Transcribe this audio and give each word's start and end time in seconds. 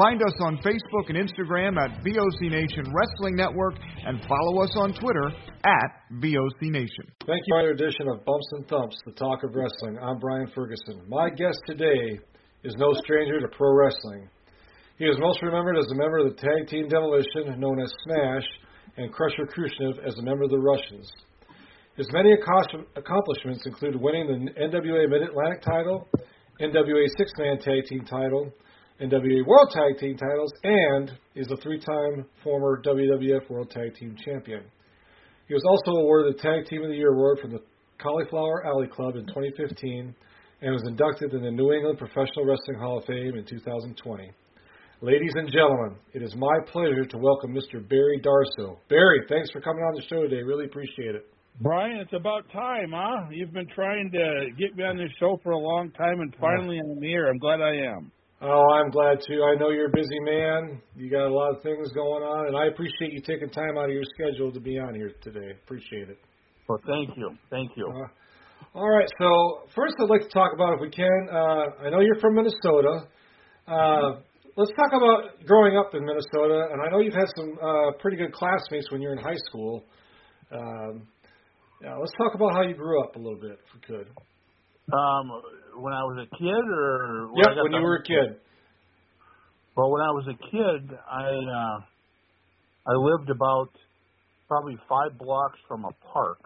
Find 0.00 0.22
us 0.22 0.32
on 0.40 0.56
Facebook 0.64 1.12
and 1.12 1.18
Instagram 1.18 1.76
at 1.76 2.02
VOC 2.02 2.48
Nation 2.48 2.88
Wrestling 2.88 3.36
Network 3.36 3.74
and 4.06 4.18
follow 4.24 4.62
us 4.62 4.72
on 4.76 4.94
Twitter 4.94 5.28
at 5.28 5.90
VOC 6.14 6.72
Nation. 6.72 7.04
Thank 7.26 7.42
you 7.44 7.52
for 7.52 7.60
your 7.60 7.72
edition 7.72 8.08
of 8.08 8.24
Bumps 8.24 8.48
and 8.52 8.66
Thumps, 8.66 8.96
the 9.04 9.12
talk 9.12 9.44
of 9.44 9.54
wrestling. 9.54 9.98
I'm 10.00 10.18
Brian 10.18 10.46
Ferguson. 10.54 11.02
My 11.06 11.28
guest 11.28 11.60
today 11.66 12.18
is 12.64 12.74
no 12.78 12.94
stranger 12.94 13.40
to 13.40 13.48
pro 13.48 13.76
wrestling. 13.76 14.26
He 14.96 15.04
is 15.04 15.18
most 15.18 15.42
remembered 15.42 15.76
as 15.76 15.84
a 15.92 15.94
member 15.94 16.24
of 16.24 16.34
the 16.34 16.40
Tag 16.40 16.68
Team 16.68 16.88
Demolition, 16.88 17.60
known 17.60 17.78
as 17.78 17.92
Smash, 18.04 18.48
and 18.96 19.12
Crusher 19.12 19.44
Khrushchev 19.52 20.02
as 20.06 20.16
a 20.16 20.22
member 20.22 20.44
of 20.44 20.50
the 20.50 20.60
Russians. 20.60 21.12
His 21.98 22.08
many 22.14 22.32
accomplishments 22.32 23.66
include 23.66 24.00
winning 24.00 24.28
the 24.28 24.62
NWA 24.64 25.10
Mid 25.10 25.24
Atlantic 25.24 25.60
title, 25.60 26.08
NWA 26.58 27.04
Six 27.18 27.32
Man 27.36 27.58
Tag 27.58 27.84
Team 27.84 28.06
title, 28.06 28.50
NWA 29.00 29.46
World 29.46 29.70
Tag 29.72 29.96
Team 29.98 30.14
titles, 30.14 30.52
and 30.62 31.10
is 31.34 31.50
a 31.50 31.56
three-time 31.62 32.26
former 32.44 32.82
WWF 32.82 33.48
World 33.48 33.70
Tag 33.70 33.94
Team 33.94 34.14
Champion. 34.22 34.62
He 35.48 35.54
was 35.54 35.64
also 35.66 35.92
awarded 36.02 36.34
the 36.34 36.42
Tag 36.42 36.66
Team 36.66 36.82
of 36.82 36.90
the 36.90 36.96
Year 36.96 37.14
award 37.14 37.38
from 37.40 37.52
the 37.52 37.60
Cauliflower 37.98 38.66
Alley 38.66 38.88
Club 38.88 39.16
in 39.16 39.24
2015 39.24 40.14
and 40.60 40.72
was 40.72 40.82
inducted 40.86 41.32
in 41.32 41.42
the 41.42 41.50
New 41.50 41.72
England 41.72 41.96
Professional 41.96 42.44
Wrestling 42.44 42.78
Hall 42.78 42.98
of 42.98 43.06
Fame 43.06 43.36
in 43.36 43.44
2020. 43.46 44.30
Ladies 45.00 45.32
and 45.34 45.50
gentlemen, 45.50 45.96
it 46.12 46.22
is 46.22 46.34
my 46.36 46.58
pleasure 46.70 47.06
to 47.06 47.16
welcome 47.16 47.54
Mr. 47.54 47.80
Barry 47.88 48.20
Darsow. 48.20 48.76
Barry, 48.90 49.22
thanks 49.30 49.50
for 49.50 49.62
coming 49.62 49.82
on 49.82 49.94
the 49.94 50.02
show 50.10 50.20
today. 50.24 50.42
Really 50.42 50.66
appreciate 50.66 51.14
it. 51.14 51.26
Brian, 51.62 51.96
it's 51.96 52.12
about 52.12 52.44
time, 52.52 52.92
huh? 52.94 53.28
You've 53.30 53.54
been 53.54 53.68
trying 53.74 54.10
to 54.12 54.50
get 54.58 54.76
me 54.76 54.84
on 54.84 54.98
this 54.98 55.10
show 55.18 55.40
for 55.42 55.52
a 55.52 55.58
long 55.58 55.90
time, 55.92 56.20
and 56.20 56.36
finally 56.38 56.78
I'm 56.78 57.00
here. 57.00 57.28
I'm 57.28 57.38
glad 57.38 57.62
I 57.62 57.96
am. 57.96 58.12
Oh, 58.42 58.72
I'm 58.72 58.90
glad 58.90 59.18
too. 59.26 59.44
I 59.44 59.54
know 59.60 59.68
you're 59.68 59.88
a 59.88 59.94
busy 59.94 60.18
man. 60.20 60.80
You 60.96 61.10
got 61.10 61.26
a 61.26 61.34
lot 61.34 61.54
of 61.54 61.62
things 61.62 61.92
going 61.92 62.22
on, 62.22 62.46
and 62.48 62.56
I 62.56 62.66
appreciate 62.66 63.12
you 63.12 63.20
taking 63.20 63.50
time 63.50 63.76
out 63.76 63.84
of 63.84 63.90
your 63.90 64.04
schedule 64.16 64.50
to 64.50 64.60
be 64.60 64.78
on 64.78 64.94
here 64.94 65.12
today. 65.20 65.52
Appreciate 65.62 66.08
it. 66.08 66.16
Well, 66.66 66.78
thank 66.86 67.16
you. 67.18 67.36
Thank 67.50 67.72
you. 67.76 67.86
Uh, 67.86 68.78
all 68.78 68.88
right. 68.88 69.08
So 69.20 69.68
first, 69.74 69.94
I'd 70.00 70.08
like 70.08 70.22
to 70.22 70.28
talk 70.28 70.52
about, 70.54 70.72
if 70.72 70.80
we 70.80 70.88
can. 70.88 71.28
Uh, 71.30 71.84
I 71.84 71.90
know 71.90 72.00
you're 72.00 72.18
from 72.18 72.36
Minnesota. 72.36 73.08
Uh, 73.68 74.20
let's 74.56 74.72
talk 74.72 74.92
about 74.94 75.44
growing 75.46 75.76
up 75.76 75.94
in 75.94 76.02
Minnesota, 76.02 76.68
and 76.72 76.80
I 76.80 76.90
know 76.90 77.00
you've 77.00 77.12
had 77.12 77.28
some 77.36 77.58
uh, 77.60 77.92
pretty 78.00 78.16
good 78.16 78.32
classmates 78.32 78.90
when 78.90 79.02
you're 79.02 79.12
in 79.12 79.22
high 79.22 79.40
school. 79.48 79.84
Um, 80.50 81.06
yeah, 81.82 81.94
let's 81.96 82.12
talk 82.16 82.34
about 82.34 82.54
how 82.54 82.62
you 82.62 82.74
grew 82.74 83.02
up 83.02 83.16
a 83.16 83.18
little 83.18 83.38
bit, 83.38 83.58
if 83.66 83.74
we 83.74 83.80
could. 83.80 84.08
Um, 84.92 85.42
when 85.76 85.92
I 85.92 86.02
was 86.02 86.26
a 86.26 86.36
kid, 86.36 86.64
or 86.68 87.28
when 87.32 87.44
yep, 87.44 87.62
when 87.62 87.72
you 87.72 87.82
were 87.82 87.96
a 87.96 88.02
kid. 88.02 88.40
Well, 89.76 89.90
when 89.90 90.02
I 90.02 90.10
was 90.10 90.26
a 90.28 90.38
kid, 90.50 90.98
I 91.10 91.28
uh, 91.28 91.80
I 92.86 92.94
lived 92.96 93.30
about 93.30 93.70
probably 94.48 94.76
five 94.88 95.18
blocks 95.18 95.58
from 95.68 95.84
a 95.84 95.92
park, 96.12 96.40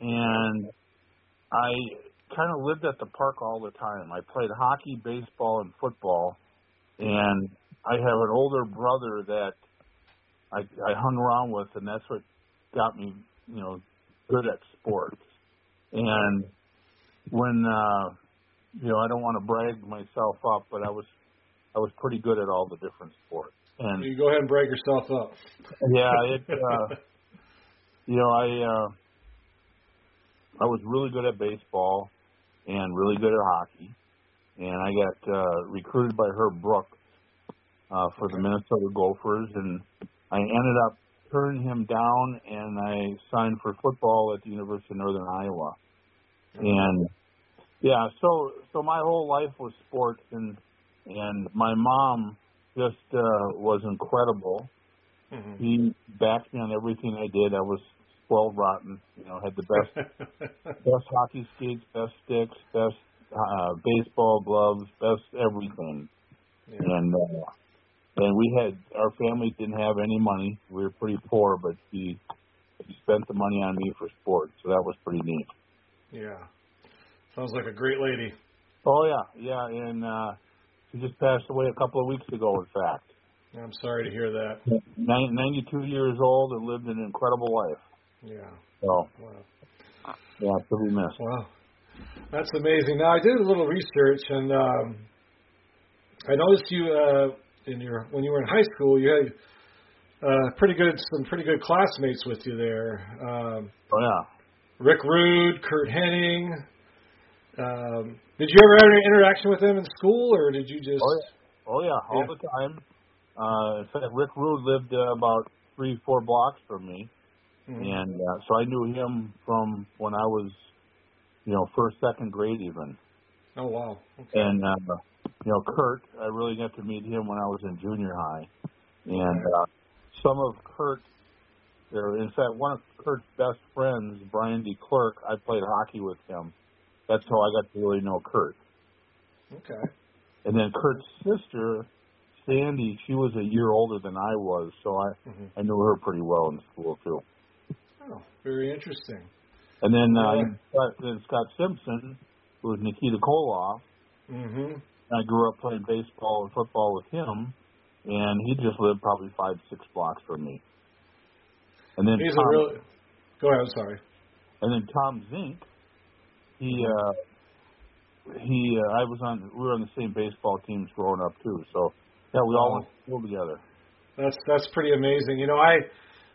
and 0.00 0.66
I 1.52 1.70
kind 2.34 2.50
of 2.52 2.62
lived 2.62 2.84
at 2.84 2.98
the 2.98 3.06
park 3.06 3.40
all 3.40 3.60
the 3.60 3.70
time. 3.78 4.12
I 4.12 4.20
played 4.32 4.50
hockey, 4.56 5.00
baseball, 5.02 5.60
and 5.60 5.72
football, 5.80 6.36
and 6.98 7.48
I 7.84 7.94
have 7.94 8.18
an 8.20 8.30
older 8.30 8.64
brother 8.64 9.22
that 9.26 9.52
I, 10.52 10.58
I 10.58 10.94
hung 10.94 11.16
around 11.16 11.52
with, 11.52 11.68
and 11.74 11.86
that's 11.86 12.04
what 12.08 12.22
got 12.74 12.96
me, 12.96 13.14
you 13.46 13.60
know, 13.60 13.80
good 14.28 14.46
at 14.46 14.58
sports. 14.78 15.20
And 15.92 16.44
when 17.30 17.64
uh, 17.64 18.10
you 18.80 18.88
know, 18.88 18.98
I 18.98 19.08
don't 19.08 19.22
want 19.22 19.36
to 19.40 19.44
brag 19.44 19.82
myself 19.86 20.36
up, 20.54 20.66
but 20.70 20.82
I 20.82 20.90
was 20.90 21.04
I 21.74 21.78
was 21.78 21.90
pretty 21.98 22.18
good 22.18 22.38
at 22.38 22.48
all 22.48 22.66
the 22.66 22.76
different 22.76 23.12
sports. 23.26 23.54
And 23.78 24.04
you 24.04 24.16
go 24.16 24.28
ahead 24.28 24.40
and 24.40 24.48
brag 24.48 24.68
yourself 24.68 25.10
up. 25.10 25.32
Yeah, 25.92 26.34
it. 26.34 26.42
Uh, 26.50 26.94
you 28.06 28.16
know, 28.16 28.30
I 28.30 28.46
uh, 28.46 28.88
I 30.62 30.64
was 30.64 30.80
really 30.84 31.10
good 31.10 31.24
at 31.24 31.38
baseball 31.38 32.08
and 32.66 32.96
really 32.96 33.16
good 33.16 33.32
at 33.32 33.38
hockey, 33.52 33.94
and 34.58 34.74
I 34.74 34.90
got 35.04 35.34
uh, 35.34 35.64
recruited 35.66 36.16
by 36.16 36.28
Herb 36.28 36.62
Brooks 36.62 36.96
uh, 37.90 38.08
for 38.18 38.28
the 38.28 38.38
Minnesota 38.38 38.88
Gophers, 38.94 39.48
and 39.54 39.80
I 40.30 40.38
ended 40.38 40.76
up 40.86 40.96
turning 41.32 41.62
him 41.62 41.84
down, 41.84 42.40
and 42.48 42.78
I 42.78 43.18
signed 43.30 43.58
for 43.62 43.74
football 43.82 44.34
at 44.36 44.42
the 44.44 44.50
University 44.50 44.88
of 44.92 44.98
Northern 44.98 45.26
Iowa, 45.28 45.74
and 46.54 47.08
yeah, 47.80 48.08
so 48.20 48.52
so 48.72 48.82
my 48.82 48.98
whole 48.98 49.28
life 49.28 49.54
was 49.58 49.72
sports, 49.88 50.22
and 50.32 50.56
and 51.06 51.48
my 51.54 51.74
mom 51.74 52.36
just 52.76 52.96
uh, 53.12 53.54
was 53.54 53.80
incredible. 53.84 54.68
Mm-hmm. 55.32 55.64
He 55.64 55.94
backed 56.20 56.52
me 56.54 56.60
on 56.60 56.72
everything 56.72 57.16
I 57.18 57.26
did. 57.26 57.54
I 57.54 57.60
was 57.60 57.80
spoiled 58.24 58.56
rotten. 58.56 59.00
You 59.16 59.24
know, 59.24 59.40
had 59.42 59.54
the 59.56 59.62
best 59.62 60.08
best 60.64 61.06
hockey 61.10 61.46
skates, 61.56 61.82
best 61.92 62.12
sticks, 62.24 62.56
best 62.72 62.96
uh, 63.32 63.74
baseball 63.84 64.40
gloves, 64.40 64.90
best 65.00 65.22
everything. 65.34 66.08
Yeah. 66.70 66.78
And 66.80 67.14
uh, 67.14 67.50
and 68.16 68.36
we 68.36 68.58
had 68.58 68.78
our 68.98 69.10
family 69.12 69.54
didn't 69.58 69.78
have 69.78 69.96
any 70.02 70.18
money. 70.18 70.58
We 70.70 70.82
were 70.82 70.90
pretty 70.90 71.18
poor, 71.28 71.56
but 71.56 71.76
he 71.90 72.18
he 72.86 72.96
spent 73.02 73.26
the 73.28 73.34
money 73.34 73.62
on 73.62 73.76
me 73.76 73.92
for 73.98 74.08
sports, 74.22 74.52
so 74.62 74.70
that 74.70 74.82
was 74.84 74.94
pretty 75.04 75.22
neat. 75.24 75.46
Yeah. 76.12 76.38
Sounds 77.36 77.52
like 77.52 77.66
a 77.66 77.72
great 77.72 77.98
lady. 78.00 78.32
Oh 78.86 79.06
yeah, 79.06 79.48
yeah, 79.48 79.88
and 79.88 80.04
uh, 80.04 80.32
she 80.90 80.98
just 80.98 81.18
passed 81.20 81.44
away 81.50 81.66
a 81.66 81.74
couple 81.78 82.00
of 82.00 82.08
weeks 82.08 82.26
ago. 82.32 82.54
In 82.60 82.66
fact. 82.82 83.12
I'm 83.62 83.72
sorry 83.80 84.04
to 84.04 84.10
hear 84.10 84.30
that. 84.30 84.60
92 84.96 85.84
years 85.84 86.18
old 86.20 86.52
and 86.52 86.66
lived 86.66 86.86
an 86.86 87.02
incredible 87.02 87.54
life. 87.54 87.78
Yeah. 88.22 88.50
So, 88.82 89.08
wow. 89.18 90.14
yeah, 90.40 90.50
to 90.68 90.84
be 90.84 90.90
missed. 90.90 91.18
Wow. 91.18 91.46
That's 92.30 92.50
amazing. 92.54 92.98
Now 92.98 93.12
I 93.12 93.20
did 93.20 93.36
a 93.40 93.42
little 93.42 93.66
research 93.66 94.20
and 94.28 94.52
um 94.52 94.96
I 96.28 96.34
noticed 96.34 96.70
you 96.70 96.92
uh 96.92 97.70
in 97.70 97.80
your 97.80 98.06
when 98.10 98.24
you 98.24 98.30
were 98.30 98.42
in 98.42 98.48
high 98.48 98.66
school 98.74 99.00
you 99.00 99.08
had 99.08 99.32
uh 100.28 100.50
pretty 100.58 100.74
good 100.74 100.98
some 101.14 101.24
pretty 101.24 101.44
good 101.44 101.62
classmates 101.62 102.26
with 102.26 102.44
you 102.44 102.56
there. 102.56 103.18
Um 103.22 103.70
Oh 103.92 104.00
yeah. 104.00 104.84
Rick 104.84 105.02
Rude, 105.04 105.62
Curt 105.62 105.88
Hennig. 105.88 106.50
Um 107.58 108.20
did 108.38 108.48
you 108.50 108.58
ever 108.62 108.76
have 108.80 108.90
any 108.92 109.02
interaction 109.06 109.50
with 109.50 109.62
him 109.62 109.78
in 109.78 109.84
school 109.96 110.34
or 110.34 110.50
did 110.52 110.68
you 110.68 110.80
just 110.80 111.00
Oh 111.02 111.16
yeah, 111.20 111.30
oh, 111.66 111.82
yeah. 111.82 112.00
all 112.10 112.20
Yeah. 112.20 112.34
the 112.34 112.48
time. 112.48 112.78
Uh, 113.38 113.80
in 113.80 113.84
fact, 113.92 114.12
Rick 114.14 114.30
Rude 114.36 114.62
lived 114.62 114.92
uh, 114.94 115.12
about 115.12 115.50
three, 115.74 116.00
four 116.06 116.20
blocks 116.22 116.60
from 116.66 116.86
me, 116.86 117.08
Mhm. 117.68 117.82
and 117.82 118.14
uh, 118.20 118.38
so 118.48 118.56
I 118.56 118.64
knew 118.64 118.84
him 118.94 119.34
from 119.44 119.86
when 119.98 120.14
I 120.14 120.24
was, 120.24 120.50
you 121.44 121.52
know, 121.52 121.66
first, 121.76 121.96
second 122.00 122.30
grade 122.32 122.60
even. 122.62 122.96
Oh 123.58 123.66
wow. 123.66 123.98
Okay. 124.20 124.40
And 124.40 124.64
uh, 124.64 124.94
you 125.44 125.52
know, 125.52 125.60
Curt, 125.66 126.02
I 126.20 126.26
really 126.26 126.56
got 126.56 126.74
to 126.76 126.82
meet 126.82 127.04
him 127.04 127.26
when 127.26 127.38
I 127.38 127.46
was 127.46 127.60
in 127.64 127.78
junior 127.80 128.14
high, 128.14 128.48
and 129.06 129.40
uh, 129.54 129.66
some 130.22 130.38
of 130.38 130.54
Curt, 130.64 131.00
there, 131.92 132.16
in 132.16 132.28
fact, 132.28 132.54
one 132.56 132.72
of 132.72 132.80
Curt's 133.04 133.26
best 133.36 133.58
friends, 133.74 134.22
Brian 134.32 134.62
D. 134.62 134.76
Clerk, 134.80 135.16
I 135.28 135.34
played 135.44 135.62
hockey 135.62 136.00
with 136.00 136.18
him. 136.28 136.52
That's 137.08 137.24
how 137.28 137.40
I 137.40 137.48
got 137.62 137.72
to 137.72 137.78
really 137.80 138.00
know 138.00 138.20
Curt. 138.24 138.56
Okay. 139.52 139.82
And 140.44 140.58
then 140.58 140.72
Curt's 140.74 141.04
sister, 141.24 141.86
Sandy, 142.46 142.98
she 143.06 143.14
was 143.14 143.32
a 143.36 143.42
year 143.44 143.70
older 143.70 143.98
than 144.02 144.16
I 144.16 144.34
was, 144.36 144.72
so 144.82 144.96
I 144.96 145.12
Mhm. 145.28 145.50
I 145.56 145.62
knew 145.62 145.78
her 145.78 145.96
pretty 145.96 146.22
well 146.22 146.48
in 146.50 146.60
school 146.72 146.98
too. 147.04 147.20
Oh, 148.08 148.22
very 148.44 148.70
interesting. 148.72 149.22
And 149.82 149.92
then 149.94 150.16
uh, 150.16 150.34
Yeah. 150.34 150.88
Then 151.00 151.20
Scott 151.24 151.46
Simpson, 151.56 152.18
who 152.62 152.68
was 152.70 152.80
Nikita 152.80 153.18
Koloff. 153.18 153.80
Mm-hmm. 154.30 154.78
I 155.14 155.22
grew 155.26 155.48
up 155.50 155.58
playing 155.58 155.84
baseball 155.86 156.44
and 156.44 156.52
football 156.52 156.94
with 156.94 157.06
him, 157.12 157.54
and 158.04 158.40
he 158.46 158.54
just 158.56 158.78
lived 158.80 159.00
probably 159.02 159.30
five, 159.36 159.60
six 159.70 159.84
blocks 159.94 160.22
from 160.26 160.44
me. 160.44 160.60
And 161.96 162.06
then 162.06 162.18
He's 162.18 162.34
Tom, 162.34 162.44
a 162.44 162.48
real 162.48 162.68
Go 163.40 163.48
ahead, 163.48 163.60
I'm 163.60 163.70
sorry. 163.70 164.00
and 164.62 164.72
then 164.72 164.88
Tom 164.92 165.26
Zink, 165.30 165.58
he 166.58 166.84
uh, 166.86 167.12
he 168.40 168.78
uh, 168.78 168.92
I 169.00 169.04
was 169.04 169.18
on 169.22 169.50
we 169.54 169.60
were 169.60 169.72
on 169.74 169.80
the 169.82 169.90
same 169.96 170.12
baseball 170.12 170.58
teams 170.66 170.88
growing 170.94 171.20
up 171.20 171.32
too. 171.42 171.62
So 171.72 171.94
yeah, 172.34 172.40
we 172.46 172.54
all 172.54 172.70
Wow. 172.70 172.74
went 172.74 172.86
to 172.86 172.92
school 173.04 173.22
together. 173.22 173.60
That's 174.16 174.36
that's 174.46 174.66
pretty 174.72 174.92
amazing. 174.94 175.38
You 175.38 175.46
know, 175.46 175.56
I 175.58 175.76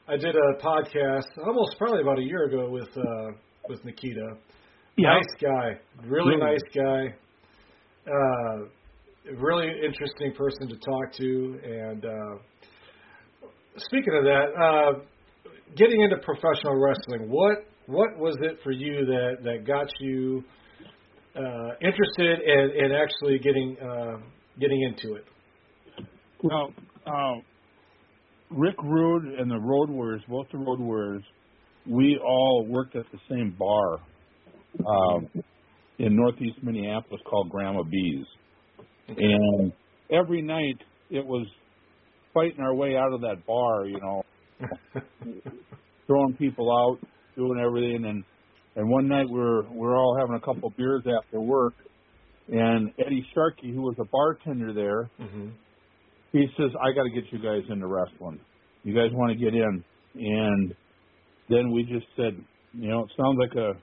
I 0.08 0.18
did 0.18 0.36
a 0.36 0.62
podcast 0.64 1.26
almost 1.46 1.78
probably 1.78 2.02
about 2.02 2.20
a 2.20 2.24
year 2.24 2.46
ago 2.46 2.70
with 2.70 2.90
uh 2.98 3.32
with 3.70 3.84
Nikita. 3.86 4.38
Nice 4.98 5.34
guy, 5.42 5.80
really 6.06 6.36
Really. 6.36 6.38
nice 6.38 6.62
guy. 6.76 7.16
Uh 8.08 8.68
really 9.38 9.68
interesting 9.86 10.34
person 10.36 10.68
to 10.70 10.76
talk 10.78 11.14
to 11.18 11.60
and 11.64 12.06
uh 12.06 12.36
speaking 13.78 14.14
of 14.16 14.24
that, 14.24 14.48
uh 14.60 15.00
getting 15.76 16.02
into 16.02 16.18
professional 16.18 16.76
wrestling, 16.80 17.30
what 17.30 17.66
what 17.88 18.18
was 18.18 18.38
it 18.42 18.58
for 18.64 18.72
you 18.72 19.06
that 19.06 19.38
that 19.44 19.68
got 19.68 19.88
you 20.00 20.44
uh 21.36 21.70
interested 21.82 22.40
in 22.46 22.86
in 22.86 22.92
actually 22.92 23.40
getting 23.40 23.78
uh 23.82 24.18
getting 24.60 24.82
into 24.84 25.16
it? 25.16 25.26
Well, 26.44 26.74
uh, 27.06 27.42
Rick 28.50 28.76
Rude 28.84 29.40
and 29.40 29.50
the 29.50 29.60
Road 29.60 29.90
Warriors, 29.90 30.24
both 30.28 30.48
the 30.52 30.58
Road 30.58 30.80
Warriors, 30.80 31.24
we 31.88 32.18
all 32.18 32.66
worked 32.68 32.96
at 32.96 33.06
the 33.12 33.20
same 33.30 33.56
bar 33.58 34.00
um, 34.88 35.30
in 36.00 36.16
Northeast 36.16 36.58
Minneapolis 36.62 37.22
called 37.30 37.50
Grandma 37.50 37.84
B's, 37.84 38.26
and 39.08 39.72
every 40.12 40.42
night 40.42 40.78
it 41.10 41.26
was 41.26 41.48
fighting 42.34 42.62
our 42.62 42.74
way 42.74 42.96
out 42.96 43.14
of 43.14 43.22
that 43.22 43.46
bar, 43.46 43.86
you 43.86 44.00
know, 44.00 44.24
throwing 46.08 46.34
people 46.34 46.72
out, 46.72 47.00
doing 47.36 47.60
everything, 47.60 48.06
and 48.06 48.24
and 48.76 48.90
one 48.90 49.08
night 49.08 49.28
we 49.30 49.40
were 49.40 49.64
we 49.70 49.80
were 49.80 49.96
all 49.96 50.18
having 50.20 50.36
a 50.36 50.40
couple 50.40 50.70
beers 50.78 51.04
after 51.06 51.40
work, 51.40 51.74
and 52.50 52.92
Eddie 53.06 53.26
Sharkey, 53.34 53.72
who 53.74 53.82
was 53.82 53.96
a 54.00 54.06
bartender 54.12 54.74
there, 54.74 55.10
Mhm. 55.20 55.52
he 56.32 56.48
says, 56.58 56.72
I 56.82 56.92
got 56.94 57.04
to 57.04 57.10
get 57.10 57.32
you 57.32 57.40
guys 57.40 57.64
into 57.70 57.88
wrestling. 57.88 58.40
You 58.84 58.94
guys 58.96 59.12
want 59.14 59.32
to 59.32 59.38
get 59.38 59.54
in? 59.54 59.84
And 60.16 60.76
then 61.50 61.72
we 61.72 61.84
just 61.84 62.08
said, 62.16 62.34
you 62.74 62.90
know, 62.90 63.02
it 63.04 63.12
sounds 63.18 63.38
like 63.40 63.56
a 63.56 63.74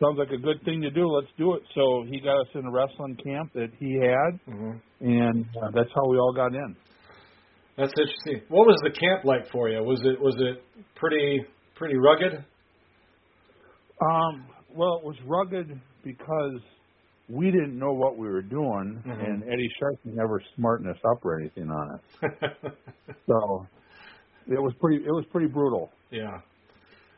sounds 0.00 0.18
like 0.18 0.30
a 0.30 0.38
good 0.38 0.60
thing 0.64 0.82
to 0.82 0.90
do. 0.90 1.06
Let's 1.06 1.30
do 1.38 1.54
it. 1.54 1.62
So 1.74 2.04
he 2.10 2.18
got 2.20 2.40
us 2.40 2.48
in 2.54 2.66
a 2.66 2.70
wrestling 2.70 3.16
camp 3.24 3.52
that 3.54 3.70
he 3.78 3.94
had, 3.94 4.40
Mhm. 4.48 4.80
and 5.00 5.46
uh, 5.62 5.70
that's 5.72 5.90
how 5.94 6.08
we 6.08 6.18
all 6.18 6.32
got 6.34 6.54
in. 6.54 6.76
That's 7.76 7.92
interesting. 7.98 8.42
What 8.48 8.66
was 8.66 8.76
the 8.82 8.90
camp 8.90 9.24
like 9.24 9.46
for 9.50 9.68
you? 9.68 9.82
Was 9.82 10.00
it 10.04 10.20
was 10.20 10.34
it 10.38 10.62
pretty 10.96 11.44
pretty 11.74 11.96
rugged? 11.96 12.44
Um, 14.10 14.46
well, 14.74 14.96
it 14.96 15.04
was 15.04 15.16
rugged 15.26 15.78
because 16.04 16.60
we 17.28 17.50
didn't 17.50 17.78
know 17.78 17.92
what 17.92 18.16
we 18.16 18.26
were 18.28 18.42
doing, 18.42 19.02
Mhm. 19.06 19.24
and 19.24 19.42
Eddie 19.44 19.70
Sharkey 19.78 20.10
never 20.16 20.40
smartened 20.56 20.90
us 20.90 21.00
up 21.10 21.24
or 21.24 21.38
anything 21.40 21.70
on 21.70 21.98
it. 22.22 22.32
So 23.26 23.66
it 24.48 24.60
was 24.60 24.72
pretty. 24.80 25.04
It 25.04 25.10
was 25.12 25.24
pretty 25.30 25.46
brutal. 25.46 25.90
yeah, 26.10 26.40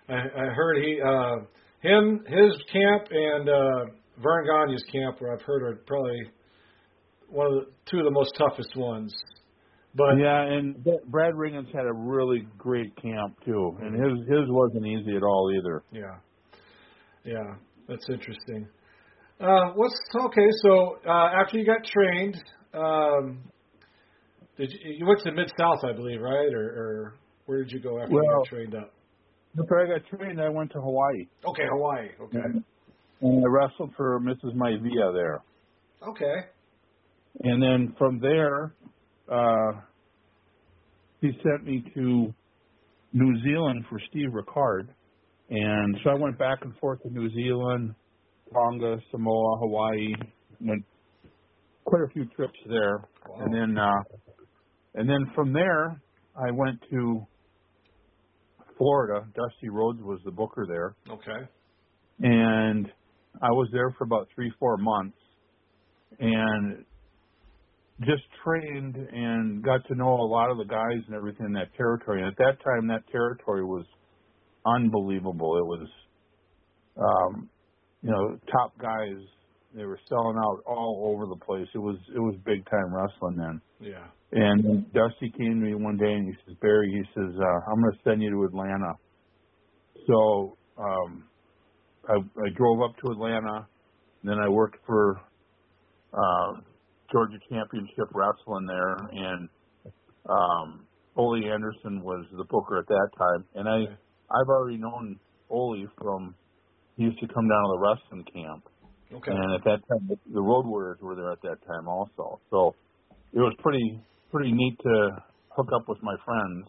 I, 0.08 0.14
I 0.14 0.46
heard 0.54 0.76
he 0.84 1.00
uh, 1.00 1.36
him 1.80 2.24
his 2.26 2.52
camp 2.72 3.08
and 3.10 3.48
uh, 3.48 3.84
Verne 4.22 4.46
Gagne's 4.46 4.82
camp, 4.92 5.20
where 5.20 5.32
I've 5.32 5.42
heard 5.42 5.62
are 5.62 5.76
probably 5.86 6.20
one 7.30 7.46
of 7.46 7.52
the 7.54 7.66
two 7.90 7.98
of 7.98 8.04
the 8.04 8.10
most 8.10 8.32
toughest 8.36 8.76
ones. 8.76 9.14
But 9.96 10.18
yeah, 10.18 10.42
and 10.42 10.76
Brad 11.06 11.34
Rheingans 11.34 11.68
had 11.74 11.86
a 11.86 11.92
really 11.92 12.46
great 12.58 12.94
camp 13.00 13.36
too, 13.44 13.76
and 13.80 13.94
his 13.94 14.28
his 14.28 14.46
wasn't 14.48 14.86
easy 14.86 15.16
at 15.16 15.22
all 15.22 15.50
either. 15.58 15.82
yeah, 15.92 16.16
yeah, 17.24 17.54
that's 17.88 18.06
interesting. 18.08 18.68
Uh, 19.40 19.70
what's 19.74 19.98
okay? 20.14 20.48
So 20.62 20.98
uh, 21.06 21.30
after 21.42 21.58
you 21.58 21.66
got 21.66 21.84
trained, 21.84 22.36
um, 22.72 23.42
did 24.56 24.70
you, 24.72 24.94
you 24.98 25.06
went 25.06 25.20
to 25.24 25.32
Mid 25.32 25.50
South, 25.58 25.80
I 25.84 25.92
believe, 25.92 26.20
right? 26.20 26.52
Or, 26.54 26.64
or 26.64 27.14
where 27.46 27.58
did 27.64 27.72
you 27.72 27.80
go 27.80 28.00
after 28.00 28.12
you 28.14 28.22
got 28.38 28.46
trained 28.48 28.74
up? 28.74 28.92
After 29.58 29.78
I 29.80 29.98
got 29.98 30.06
trained, 30.18 30.40
I 30.40 30.48
went 30.48 30.72
to 30.72 30.80
Hawaii, 30.80 31.26
Okay, 31.46 31.64
Hawaii. 31.70 32.08
Okay, 32.20 32.38
and 33.20 33.44
I 33.44 33.48
wrestled 33.48 33.92
for 33.96 34.20
Mrs. 34.20 34.54
Maivia 34.54 35.12
there. 35.12 35.42
okay. 36.08 36.34
And 37.42 37.62
then 37.62 37.94
from 37.98 38.20
there, 38.20 38.74
uh, 39.30 39.80
he 41.20 41.30
sent 41.42 41.64
me 41.64 41.84
to 41.94 42.32
New 43.12 43.42
Zealand 43.42 43.84
for 43.88 43.98
Steve 44.10 44.32
Rickard. 44.32 44.94
And 45.50 45.96
so 46.02 46.10
I 46.10 46.14
went 46.14 46.38
back 46.38 46.58
and 46.62 46.74
forth 46.78 47.02
to 47.02 47.10
New 47.10 47.28
Zealand, 47.30 47.94
Tonga, 48.52 48.96
Samoa, 49.10 49.58
Hawaii, 49.58 50.14
went 50.60 50.84
quite 51.84 52.02
a 52.02 52.12
few 52.12 52.24
trips 52.36 52.58
there. 52.68 52.98
Wow. 53.28 53.44
And 53.44 53.54
then, 53.54 53.78
uh, 53.78 54.02
and 54.94 55.08
then 55.08 55.30
from 55.34 55.52
there, 55.52 56.00
I 56.36 56.50
went 56.50 56.80
to 56.90 57.26
Florida. 58.78 59.26
Dusty 59.34 59.68
Rhodes 59.68 60.00
was 60.02 60.20
the 60.24 60.30
booker 60.30 60.66
there 60.68 60.96
Okay. 61.14 61.46
and 62.20 62.86
I 63.42 63.50
was 63.50 63.68
there 63.72 63.94
for 63.98 64.04
about 64.04 64.28
three, 64.34 64.52
four 64.58 64.76
months, 64.76 65.16
and 66.18 66.84
just 68.00 68.22
trained 68.44 68.96
and 68.96 69.62
got 69.62 69.86
to 69.88 69.94
know 69.94 70.14
a 70.14 70.26
lot 70.26 70.50
of 70.50 70.58
the 70.58 70.64
guys 70.64 71.02
and 71.06 71.14
everything 71.14 71.46
in 71.46 71.52
that 71.52 71.74
territory. 71.76 72.22
And 72.22 72.28
at 72.28 72.36
that 72.38 72.56
time, 72.64 72.88
that 72.88 73.06
territory 73.10 73.64
was 73.64 73.84
unbelievable. 74.64 75.58
It 75.58 75.66
was, 75.66 75.88
um, 76.98 77.48
you 78.02 78.10
know, 78.10 78.38
top 78.50 78.78
guys. 78.78 79.18
They 79.74 79.84
were 79.84 79.98
selling 80.08 80.36
out 80.38 80.62
all 80.66 81.12
over 81.12 81.26
the 81.26 81.44
place. 81.44 81.66
It 81.74 81.78
was 81.78 81.96
it 82.14 82.20
was 82.20 82.36
big 82.44 82.64
time 82.70 82.94
wrestling 82.94 83.36
then. 83.36 83.60
Yeah. 83.80 84.06
And 84.32 84.92
Dusty 84.92 85.30
came 85.36 85.60
to 85.60 85.66
me 85.66 85.74
one 85.74 85.96
day 85.96 86.12
and 86.12 86.26
he 86.26 86.34
says, 86.46 86.56
Barry, 86.60 86.90
he 86.90 87.02
says, 87.14 87.34
uh, 87.38 87.70
I'm 87.70 87.80
going 87.80 87.92
to 87.92 87.98
send 88.02 88.22
you 88.22 88.30
to 88.30 88.44
Atlanta. 88.44 88.94
So 90.06 90.56
um, 90.76 91.24
I, 92.08 92.14
I 92.14 92.48
drove 92.56 92.82
up 92.82 92.96
to 93.04 93.12
Atlanta. 93.12 93.68
And 94.22 94.32
then 94.32 94.38
I 94.38 94.48
worked 94.48 94.78
for 94.86 95.20
uh, 96.14 96.52
Georgia 97.12 97.38
Championship 97.50 98.08
Wrestling 98.14 98.66
there, 98.66 98.96
and 99.12 99.48
um, 100.28 100.86
Ole 101.14 101.44
Anderson 101.44 102.00
was 102.02 102.24
the 102.36 102.44
booker 102.44 102.78
at 102.78 102.86
that 102.88 103.08
time. 103.18 103.44
And 103.54 103.68
I. 103.68 103.96
I've 104.30 104.48
already 104.48 104.78
known 104.78 105.18
Ole 105.50 105.86
from 105.98 106.34
he 106.96 107.04
used 107.04 107.18
to 107.20 107.26
come 107.26 107.48
down 107.48 107.62
to 107.64 107.70
the 107.74 107.80
wrestling 107.82 108.24
camp. 108.32 108.64
Okay. 109.12 109.32
And 109.32 109.54
at 109.54 109.64
that 109.64 109.80
time, 109.88 110.08
the- 110.08 110.40
Road 110.40 110.66
Warriors 110.66 110.98
were 111.00 111.14
there 111.14 111.32
at 111.32 111.42
that 111.42 111.58
time 111.66 111.88
also. 111.88 112.40
So 112.50 112.74
it 113.32 113.38
was 113.40 113.54
pretty 113.62 114.00
pretty 114.30 114.52
neat 114.52 114.78
to 114.82 115.22
hook 115.50 115.68
up 115.74 115.88
with 115.88 116.02
my 116.02 116.16
friends. 116.24 116.66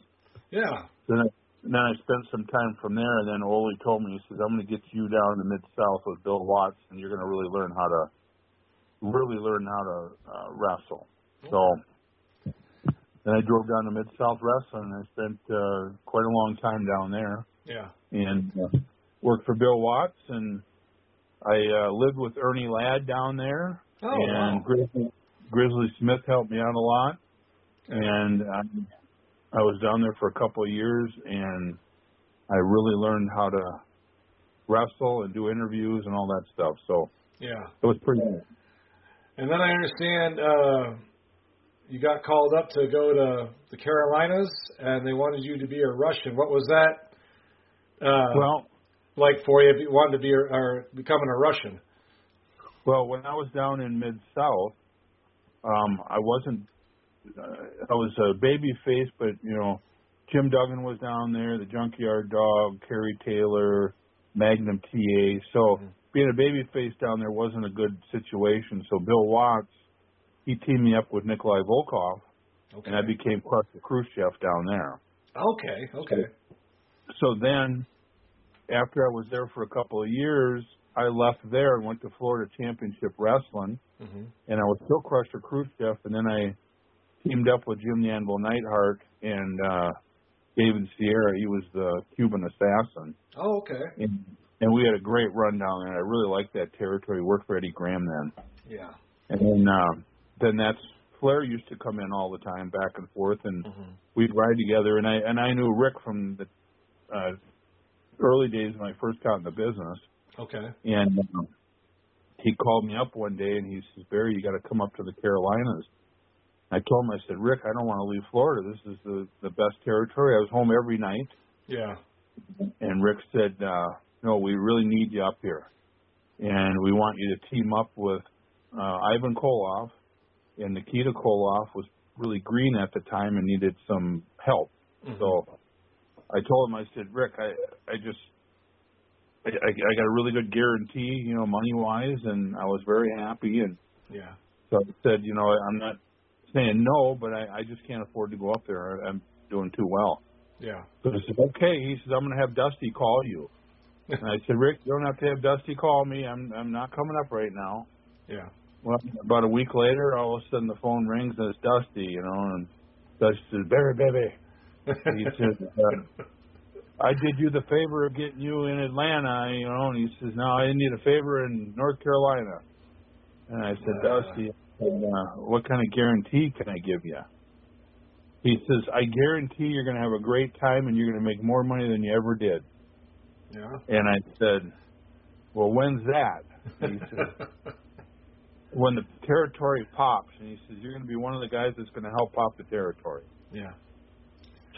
Yeah. 0.51 0.85
Then 1.07 1.19
I, 1.19 1.27
then 1.63 1.75
I 1.81 1.93
spent 1.93 2.25
some 2.29 2.45
time 2.45 2.77
from 2.81 2.93
there, 2.93 3.17
and 3.19 3.27
then 3.27 3.41
Ole 3.41 3.74
told 3.83 4.03
me, 4.03 4.13
he 4.13 4.19
says, 4.29 4.39
"I'm 4.41 4.53
going 4.55 4.65
to 4.65 4.71
get 4.71 4.81
you 4.93 5.09
down 5.09 5.33
in 5.33 5.39
the 5.39 5.45
mid 5.45 5.62
South 5.75 6.01
with 6.05 6.24
Bill 6.24 6.45
Watts, 6.45 6.77
and 6.89 7.00
you're 7.00 7.09
going 7.09 7.21
to 7.21 7.27
really 7.27 7.50
learn 7.50 7.71
how 7.71 7.88
to 7.88 8.01
really 9.01 9.38
learn 9.38 9.65
how 9.65 9.83
to 9.83 9.97
uh, 10.29 10.47
wrestle." 10.53 11.07
So 11.50 11.57
then 13.25 13.34
I 13.36 13.41
drove 13.41 13.67
down 13.67 13.86
to 13.86 13.91
Mid 13.91 14.08
South 14.17 14.39
Wrestling, 14.41 14.94
and 14.94 15.03
I 15.03 15.03
spent 15.13 15.39
uh, 15.50 15.89
quite 16.05 16.24
a 16.25 16.29
long 16.29 16.58
time 16.62 16.86
down 16.86 17.12
there. 17.12 17.46
Yeah. 17.65 17.89
And 18.12 18.51
uh, 18.63 18.77
worked 19.22 19.46
for 19.46 19.55
Bill 19.55 19.79
Watts, 19.79 20.17
and 20.29 20.62
I 21.46 21.55
uh, 21.88 21.91
lived 21.91 22.17
with 22.17 22.34
Ernie 22.41 22.67
Ladd 22.67 23.08
down 23.08 23.36
there, 23.38 23.82
Oh, 24.03 24.10
and 24.12 24.58
wow. 24.58 24.62
Grizzly, 24.63 25.12
Grizzly 25.51 25.88
Smith 26.00 26.22
helped 26.27 26.51
me 26.51 26.60
out 26.60 26.75
a 26.75 26.79
lot, 26.79 27.17
and 27.89 28.44
I, 28.44 28.62
I 29.53 29.62
was 29.62 29.79
down 29.82 30.01
there 30.01 30.15
for 30.20 30.27
a 30.29 30.34
couple 30.34 30.63
of 30.63 30.70
years, 30.70 31.10
and 31.25 31.77
I 32.51 32.55
really 32.55 32.96
learned 32.96 33.29
how 33.36 33.50
to 33.50 33.62
wrestle 34.67 35.24
and 35.24 35.34
do 35.34 35.50
interviews 35.50 36.03
and 36.05 36.13
all 36.15 36.27
that 36.27 36.44
stuff. 36.53 36.75
So 36.88 37.10
Yeah. 37.39 37.63
it 37.82 37.86
was 37.86 37.98
pretty. 38.03 38.22
neat. 38.22 38.41
And 39.38 39.50
then 39.50 39.60
I 39.62 39.72
understand 39.72 40.39
uh, 40.39 40.96
you 41.89 42.00
got 42.00 42.24
called 42.24 42.54
up 42.58 42.70
to 42.72 42.88
go 42.88 43.13
to 43.13 43.50
the 43.72 43.77
Carolinas, 43.77 44.51
and 44.80 45.06
they 45.06 45.13
wanted 45.13 45.44
you 45.44 45.58
to 45.60 45.68
be 45.68 45.82
a 45.82 45.88
Russian. 45.88 46.36
What 46.36 46.50
was 46.50 46.65
that 46.68 48.06
uh, 48.06 48.34
Well, 48.36 48.68
like 49.15 49.46
for 49.46 49.62
you? 49.62 49.70
If 49.70 49.82
you 49.82 49.92
wanted 49.92 50.18
to 50.18 50.22
be 50.22 50.32
a, 50.32 50.38
or 50.38 50.88
becoming 50.96 51.27
a 51.30 51.38
Russian? 51.38 51.80
well, 52.86 53.08
when 53.08 53.25
I 53.25 53.34
was 53.34 53.48
down 53.54 53.82
in 53.82 54.00
Mid 54.00 54.20
South, 54.36 54.74
um, 55.63 56.00
I 56.08 56.18
wasn't. 56.20 56.62
Uh, 57.38 57.88
I 57.89 57.94
was 57.94 58.12
a 58.30 58.34
baby 58.39 58.72
face, 58.86 59.08
but 59.18 59.30
you 59.42 59.58
know, 59.58 59.82
Jim 60.32 60.50
Duggan 60.50 60.84
was 60.84 61.00
down 61.00 61.34
there, 61.34 61.58
the 61.58 61.65
Junkyard 61.65 62.30
Dog, 62.30 62.82
Terry 62.88 63.18
Taylor, 63.25 63.96
Magnum 64.36 64.80
TA. 64.80 65.39
So 65.54 65.80
being 66.13 66.30
a 66.32 66.36
baby 66.36 66.63
face 66.74 66.94
down 67.01 67.20
there 67.20 67.32
wasn't 67.32 67.65
a 67.65 67.70
good 67.70 67.98
situation. 68.12 68.84
So 68.89 69.00
Bill 69.00 69.25
Watts, 69.25 69.68
he 70.46 70.56
teamed 70.56 70.84
me 70.84 70.96
up 70.96 71.12
with 71.12 71.25
Nikolai 71.25 71.62
Volkov, 71.62 72.22
Okay. 72.74 72.88
and 72.88 72.96
I 72.96 73.02
became 73.02 73.42
Crusher 73.42 73.80
Khrushchev 73.84 74.40
down 74.42 74.66
there. 74.68 75.00
Okay. 75.36 75.80
Okay. 75.98 76.24
So 77.22 77.36
then, 77.42 77.86
after 78.72 79.06
I 79.06 79.12
was 79.12 79.25
there 79.32 79.48
for 79.54 79.64
a 79.64 79.70
couple 79.70 80.02
of 80.04 80.10
years, 80.10 80.64
I 80.96 81.04
left 81.08 81.40
there 81.52 81.75
and 81.75 81.86
went 81.86 82.02
to 82.02 82.10
Florida 82.18 82.50
Championship 82.60 83.12
Wrestling, 83.18 83.80
hmm 84.00 84.25
and 84.48 84.60
I 84.60 84.64
was 84.64 84.78
still 84.86 85.02
Crusher 85.02 85.40
Khrushchev, 85.42 85.98
and 86.06 86.14
then 86.14 86.28
I 86.28 86.56
teamed 87.24 87.50
up 87.50 87.62
with 87.68 87.80
Jim 87.80 88.02
the 88.02 88.10
Anvil 88.12 88.38
Neidhart 88.40 89.02
and 89.24 89.60
uh, 89.66 89.92
David 90.58 90.88
Sierra. 90.98 91.36
He 91.38 91.48
was 91.48 91.64
the 91.74 92.02
Cuban 92.16 92.44
assassin, 92.44 93.16
Oh, 93.38 93.58
okay. 93.58 93.82
and, 93.98 94.24
and 94.62 94.74
we 94.74 94.84
had 94.86 94.94
a 94.96 95.02
great 95.02 95.34
run 95.34 95.58
down 95.58 95.84
there. 95.86 95.96
I 95.96 96.00
really 96.08 96.28
liked 96.30 96.54
that 96.54 96.74
territory. 96.78 97.22
Worked 97.24 97.48
for 97.48 97.58
Eddie 97.58 97.72
Graham 97.74 98.06
then, 98.06 98.44
Yeah. 98.68 98.92
and 99.30 99.40
then 99.40 99.68
uh, 99.68 100.02
then 100.39 100.58
that's 100.58 100.77
Flair 101.20 101.44
used 101.44 101.68
to 101.70 101.75
come 101.77 102.00
in 102.00 102.12
all 102.12 102.30
the 102.30 102.44
time, 102.44 102.70
back 102.70 102.92
and 102.98 103.08
forth, 103.12 103.39
and 103.44 103.65
hmm 103.65 103.92
we'd 104.15 104.32
ride 104.34 104.58
together. 104.58 104.98
And 104.98 105.08
I 105.08 105.15
and 105.15 105.39
I 105.39 105.54
knew 105.54 105.74
Rick 105.74 105.96
from 106.04 106.38
the 106.38 106.46
uh, 107.15 107.32
early 108.20 108.48
days 108.48 108.74
when 108.77 108.89
I 108.89 108.94
first 109.00 109.22
got 109.24 109.36
in 109.36 109.44
the 109.44 109.51
business. 109.51 110.00
Okay. 110.39 110.68
And 110.86 111.20
um, 111.20 111.48
he 112.39 112.56
called 112.56 112.86
me 112.86 112.96
up 112.96 113.15
one 113.15 113.36
day 113.36 113.58
and 113.58 113.68
he 113.68 113.82
says, 113.96 114.06
Barry, 114.10 114.36
you 114.36 114.42
got 114.42 114.51
to 114.51 114.70
come 114.70 114.82
up 114.82 114.96
to 114.96 115.04
the 115.04 115.13
Carolinas. 115.22 115.86
I 116.72 116.77
told 116.88 117.06
him, 117.06 117.12
I 117.12 117.18
said, 117.27 117.38
Rick, 117.39 117.62
I 117.63 117.74
don't 117.74 117.88
want 117.88 118.00
to 118.00 118.04
leave 118.04 118.24
Florida. 118.32 118.70
This 118.70 118.94
is 118.94 119.00
the 119.04 119.27
the 119.42 119.50
best 119.50 119.75
territory. 119.84 120.36
I 120.36 120.39
was 120.39 120.50
home 120.51 120.72
every 120.72 120.98
night. 120.98 121.27
Yeah. 121.68 121.96
And 122.82 123.04
Rick 123.04 123.18
said, 123.32 123.56
uh, 123.63 123.88
No, 124.24 124.38
we 124.38 124.54
really 124.54 124.86
need 124.86 125.12
you 125.12 125.24
up 125.24 125.38
here, 125.42 125.72
and 126.39 126.82
we 126.82 126.92
want 126.92 127.18
you 127.18 127.36
to 127.36 127.56
team 127.56 127.74
up 127.74 127.92
with 127.96 128.22
uh, 128.77 128.98
Ivan 129.13 129.36
Koloff. 129.36 129.89
And 130.57 130.74
Nikita 130.74 131.12
Koloff 131.12 131.67
was 131.75 131.85
really 132.17 132.39
green 132.39 132.75
at 132.77 132.89
the 132.93 133.01
time 133.09 133.35
and 133.35 133.45
needed 133.45 133.75
some 133.88 134.24
help. 134.39 134.71
Mhm. 135.05 135.19
So 135.19 135.59
I 136.33 136.39
told 136.47 136.69
him, 136.69 136.75
I 136.75 136.85
said, 136.95 137.07
Rick, 137.13 137.33
I 137.38 137.53
I 137.91 137.97
just 137.97 138.19
I, 139.45 139.50
I 139.50 139.69
I 139.69 139.95
got 139.95 140.05
a 140.05 140.12
really 140.12 140.31
good 140.31 140.51
guarantee, 140.51 141.24
you 141.25 141.35
know, 141.35 141.45
money 141.45 141.74
wise, 141.74 142.19
and 142.24 142.55
I 142.55 142.65
was 142.65 142.81
very 142.85 143.09
happy. 143.17 143.59
And 143.59 143.77
Yeah. 144.09 144.35
so 144.69 144.77
I 144.77 144.93
said, 145.03 145.24
you 145.24 145.33
know, 145.35 145.47
I'm 145.47 145.77
not 145.77 145.95
saying 146.53 146.83
no, 146.83 147.15
but 147.15 147.33
I, 147.33 147.57
I 147.59 147.63
just 147.63 147.85
can't 147.85 148.01
afford 148.01 148.31
to 148.31 148.38
go 148.38 148.51
up 148.51 148.63
there. 148.65 149.01
I'm 149.03 149.21
doing 149.50 149.71
too 149.71 149.88
well. 149.88 150.24
Yeah. 150.59 150.83
So 151.03 151.09
I 151.12 151.17
said, 151.27 151.35
okay. 151.38 151.79
He 151.79 151.95
says, 152.03 152.13
I'm 152.15 152.24
going 152.25 152.35
to 152.35 152.41
have 152.41 152.55
Dusty 152.55 152.91
call 152.91 153.21
you. 153.25 153.50
And 154.07 154.19
I 154.29 154.38
said, 154.47 154.55
Rick, 154.57 154.79
you 154.85 154.93
don't 154.93 155.05
have 155.05 155.17
to 155.19 155.25
have 155.25 155.41
Dusty 155.41 155.75
call 155.75 156.05
me. 156.05 156.25
I'm 156.25 156.51
I'm 156.53 156.71
not 156.71 156.91
coming 156.95 157.17
up 157.24 157.31
right 157.31 157.51
now. 157.51 157.88
Yeah. 158.27 158.50
Well, 158.86 159.01
about 159.20 159.44
a 159.44 159.48
week 159.48 159.74
later, 159.74 160.15
all 160.15 160.38
of 160.38 160.44
a 160.44 160.46
sudden 160.51 160.68
the 160.68 160.75
phone 160.80 161.08
rings 161.08 161.34
and 161.39 161.50
it's 161.50 161.60
Dusty, 161.63 162.06
you 162.06 162.22
know, 162.22 162.39
and 162.54 162.68
Dusty 163.20 163.42
says, 163.50 163.62
Barry, 163.68 163.96
baby. 163.96 164.36
He 165.18 165.25
says, 165.39 165.58
uh, 165.60 166.24
I 167.01 167.13
did 167.13 167.39
you 167.39 167.50
the 167.50 167.63
favor 167.63 168.06
of 168.06 168.15
getting 168.15 168.39
you 168.39 168.65
in 168.65 168.77
Atlanta, 168.77 169.51
you 169.58 169.68
know, 169.68 169.89
and 169.89 169.98
he 169.98 170.15
says, 170.20 170.34
no, 170.36 170.46
I 170.46 170.72
need 170.72 170.94
a 170.94 171.00
favor 171.00 171.46
in 171.46 171.74
North 171.75 172.00
Carolina. 172.00 172.60
And 173.50 173.65
I 173.65 173.74
said, 173.74 174.06
Uh. 174.06 174.22
Dusty, 174.22 174.50
uh, 174.50 175.42
what 175.42 175.68
kind 175.68 175.82
of 175.82 175.92
guarantee 175.92 176.54
can 176.56 176.70
I 176.70 176.77
give 176.77 177.04
you? 177.04 177.18
He 178.44 178.56
says, 178.68 178.88
I 178.94 179.06
guarantee 179.06 179.65
you're 179.65 179.84
going 179.84 179.96
to 179.96 180.04
have 180.04 180.13
a 180.13 180.22
great 180.22 180.54
time 180.60 180.86
and 180.86 180.96
you're 180.96 181.12
going 181.12 181.24
to 181.24 181.27
make 181.27 181.44
more 181.44 181.63
money 181.63 181.89
than 181.89 182.04
you 182.04 182.13
ever 182.15 182.36
did. 182.36 182.62
Yeah. 183.50 183.77
And 183.88 184.08
I 184.08 184.18
said, 184.38 184.72
well, 185.56 185.72
when's 185.72 186.06
that? 186.06 186.44
He 186.82 187.00
said, 187.10 187.48
when 188.75 188.96
the 188.96 189.03
territory 189.25 189.88
pops. 189.96 190.34
And 190.39 190.50
he 190.50 190.58
says, 190.67 190.77
you're 190.82 190.91
going 190.91 191.01
to 191.01 191.08
be 191.08 191.15
one 191.15 191.34
of 191.34 191.41
the 191.41 191.48
guys 191.48 191.72
that's 191.77 191.89
going 191.91 192.03
to 192.03 192.12
help 192.12 192.34
pop 192.34 192.58
the 192.58 192.63
territory. 192.65 193.24
Yeah. 193.51 193.72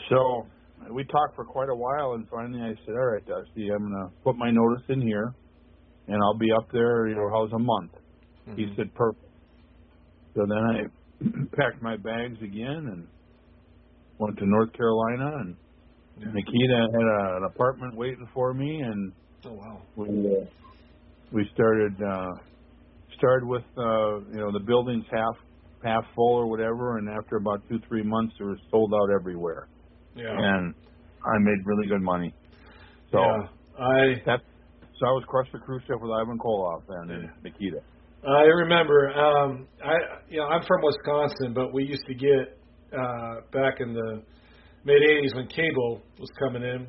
So 0.09 0.45
we 0.91 1.03
talked 1.05 1.35
for 1.35 1.43
quite 1.45 1.69
a 1.69 1.75
while, 1.75 2.13
and 2.13 2.27
finally 2.29 2.61
I 2.61 2.75
said, 2.85 2.93
"All 2.93 3.07
right, 3.11 3.25
Dusty, 3.25 3.69
I'm 3.73 3.79
going 3.79 3.91
to 3.93 4.13
put 4.23 4.37
my 4.37 4.51
notice 4.51 4.83
in 4.89 5.01
here, 5.01 5.33
and 6.07 6.17
I'll 6.21 6.37
be 6.37 6.51
up 6.51 6.69
there. 6.71 7.07
You 7.07 7.15
know, 7.15 7.29
how's 7.33 7.51
a 7.51 7.59
month?" 7.59 7.91
He 8.55 8.65
Mhm. 8.65 8.75
said, 8.75 8.93
"Perfect." 8.93 9.25
So 10.35 10.45
then 10.45 10.57
I 10.57 10.85
packed 11.57 11.81
my 11.81 11.97
bags 11.97 12.37
again 12.43 12.87
and 12.93 13.07
went 14.19 14.37
to 14.37 14.45
North 14.45 14.71
Carolina, 14.73 15.37
and 15.39 15.57
Yeah. 16.19 16.31
Nikita 16.31 16.77
had 16.93 17.01
a, 17.01 17.37
an 17.37 17.43
apartment 17.45 17.95
waiting 17.97 18.27
for 18.33 18.53
me, 18.53 18.79
and 18.81 19.11
Oh 19.45 19.53
wow. 19.53 19.81
we 19.95 20.07
uh, 20.07 20.45
we 21.31 21.49
started 21.53 22.01
uh, 22.03 22.29
started 23.17 23.45
with 23.47 23.63
uh, 23.77 24.19
you 24.31 24.39
know 24.39 24.51
the 24.51 24.63
building's 24.65 25.05
half 25.11 25.35
half 25.83 26.03
full 26.15 26.35
or 26.35 26.47
whatever, 26.47 26.97
and 26.97 27.07
after 27.09 27.37
about 27.37 27.61
two 27.69 27.79
three 27.87 28.03
months, 28.03 28.35
it 28.39 28.43
was 28.43 28.57
sold 28.71 28.93
out 28.93 29.09
everywhere 29.13 29.67
Yeah. 30.15 30.33
and 30.37 30.73
I 31.23 31.37
made 31.39 31.59
really 31.65 31.87
good 31.87 32.01
money. 32.01 32.33
So 33.11 33.19
yeah. 33.19 33.47
I 33.79 34.21
that 34.25 34.41
so 34.99 35.05
I 35.07 35.11
was 35.11 35.23
crushed 35.27 35.51
the 35.51 35.59
Crusher 35.59 35.85
Khrushchev 35.85 36.01
with 36.01 36.11
Ivan 36.11 36.37
Koloff 36.39 36.83
and 36.89 37.09
Yeah. 37.09 37.29
Nikita. 37.43 37.81
I 38.27 38.41
remember. 38.43 39.09
Um, 39.11 39.67
I 39.83 39.93
you 40.27 40.39
know 40.39 40.47
I'm 40.47 40.65
from 40.65 40.81
Wisconsin, 40.81 41.53
but 41.53 41.73
we 41.73 41.83
used 41.83 42.05
to 42.07 42.15
get 42.15 42.57
uh, 42.97 43.35
back 43.53 43.75
in 43.79 43.93
the 43.93 44.23
mid 44.83 45.01
'80s 45.03 45.35
when 45.35 45.47
cable 45.47 46.01
was 46.19 46.29
coming 46.39 46.63
in. 46.63 46.87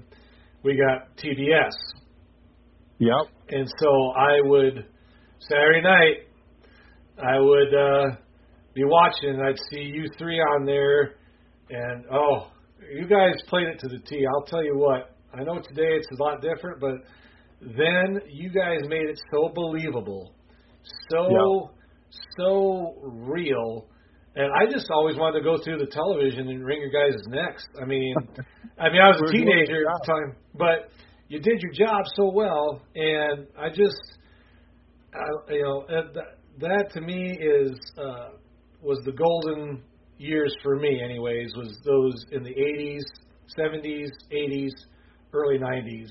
We 0.64 0.76
got 0.76 1.16
TBS, 1.18 1.76
Yep. 2.98 3.26
and 3.50 3.68
so 3.78 4.10
I 4.16 4.40
would 4.42 4.86
Saturday 5.40 5.82
night 5.82 6.28
I 7.22 7.38
would 7.38 7.74
uh, 7.74 8.16
be 8.74 8.84
watching. 8.84 9.30
and 9.30 9.42
I'd 9.42 9.58
see 9.70 9.80
you 9.80 10.06
three 10.18 10.38
on 10.38 10.64
there, 10.64 11.16
and 11.70 12.04
oh, 12.12 12.50
you 12.94 13.06
guys 13.06 13.34
played 13.48 13.68
it 13.68 13.78
to 13.80 13.88
the 13.88 13.98
T. 13.98 14.24
I'll 14.26 14.46
tell 14.46 14.64
you 14.64 14.76
what. 14.76 15.14
I 15.34 15.42
know 15.42 15.56
today 15.56 15.96
it's 15.96 16.08
a 16.18 16.22
lot 16.22 16.40
different, 16.40 16.80
but 16.80 16.94
then 17.60 18.20
you 18.30 18.50
guys 18.50 18.80
made 18.88 19.08
it 19.08 19.20
so 19.32 19.50
believable, 19.54 20.32
so 21.10 21.70
so 22.38 22.94
real. 23.02 23.86
And 24.36 24.46
I 24.52 24.70
just 24.70 24.86
always 24.92 25.16
wanted 25.16 25.40
to 25.40 25.44
go 25.44 25.62
through 25.62 25.78
the 25.78 25.90
television 25.90 26.48
and 26.48 26.64
wring 26.64 26.80
your 26.80 26.90
guys' 26.90 27.20
necks. 27.26 27.64
I 27.82 27.84
mean, 27.84 28.14
I 28.78 28.88
mean, 28.90 29.02
I 29.02 29.08
was 29.08 29.20
a 29.28 29.32
teenager 29.32 29.88
at 29.90 30.00
the 30.00 30.06
time, 30.06 30.36
but 30.54 30.90
you 31.28 31.40
did 31.40 31.60
your 31.60 31.72
job 31.72 32.04
so 32.14 32.30
well, 32.32 32.80
and 32.94 33.46
I 33.58 33.68
just, 33.68 34.17
I, 35.14 35.52
you 35.52 35.62
know, 35.62 35.80
uh, 35.82 36.12
that, 36.14 36.38
that 36.60 36.92
to 36.94 37.00
me 37.00 37.38
is 37.40 37.78
uh, 37.98 38.30
was 38.82 38.98
the 39.04 39.12
golden 39.12 39.82
years 40.18 40.54
for 40.62 40.76
me, 40.76 41.00
anyways. 41.02 41.50
Was 41.56 41.76
those 41.84 42.14
in 42.32 42.42
the 42.42 42.50
'80s, 42.50 43.02
'70s, 43.58 44.08
'80s, 44.32 44.70
early 45.32 45.58
'90s, 45.58 46.08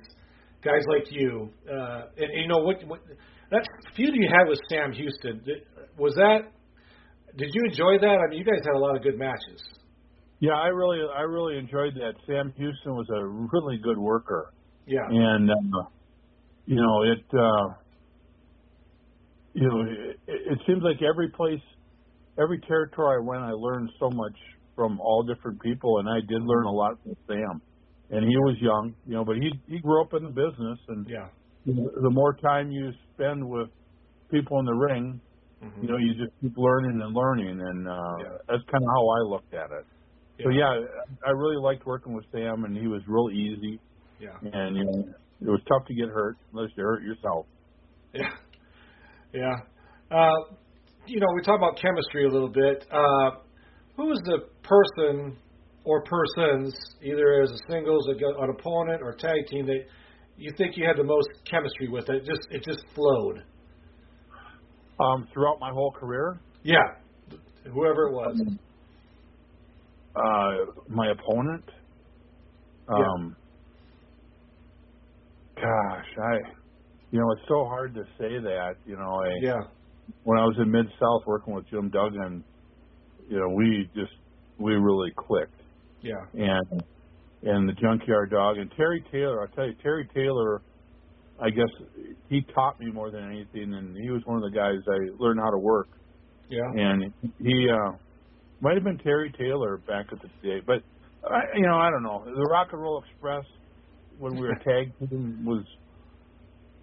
guys 0.63 0.83
like 0.87 1.11
you, 1.11 1.49
uh, 1.69 2.01
and, 2.17 2.29
and 2.31 2.41
you 2.41 2.47
know 2.47 2.59
what, 2.59 2.83
what 2.87 2.99
that 3.51 3.65
feud 3.95 4.13
you 4.13 4.27
had 4.29 4.47
with 4.47 4.59
Sam 4.69 4.91
Houston 4.91 5.41
was 5.97 6.13
that. 6.15 6.51
Did 7.37 7.49
you 7.53 7.63
enjoy 7.65 7.99
that? 8.01 8.17
I 8.17 8.29
mean, 8.29 8.39
you 8.39 8.45
guys 8.45 8.61
had 8.65 8.75
a 8.75 8.79
lot 8.79 8.95
of 8.95 9.03
good 9.03 9.17
matches. 9.19 9.61
Yeah, 10.39 10.53
I 10.53 10.67
really, 10.67 10.99
I 11.15 11.21
really 11.21 11.57
enjoyed 11.57 11.95
that. 11.95 12.13
Sam 12.27 12.53
Houston 12.57 12.93
was 12.93 13.07
a 13.09 13.25
really 13.25 13.77
good 13.77 13.97
worker. 13.97 14.53
Yeah. 14.85 15.07
And 15.09 15.49
uh, 15.49 15.83
you 16.65 16.75
know, 16.75 17.03
it, 17.03 17.23
uh, 17.33 17.73
you 19.57 19.67
know, 19.67 19.81
it, 19.81 20.19
it 20.27 20.59
seems 20.67 20.83
like 20.83 20.97
every 21.01 21.29
place, 21.29 21.61
every 22.39 22.59
territory 22.59 23.17
I 23.17 23.25
went, 23.25 23.41
I 23.41 23.51
learned 23.51 23.89
so 23.99 24.11
much 24.11 24.35
from 24.75 24.99
all 25.01 25.23
different 25.23 25.59
people, 25.61 25.97
and 25.97 26.07
I 26.07 26.19
did 26.19 26.43
learn 26.43 26.65
a 26.65 26.71
lot 26.71 26.99
from 27.01 27.15
Sam. 27.27 27.61
And 28.11 28.23
he 28.23 28.37
was 28.37 28.55
young, 28.61 28.93
you 29.07 29.15
know, 29.15 29.25
but 29.25 29.35
he 29.37 29.51
he 29.67 29.79
grew 29.79 30.01
up 30.01 30.13
in 30.13 30.23
the 30.23 30.29
business, 30.29 30.79
and 30.87 31.09
yeah, 31.09 31.27
the 31.65 32.09
more 32.09 32.35
time 32.35 32.71
you 32.71 32.91
spend 33.15 33.43
with 33.43 33.69
people 34.31 34.59
in 34.59 34.65
the 34.65 34.73
ring, 34.73 35.19
mm-hmm. 35.61 35.81
you 35.81 35.89
know, 35.89 35.97
you 35.97 36.13
just 36.13 36.31
keep 36.39 36.53
learning 36.55 37.01
and 37.01 37.13
learning, 37.13 37.59
and 37.59 37.87
uh, 37.87 37.91
yeah. 38.19 38.37
that's 38.47 38.63
kind 38.71 38.83
of 38.83 38.89
how 38.95 39.07
I 39.09 39.19
looked 39.27 39.53
at 39.53 39.71
it. 39.71 39.85
Yeah. 40.37 40.45
So 40.45 40.49
yeah, 40.51 40.85
I 41.25 41.31
really 41.31 41.57
liked 41.57 41.85
working 41.85 42.13
with 42.13 42.25
Sam, 42.31 42.63
and 42.63 42.77
he 42.77 42.87
was 42.87 43.01
real 43.07 43.29
easy. 43.29 43.81
Yeah. 44.21 44.37
And 44.53 44.77
you 44.77 44.85
know, 44.85 45.03
it 45.41 45.49
was 45.49 45.61
tough 45.67 45.85
to 45.87 45.93
get 45.93 46.07
hurt 46.07 46.37
unless 46.53 46.69
you 46.77 46.83
hurt 46.83 47.03
yourself. 47.03 47.45
Yeah. 48.13 48.29
Yeah. 49.37 49.55
Uh, 50.09 50.55
you 51.05 51.19
know, 51.19 51.27
we 51.35 51.41
talk 51.43 51.57
about 51.57 51.77
chemistry 51.79 52.25
a 52.25 52.29
little 52.29 52.49
bit. 52.49 52.85
Uh, 52.91 53.31
who 53.95 54.11
is 54.11 54.19
the 54.25 54.39
person 54.63 55.37
or 55.83 56.03
persons, 56.03 56.75
either 57.03 57.41
as 57.41 57.51
a 57.51 57.57
singles, 57.71 58.07
an 58.07 58.49
opponent, 58.49 59.01
or 59.01 59.13
tag 59.13 59.47
team 59.49 59.65
that 59.67 59.85
you 60.37 60.51
think 60.57 60.75
you 60.75 60.85
had 60.85 60.97
the 60.97 61.03
most 61.03 61.27
chemistry 61.49 61.87
with? 61.89 62.09
It 62.09 62.25
just 62.25 62.47
it 62.51 62.63
just 62.63 62.83
flowed. 62.95 63.43
Um, 64.99 65.27
throughout 65.31 65.59
my 65.59 65.69
whole 65.69 65.91
career. 65.91 66.39
Yeah, 66.63 66.95
whoever 67.71 68.07
it 68.07 68.13
was. 68.13 68.41
Uh, 70.15 70.71
my 70.89 71.11
opponent. 71.11 71.63
Um, 72.89 73.35
yeah. 75.55 75.63
Gosh, 75.63 76.05
I, 76.23 76.56
you 77.11 77.19
know, 77.19 77.31
it's 77.31 77.47
so 77.47 77.65
hard 77.65 77.93
to 77.95 78.03
say 78.17 78.39
that. 78.39 78.75
You 78.85 78.97
know, 78.97 79.21
I, 79.23 79.29
yeah. 79.41 79.61
When 80.23 80.37
I 80.37 80.43
was 80.43 80.55
in 80.61 80.71
Mid 80.71 80.87
South 80.99 81.23
working 81.25 81.53
with 81.53 81.67
Jim 81.69 81.89
Duggan, 81.89 82.43
you 83.29 83.39
know, 83.39 83.49
we 83.49 83.89
just 83.93 84.13
we 84.57 84.73
really 84.73 85.11
clicked. 85.15 85.61
Yeah. 86.01 86.23
And 86.33 86.83
and 87.43 87.69
the 87.69 87.73
Junkyard 87.73 88.31
Dog 88.31 88.57
and 88.57 88.71
Terry 88.75 89.03
Taylor. 89.11 89.41
I'll 89.41 89.47
tell 89.49 89.67
you, 89.67 89.75
Terry 89.83 90.07
Taylor. 90.13 90.61
I 91.39 91.51
guess 91.51 91.69
he 92.29 92.41
taught 92.55 92.79
me 92.79 92.91
more 92.91 93.11
than 93.11 93.23
anything, 93.23 93.73
and 93.73 93.95
he 93.95 94.09
was 94.09 94.23
one 94.25 94.37
of 94.37 94.43
the 94.43 94.57
guys 94.57 94.77
I 94.87 95.23
learned 95.23 95.39
how 95.39 95.51
to 95.51 95.57
work. 95.59 95.87
Yeah. 96.49 96.61
And 96.75 97.13
he 97.39 97.67
uh, 97.69 97.91
might 98.59 98.73
have 98.73 98.83
been 98.83 98.97
Terry 98.97 99.31
Taylor 99.37 99.77
back 99.77 100.07
at 100.11 100.19
the 100.21 100.29
day, 100.41 100.61
but 100.65 100.81
I, 101.23 101.41
you 101.55 101.67
know, 101.67 101.77
I 101.77 101.91
don't 101.91 102.01
know. 102.01 102.23
The 102.25 102.47
Rock 102.49 102.69
and 102.71 102.81
Roll 102.81 103.03
Express 103.03 103.45
when 104.17 104.33
we 104.33 104.47
were 104.47 104.55
tag 104.65 104.91
team 104.99 105.45
was 105.45 105.63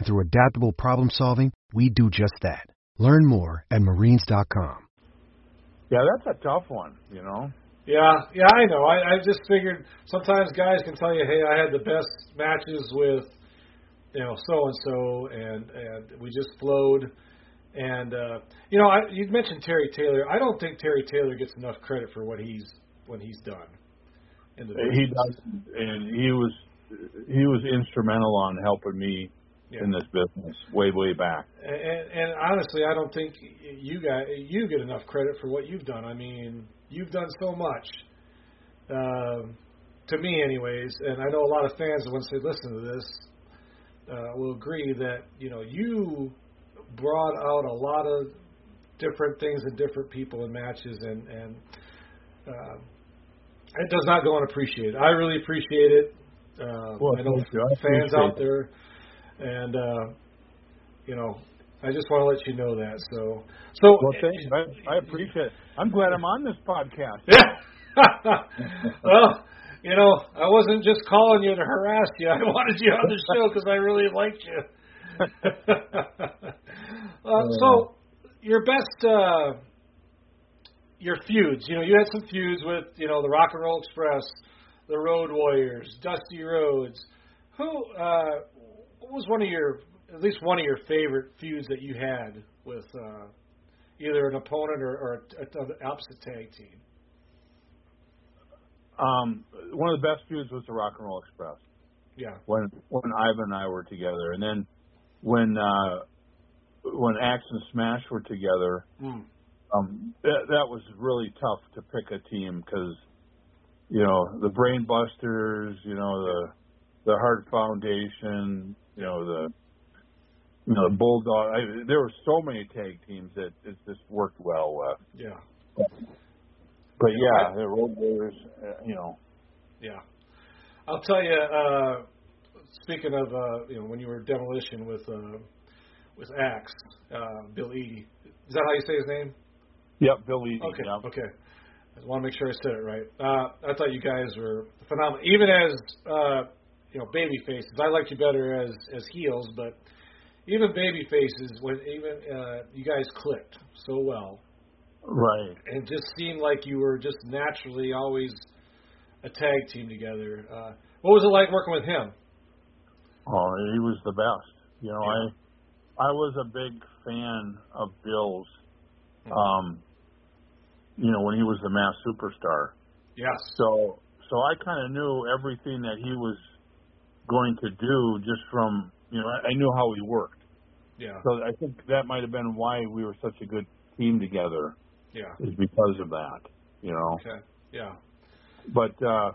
And 0.00 0.06
through 0.06 0.22
adaptable 0.22 0.72
problem 0.72 1.10
solving, 1.10 1.52
we 1.74 1.90
do 1.90 2.08
just 2.08 2.32
that. 2.40 2.66
Learn 2.98 3.26
more 3.26 3.66
at 3.70 3.82
marines.com. 3.82 4.86
Yeah, 5.90 5.98
that's 6.16 6.38
a 6.38 6.42
tough 6.42 6.64
one, 6.68 6.96
you 7.12 7.22
know. 7.22 7.50
Yeah, 7.86 8.22
yeah, 8.34 8.46
I 8.54 8.64
know. 8.64 8.84
I, 8.84 9.14
I 9.14 9.18
just 9.18 9.40
figured 9.46 9.84
sometimes 10.06 10.52
guys 10.52 10.78
can 10.84 10.96
tell 10.96 11.14
you, 11.14 11.24
hey, 11.26 11.42
I 11.42 11.60
had 11.60 11.72
the 11.72 11.84
best 11.84 12.08
matches 12.34 12.90
with, 12.94 13.24
you 14.14 14.24
know, 14.24 14.36
so 14.46 14.66
and 14.66 14.74
so, 14.84 15.28
and 15.32 15.70
and 15.70 16.20
we 16.20 16.30
just 16.30 16.58
flowed. 16.58 17.10
And 17.74 18.14
uh, 18.14 18.38
you 18.70 18.78
know, 18.78 18.88
I, 18.88 19.00
you 19.10 19.28
mentioned 19.28 19.62
Terry 19.62 19.90
Taylor. 19.94 20.30
I 20.30 20.38
don't 20.38 20.58
think 20.58 20.78
Terry 20.78 21.04
Taylor 21.10 21.34
gets 21.34 21.52
enough 21.56 21.76
credit 21.82 22.08
for 22.14 22.24
what 22.24 22.38
he's 22.38 22.72
when 23.06 23.20
he's 23.20 23.40
done. 23.44 23.68
In 24.56 24.66
the 24.66 24.74
he 24.92 25.06
does, 25.06 25.36
and 25.76 26.14
he 26.14 26.30
was 26.30 26.52
he 27.28 27.46
was 27.46 27.62
instrumental 27.70 28.36
on 28.36 28.56
helping 28.62 28.98
me 28.98 29.30
yeah. 29.70 29.84
in 29.84 29.90
this 29.90 30.04
business 30.12 30.56
way 30.72 30.90
way 30.90 31.12
back. 31.12 31.46
And, 31.62 31.74
and 31.74 32.34
honestly, 32.40 32.82
I 32.84 32.94
don't 32.94 33.12
think 33.12 33.34
you 33.78 34.00
got 34.00 34.24
you 34.36 34.68
get 34.68 34.80
enough 34.80 35.06
credit 35.06 35.36
for 35.40 35.48
what 35.48 35.66
you've 35.66 35.84
done. 35.84 36.04
I 36.04 36.14
mean, 36.14 36.66
you've 36.88 37.10
done 37.10 37.28
so 37.40 37.54
much. 37.54 37.86
Uh, 38.90 39.46
to 40.08 40.18
me, 40.18 40.42
anyways, 40.42 40.92
and 41.06 41.22
I 41.22 41.28
know 41.30 41.44
a 41.44 41.52
lot 41.52 41.64
of 41.64 41.76
fans 41.78 42.04
once 42.08 42.28
they 42.32 42.38
listen 42.38 42.74
to 42.74 42.92
this 42.92 43.04
uh, 44.10 44.36
will 44.36 44.54
agree 44.54 44.92
that 44.98 45.22
you 45.38 45.50
know 45.50 45.60
you 45.60 46.32
brought 46.96 47.36
out 47.38 47.64
a 47.64 47.72
lot 47.72 48.06
of 48.06 48.26
different 48.98 49.38
things 49.38 49.62
and 49.64 49.76
different 49.76 50.10
people 50.10 50.44
in 50.44 50.52
matches, 50.52 50.98
and 51.02 51.28
and 51.28 51.54
uh, 52.48 52.74
it 53.78 53.90
does 53.90 54.04
not 54.06 54.24
go 54.24 54.36
unappreciated. 54.36 54.96
I 54.96 55.10
really 55.10 55.40
appreciate 55.40 55.92
it. 55.92 56.14
Uh, 56.60 56.96
well, 57.00 57.16
I 57.16 57.22
know 57.22 57.42
fans 57.80 58.12
out 58.14 58.36
there 58.36 58.70
and 59.40 59.76
uh, 59.76 60.14
you 61.06 61.16
know, 61.16 61.38
I 61.82 61.92
just 61.92 62.10
want 62.10 62.22
to 62.22 62.26
let 62.26 62.46
you 62.46 62.54
know 62.54 62.76
that. 62.76 63.00
So, 63.10 63.42
so 63.80 63.98
well, 64.02 64.12
thank 64.20 64.34
you. 64.40 64.50
I, 64.52 64.66
I 64.94 64.98
appreciate 64.98 65.46
it. 65.46 65.52
I'm 65.78 65.90
glad 65.90 66.12
I'm 66.12 66.24
on 66.24 66.44
this 66.44 66.56
podcast. 66.66 67.22
Yeah. 67.26 67.56
well, 69.04 69.44
you 69.82 69.96
know, 69.96 70.24
I 70.36 70.48
wasn't 70.48 70.84
just 70.84 71.00
calling 71.08 71.42
you 71.42 71.54
to 71.54 71.62
harass 71.62 72.10
you. 72.18 72.28
I 72.28 72.36
wanted 72.36 72.78
you 72.80 72.92
on 72.92 73.08
the 73.08 73.18
show 73.34 73.48
because 73.48 73.64
I 73.66 73.74
really 73.74 74.08
liked 74.12 74.44
you. 74.44 74.62
uh, 77.24 77.48
so, 77.58 77.94
your 78.42 78.64
best, 78.64 79.04
uh, 79.04 79.54
your 80.98 81.16
feuds. 81.26 81.66
You 81.66 81.76
know, 81.76 81.82
you 81.82 81.96
had 81.98 82.08
some 82.12 82.22
feuds 82.28 82.62
with, 82.64 82.84
you 82.96 83.08
know, 83.08 83.22
the 83.22 83.28
Rock 83.28 83.50
and 83.54 83.62
Roll 83.62 83.80
Express, 83.80 84.22
the 84.88 84.98
Road 84.98 85.30
Warriors, 85.32 85.98
Dusty 86.02 86.42
Rhodes. 86.42 87.02
Who? 87.56 87.86
Uh, 87.94 88.42
what 89.00 89.12
was 89.12 89.24
one 89.28 89.42
of 89.42 89.48
your 89.48 89.80
at 90.14 90.22
least 90.22 90.38
one 90.42 90.58
of 90.58 90.64
your 90.64 90.78
favorite 90.88 91.32
feuds 91.40 91.66
that 91.68 91.80
you 91.80 91.94
had 91.94 92.42
with 92.64 92.84
uh, 92.94 93.26
either 94.00 94.28
an 94.28 94.36
opponent 94.36 94.82
or, 94.82 94.96
or 94.96 95.22
a, 95.38 95.44
a, 95.44 95.88
opposite 95.88 96.20
tag 96.22 96.50
team? 96.52 96.80
Um, 98.98 99.44
one 99.72 99.94
of 99.94 100.00
the 100.00 100.06
best 100.06 100.28
feuds 100.28 100.50
was 100.50 100.62
the 100.66 100.72
Rock 100.72 100.94
and 100.98 101.06
Roll 101.06 101.20
Express. 101.20 101.56
Yeah. 102.16 102.36
When 102.46 102.68
when 102.88 103.12
Ivan 103.18 103.44
and 103.44 103.54
I 103.54 103.66
were 103.66 103.84
together, 103.84 104.32
and 104.32 104.42
then 104.42 104.66
when 105.22 105.56
uh, 105.56 106.00
when 106.84 107.16
Axe 107.22 107.44
and 107.50 107.62
Smash 107.72 108.02
were 108.10 108.20
together, 108.20 108.84
mm. 109.02 109.24
um, 109.74 110.14
that, 110.22 110.46
that 110.48 110.68
was 110.68 110.82
really 110.98 111.32
tough 111.40 111.60
to 111.74 111.82
pick 111.82 112.10
a 112.10 112.28
team 112.28 112.62
because 112.64 112.94
you 113.88 114.02
know 114.02 114.38
the 114.40 114.50
Brain 114.50 114.84
Busters, 114.84 115.78
you 115.84 115.94
know 115.94 116.26
the 116.26 116.52
the 117.06 117.12
Hart 117.12 117.46
Foundation, 117.50 118.76
you 118.96 119.02
know 119.02 119.24
the 119.24 119.48
you 120.66 120.74
know 120.74 120.88
the 120.88 120.96
Bulldog. 120.96 121.54
I, 121.54 121.60
there 121.86 122.00
were 122.00 122.12
so 122.24 122.40
many 122.42 122.66
tag 122.74 123.00
teams 123.06 123.30
that 123.34 123.52
it 123.64 123.76
just 123.86 124.00
worked 124.08 124.40
well 124.40 124.74
with. 124.76 124.98
Yeah. 125.14 125.38
But 125.76 127.12
yeah, 127.12 127.54
the 127.56 127.66
Road 127.66 127.96
Warriors, 127.96 128.34
uh, 128.62 128.72
you 128.84 128.94
know. 128.94 129.18
Yeah, 129.80 130.00
I'll 130.86 131.00
tell 131.00 131.22
you. 131.22 131.32
Uh, 131.32 132.02
speaking 132.82 133.14
of, 133.14 133.34
uh, 133.34 133.66
you 133.68 133.78
know, 133.80 133.86
when 133.86 134.00
you 134.00 134.06
were 134.06 134.20
demolition 134.20 134.84
with 134.84 135.08
uh, 135.08 135.38
with 136.16 136.30
Axe, 136.38 136.72
uh, 137.14 137.42
Bill 137.54 137.70
Eadie. 137.70 138.06
Is 138.24 138.54
that 138.54 138.62
how 138.66 138.74
you 138.74 138.82
say 138.86 138.96
his 138.96 139.06
name? 139.06 139.34
Yep, 140.00 140.26
Bill 140.26 140.42
Eadie. 140.42 140.62
Okay. 140.62 140.82
Yep. 140.84 141.12
Okay. 141.12 141.28
I 141.96 142.06
want 142.06 142.22
to 142.22 142.28
make 142.28 142.38
sure 142.38 142.48
I 142.48 142.52
said 142.62 142.72
it 142.72 142.84
right. 142.84 143.02
Uh, 143.18 143.70
I 143.70 143.74
thought 143.74 143.92
you 143.92 144.00
guys 144.00 144.36
were 144.36 144.66
phenomenal, 144.88 145.20
even 145.24 145.48
as 145.50 145.72
uh, 146.06 146.42
you 146.92 147.00
know, 147.00 147.06
baby 147.12 147.38
faces. 147.46 147.72
I 147.78 147.88
liked 147.88 148.10
you 148.10 148.16
better 148.16 148.60
as 148.62 148.70
as 148.94 149.04
heels, 149.12 149.48
but 149.56 149.78
even 150.46 150.72
baby 150.74 151.06
faces, 151.10 151.58
when 151.60 151.78
even 151.86 152.34
uh, 152.34 152.62
you 152.74 152.84
guys 152.84 153.04
clicked 153.14 153.58
so 153.86 153.98
well, 153.98 154.40
right? 155.04 155.54
And 155.66 155.82
it 155.82 155.88
just 155.88 156.04
seemed 156.16 156.40
like 156.40 156.66
you 156.66 156.78
were 156.78 156.98
just 156.98 157.18
naturally 157.24 157.92
always 157.92 158.32
a 159.22 159.28
tag 159.28 159.68
team 159.72 159.88
together. 159.88 160.46
Uh, 160.50 160.72
what 161.02 161.12
was 161.12 161.24
it 161.24 161.32
like 161.32 161.52
working 161.52 161.74
with 161.74 161.84
him? 161.84 162.12
Oh, 163.26 163.54
he 163.72 163.78
was 163.78 163.98
the 164.04 164.12
best. 164.12 164.66
You 164.80 164.92
know, 164.92 165.00
yeah. 165.02 165.30
I 165.98 166.08
I 166.08 166.12
was 166.12 166.34
a 166.40 166.44
big 166.44 166.82
fan 167.04 167.58
of 167.74 167.90
Bill's. 168.02 168.46
Mm-hmm. 169.26 169.32
Um, 169.32 169.82
you 170.96 171.10
know, 171.10 171.22
when 171.22 171.36
he 171.36 171.42
was 171.42 171.58
the 171.62 171.70
Masked 171.70 172.00
Superstar. 172.06 172.72
Yes. 173.16 173.38
So 173.56 174.00
so 174.30 174.36
I 174.38 174.54
kind 174.64 174.86
of 174.86 174.90
knew 174.92 175.26
everything 175.38 175.82
that 175.82 175.96
he 176.02 176.12
was 176.12 176.36
going 177.30 177.56
to 177.62 177.70
do 177.70 178.18
just 178.20 178.42
from 178.52 178.92
you 179.10 179.20
know 179.20 179.28
I, 179.28 179.48
I 179.48 179.54
knew 179.54 179.72
how 179.76 179.94
he 179.94 180.02
worked. 180.02 180.42
Yeah. 180.98 181.22
So 181.24 181.34
I 181.42 181.52
think 181.60 181.78
that 181.88 182.06
might 182.06 182.22
have 182.22 182.32
been 182.32 182.54
why 182.56 182.80
we 182.90 183.04
were 183.04 183.16
such 183.22 183.36
a 183.42 183.46
good 183.46 183.66
team 183.98 184.20
together. 184.20 184.76
Yeah. 185.12 185.34
Is 185.40 185.54
because 185.56 185.96
of 186.00 186.10
that. 186.10 186.40
You 186.82 186.92
know. 186.92 187.18
Okay. 187.20 187.40
Yeah. 187.72 187.96
But 188.74 189.02
uh 189.02 189.32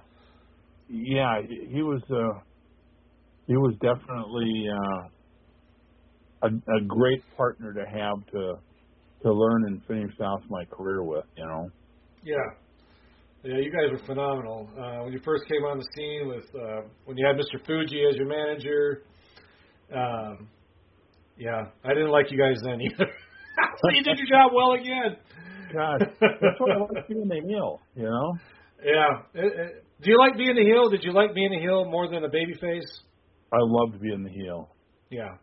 yeah, 0.87 1.41
he 1.41 1.81
was 1.81 2.03
uh 2.11 2.41
he 3.47 3.57
was 3.57 3.75
definitely 3.81 4.67
uh 4.71 5.09
a, 6.43 6.47
a 6.47 6.81
great 6.87 7.23
partner 7.37 7.73
to 7.73 7.85
have 7.85 8.25
to 8.33 8.55
to 9.23 9.33
learn 9.33 9.65
and 9.67 9.83
finish 9.85 10.13
off 10.19 10.41
my 10.49 10.65
career 10.65 11.03
with, 11.03 11.25
you 11.35 11.45
know. 11.45 11.69
Yeah. 12.23 12.64
Yeah, 13.45 13.59
you 13.59 13.71
guys 13.71 13.91
were 13.91 14.03
phenomenal. 14.07 14.67
Uh, 14.75 15.03
when 15.03 15.13
you 15.13 15.19
first 15.23 15.43
came 15.47 15.61
on 15.65 15.77
the 15.77 15.85
scene 15.95 16.27
with 16.27 16.45
uh, 16.55 16.81
when 17.05 17.15
you 17.15 17.27
had 17.27 17.35
Mr. 17.35 17.63
Fuji 17.63 18.01
as 18.09 18.15
your 18.15 18.25
manager, 18.25 19.03
um, 19.93 20.49
yeah, 21.37 21.65
I 21.83 21.89
didn't 21.89 22.09
like 22.09 22.31
you 22.31 22.39
guys 22.39 22.57
then 22.63 22.81
either. 22.81 23.05
so 23.05 23.89
you 23.93 24.03
did 24.03 24.17
your 24.17 24.27
job 24.27 24.51
well 24.51 24.71
again. 24.71 25.17
God, 25.71 25.99
that's 26.21 26.59
what 26.59 26.71
I 26.71 26.77
like 26.79 27.07
being 27.07 27.21
in 27.21 27.27
the 27.27 27.41
heel, 27.47 27.81
you 27.95 28.05
know. 28.05 28.33
Yeah. 28.83 29.21
It, 29.35 29.53
it, 29.59 29.85
do 30.01 30.09
you 30.09 30.17
like 30.17 30.37
being 30.37 30.55
the 30.55 30.63
heel? 30.63 30.89
Did 30.89 31.03
you 31.03 31.13
like 31.13 31.35
being 31.35 31.51
the 31.51 31.59
heel 31.59 31.85
more 31.85 32.09
than 32.09 32.23
a 32.23 32.29
baby 32.29 32.53
face? 32.59 32.99
I 33.53 33.57
loved 33.59 34.01
being 34.01 34.23
the 34.23 34.31
heel. 34.31 34.73
Yeah. 35.11 35.35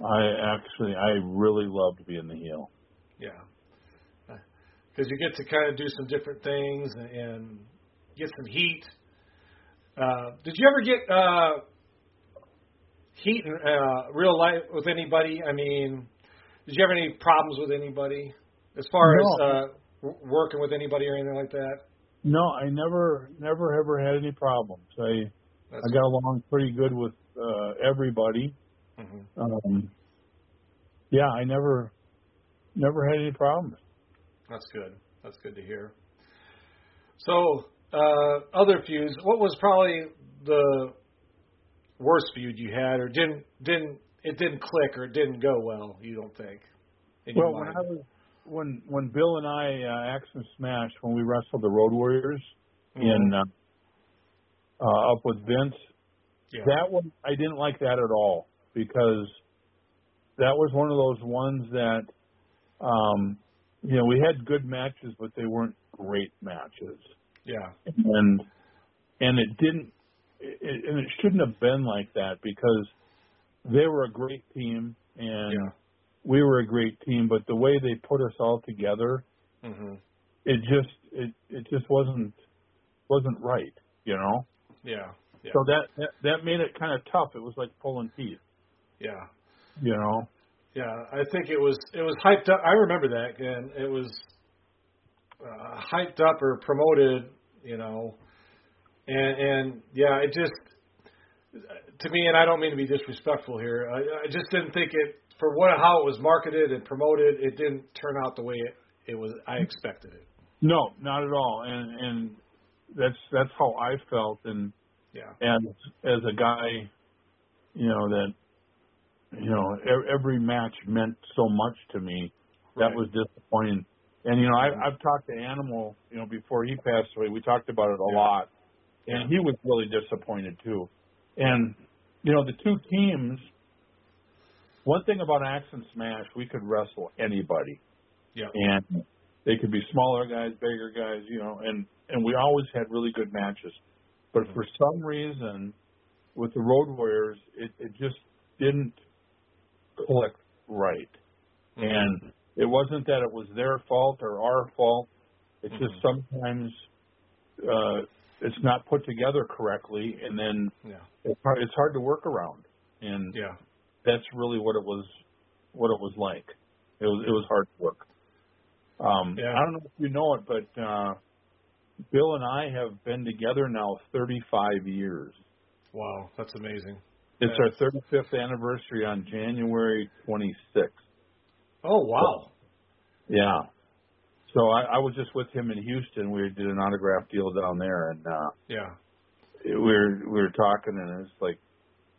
I 0.00 0.54
actually, 0.54 0.94
I 0.94 1.18
really 1.24 1.66
loved 1.68 2.06
being 2.06 2.28
the 2.28 2.36
heel. 2.36 2.70
Yeah. 3.18 3.40
Because 4.90 5.10
you 5.10 5.16
get 5.18 5.36
to 5.36 5.44
kind 5.44 5.70
of 5.70 5.76
do 5.76 5.86
some 5.96 6.06
different 6.06 6.42
things 6.42 6.92
and, 6.94 7.10
and 7.10 7.58
get 8.16 8.28
some 8.36 8.46
heat. 8.46 8.82
Uh, 9.96 10.32
did 10.44 10.54
you 10.56 10.68
ever 10.68 10.80
get 10.82 11.14
uh, 11.14 11.50
heat 13.22 13.44
in 13.44 13.52
uh, 13.52 14.12
real 14.12 14.36
life 14.38 14.62
with 14.72 14.86
anybody? 14.86 15.40
I 15.46 15.52
mean, 15.52 16.06
did 16.66 16.74
you 16.76 16.84
have 16.84 16.90
any 16.90 17.16
problems 17.20 17.58
with 17.58 17.70
anybody 17.70 18.34
as 18.76 18.86
far 18.90 19.16
no. 19.16 19.22
as 19.22 19.40
uh, 19.40 20.08
working 20.22 20.60
with 20.60 20.72
anybody 20.72 21.06
or 21.06 21.16
anything 21.16 21.34
like 21.34 21.50
that? 21.50 21.86
No, 22.22 22.50
I 22.52 22.68
never, 22.68 23.30
never, 23.38 23.80
ever 23.80 23.98
had 23.98 24.16
any 24.16 24.32
problems. 24.32 24.84
I, 24.98 25.30
That's 25.70 25.84
I 25.88 25.92
got 25.92 26.02
along 26.02 26.42
pretty 26.50 26.72
good 26.72 26.92
with 26.92 27.12
uh, 27.36 27.72
everybody. 27.82 28.54
Mm-hmm. 28.98 29.40
Um, 29.40 29.90
yeah, 31.10 31.28
I 31.28 31.44
never, 31.44 31.92
never 32.76 33.08
had 33.08 33.20
any 33.20 33.32
problems. 33.32 33.76
That's 34.50 34.66
good. 34.72 34.92
That's 35.22 35.36
good 35.42 35.54
to 35.54 35.62
hear. 35.62 35.92
So, 37.18 37.66
uh, 37.92 38.58
other 38.60 38.82
feuds. 38.86 39.14
What 39.22 39.38
was 39.38 39.56
probably 39.60 40.02
the 40.44 40.92
worst 41.98 42.26
feud 42.34 42.58
you 42.58 42.70
had, 42.74 42.98
or 42.98 43.08
didn't 43.08 43.44
didn't 43.62 43.98
it 44.24 44.38
didn't 44.38 44.60
click, 44.60 44.98
or 44.98 45.04
it 45.04 45.12
didn't 45.12 45.40
go 45.40 45.60
well? 45.60 45.98
You 46.02 46.16
don't 46.16 46.36
think? 46.36 46.60
well, 47.36 47.52
when 47.52 47.68
I 47.68 47.80
was 47.80 48.02
when 48.44 48.82
when 48.88 49.08
Bill 49.08 49.36
and 49.36 49.46
I 49.46 49.82
uh, 49.84 50.16
Axe 50.16 50.28
and 50.34 50.44
Smash 50.56 50.90
when 51.02 51.14
we 51.14 51.22
wrestled 51.22 51.62
the 51.62 51.70
Road 51.70 51.92
Warriors 51.92 52.42
mm-hmm. 52.96 53.06
in 53.06 53.32
uh, 53.34 54.84
uh, 54.84 55.12
up 55.12 55.20
with 55.24 55.38
Vince, 55.46 55.76
yeah. 56.52 56.62
that 56.66 56.90
one 56.90 57.12
I 57.24 57.30
didn't 57.30 57.56
like 57.56 57.78
that 57.80 57.98
at 57.98 58.10
all 58.14 58.48
because 58.74 59.28
that 60.38 60.56
was 60.56 60.70
one 60.72 60.90
of 60.90 60.96
those 60.96 61.22
ones 61.22 61.70
that 61.72 62.02
um, 62.80 63.38
you 63.82 63.96
know 63.96 64.04
we 64.04 64.22
had 64.24 64.44
good 64.44 64.64
matches, 64.64 65.14
but 65.18 65.30
they 65.36 65.46
weren't 65.46 65.74
great 65.96 66.32
matches. 66.42 66.98
Yeah, 67.44 67.70
and 67.86 68.42
and 69.20 69.38
it 69.38 69.56
didn't, 69.58 69.92
it, 70.40 70.84
and 70.88 70.98
it 70.98 71.06
shouldn't 71.20 71.40
have 71.40 71.58
been 71.60 71.84
like 71.84 72.12
that 72.14 72.38
because 72.42 72.86
they 73.64 73.86
were 73.86 74.04
a 74.04 74.10
great 74.10 74.44
team 74.54 74.96
and. 75.16 75.52
Yeah 75.52 75.70
we 76.24 76.42
were 76.42 76.58
a 76.58 76.66
great 76.66 77.00
team, 77.00 77.28
but 77.28 77.46
the 77.46 77.56
way 77.56 77.78
they 77.78 77.94
put 77.94 78.20
us 78.20 78.32
all 78.38 78.62
together, 78.66 79.24
mm-hmm. 79.64 79.94
it 80.44 80.60
just 80.60 80.94
it 81.12 81.32
it 81.48 81.66
just 81.70 81.88
wasn't 81.88 82.32
wasn't 83.08 83.40
right, 83.40 83.72
you 84.04 84.16
know. 84.16 84.46
Yeah. 84.84 85.12
yeah. 85.42 85.50
So 85.52 85.64
that, 85.66 85.82
that 85.96 86.08
that 86.22 86.44
made 86.44 86.60
it 86.60 86.78
kind 86.78 86.92
of 86.92 87.00
tough. 87.10 87.30
It 87.34 87.40
was 87.40 87.54
like 87.56 87.70
pulling 87.80 88.10
teeth. 88.16 88.38
Yeah. 88.98 89.26
You 89.82 89.96
know. 89.96 90.28
Yeah, 90.74 90.84
I 91.12 91.24
think 91.32 91.48
it 91.48 91.58
was 91.58 91.76
it 91.92 92.02
was 92.02 92.14
hyped 92.24 92.48
up. 92.48 92.60
I 92.64 92.72
remember 92.72 93.08
that, 93.08 93.40
and 93.44 93.70
it 93.72 93.90
was 93.90 94.10
uh, 95.42 95.80
hyped 95.92 96.20
up 96.20 96.40
or 96.40 96.60
promoted, 96.64 97.30
you 97.64 97.76
know, 97.76 98.14
and 99.08 99.38
and 99.38 99.82
yeah, 99.92 100.18
it 100.18 100.32
just 100.32 100.52
to 101.98 102.10
me, 102.10 102.26
and 102.26 102.36
I 102.36 102.44
don't 102.44 102.60
mean 102.60 102.70
to 102.70 102.76
be 102.76 102.86
disrespectful 102.86 103.58
here. 103.58 103.90
I, 103.92 103.98
I 103.98 104.26
just 104.30 104.50
didn't 104.50 104.72
think 104.72 104.92
it 104.92 105.16
for 105.40 105.56
what 105.56 105.70
how 105.78 106.02
it 106.02 106.04
was 106.04 106.18
marketed 106.20 106.70
and 106.70 106.84
promoted, 106.84 107.40
it 107.40 107.56
didn't 107.56 107.82
turn 107.94 108.14
out 108.24 108.36
the 108.36 108.42
way 108.42 108.54
it, 108.54 108.76
it 109.12 109.14
was 109.14 109.32
I 109.48 109.56
expected 109.56 110.12
it. 110.12 110.26
No, 110.60 110.90
not 111.00 111.24
at 111.24 111.32
all. 111.32 111.64
And 111.66 112.00
and 112.00 112.30
that's 112.94 113.16
that's 113.32 113.50
how 113.58 113.74
I 113.74 113.94
felt. 114.10 114.40
And 114.44 114.72
yeah, 115.12 115.32
and 115.40 115.68
as 116.04 116.20
a 116.28 116.34
guy, 116.36 116.88
you 117.74 117.88
know 117.88 118.08
that 118.10 118.34
you 119.32 119.50
know 119.50 119.76
every 120.12 120.38
match 120.38 120.74
meant 120.86 121.16
so 121.36 121.48
much 121.48 121.76
to 121.92 122.00
me. 122.00 122.32
That 122.76 122.86
right. 122.86 122.96
was 122.96 123.08
disappointing. 123.08 123.84
And 124.24 124.40
you 124.40 124.48
know, 124.48 124.56
I, 124.56 124.68
I've 124.86 124.98
talked 125.00 125.28
to 125.28 125.34
Animal. 125.34 125.96
You 126.10 126.18
know, 126.18 126.26
before 126.26 126.64
he 126.64 126.76
passed 126.76 127.08
away, 127.16 127.28
we 127.28 127.40
talked 127.40 127.68
about 127.68 127.90
it 127.90 128.00
a 128.00 128.12
yeah. 128.12 128.18
lot, 128.18 128.48
and 129.06 129.30
he 129.30 129.38
was 129.38 129.54
really 129.64 129.86
disappointed 129.86 130.58
too. 130.64 130.88
And 131.36 131.74
you 132.22 132.32
know, 132.32 132.44
the 132.44 132.52
two 132.62 132.76
teams 132.90 133.40
one 134.84 135.04
thing 135.04 135.20
about 135.20 135.46
Axe 135.46 135.66
and 135.72 135.84
Smash, 135.94 136.24
we 136.34 136.46
could 136.46 136.62
wrestle 136.62 137.12
anybody. 137.18 137.80
Yeah. 138.34 138.46
And 138.54 139.04
they 139.44 139.56
could 139.60 139.70
be 139.70 139.80
smaller 139.92 140.26
guys, 140.26 140.52
bigger 140.60 140.90
guys, 140.94 141.22
you 141.28 141.38
know, 141.38 141.60
and 141.64 141.86
and 142.08 142.24
we 142.24 142.34
always 142.34 142.66
had 142.74 142.84
really 142.90 143.12
good 143.14 143.32
matches. 143.32 143.72
But 144.32 144.44
for 144.54 144.64
some 144.78 145.04
reason, 145.04 145.72
with 146.34 146.52
the 146.54 146.60
Road 146.60 146.88
Warriors, 146.88 147.38
it, 147.56 147.70
it 147.78 147.92
just 147.92 148.16
didn't 148.58 148.92
click 150.06 150.32
right. 150.68 151.08
And 151.76 152.32
it 152.56 152.66
wasn't 152.66 153.06
that 153.06 153.22
it 153.22 153.32
was 153.32 153.46
their 153.54 153.82
fault 153.88 154.18
or 154.22 154.42
our 154.42 154.70
fault. 154.76 155.08
It's 155.62 155.74
mm-hmm. 155.74 155.84
just 155.84 155.94
sometimes 156.02 156.72
uh, 157.62 158.02
it's 158.42 158.56
not 158.62 158.86
put 158.86 159.04
together 159.06 159.46
correctly, 159.48 160.16
and 160.22 160.38
then 160.38 160.70
yeah. 160.84 160.96
it's 161.24 161.40
hard, 161.42 161.58
it's 161.62 161.74
hard 161.74 161.94
to 161.94 162.00
work 162.00 162.26
around. 162.26 162.64
And 163.02 163.34
yeah 163.34 163.54
that's 164.04 164.24
really 164.34 164.58
what 164.58 164.76
it 164.76 164.84
was 164.84 165.04
what 165.72 165.88
it 165.88 166.00
was 166.00 166.14
like. 166.16 166.46
It 167.00 167.06
was 167.06 167.24
it 167.26 167.30
was 167.30 167.44
hard 167.48 167.68
work. 167.78 168.06
Um 168.98 169.36
yeah. 169.38 169.52
I 169.52 169.64
don't 169.64 169.72
know 169.72 169.80
if 169.84 169.92
you 169.98 170.08
know 170.08 170.34
it, 170.34 170.42
but 170.46 170.82
uh 170.82 171.14
Bill 172.12 172.34
and 172.34 172.44
I 172.44 172.70
have 172.70 173.04
been 173.04 173.24
together 173.24 173.68
now 173.68 173.98
35 174.12 174.86
years. 174.86 175.32
Wow, 175.92 176.30
that's 176.36 176.54
amazing. 176.54 176.96
It's 177.40 177.58
our 177.58 177.88
35th 177.88 178.38
anniversary 178.38 179.04
on 179.06 179.26
January 179.30 180.10
26th. 180.28 180.88
Oh 181.84 182.04
wow! 182.04 182.20
So, 182.46 182.52
yeah. 183.28 183.60
So 184.52 184.68
I, 184.68 184.82
I 184.82 184.98
was 184.98 185.14
just 185.14 185.34
with 185.34 185.50
him 185.52 185.70
in 185.70 185.82
Houston. 185.82 186.30
We 186.30 186.42
did 186.42 186.66
an 186.66 186.78
autograph 186.78 187.28
deal 187.30 187.50
down 187.52 187.78
there, 187.78 188.10
and 188.10 188.26
uh, 188.26 188.50
yeah, 188.68 188.90
we 189.64 189.74
were 189.74 190.18
we 190.26 190.40
were 190.40 190.50
talking, 190.50 190.98
and 190.98 191.20
it's 191.24 191.32
like 191.40 191.58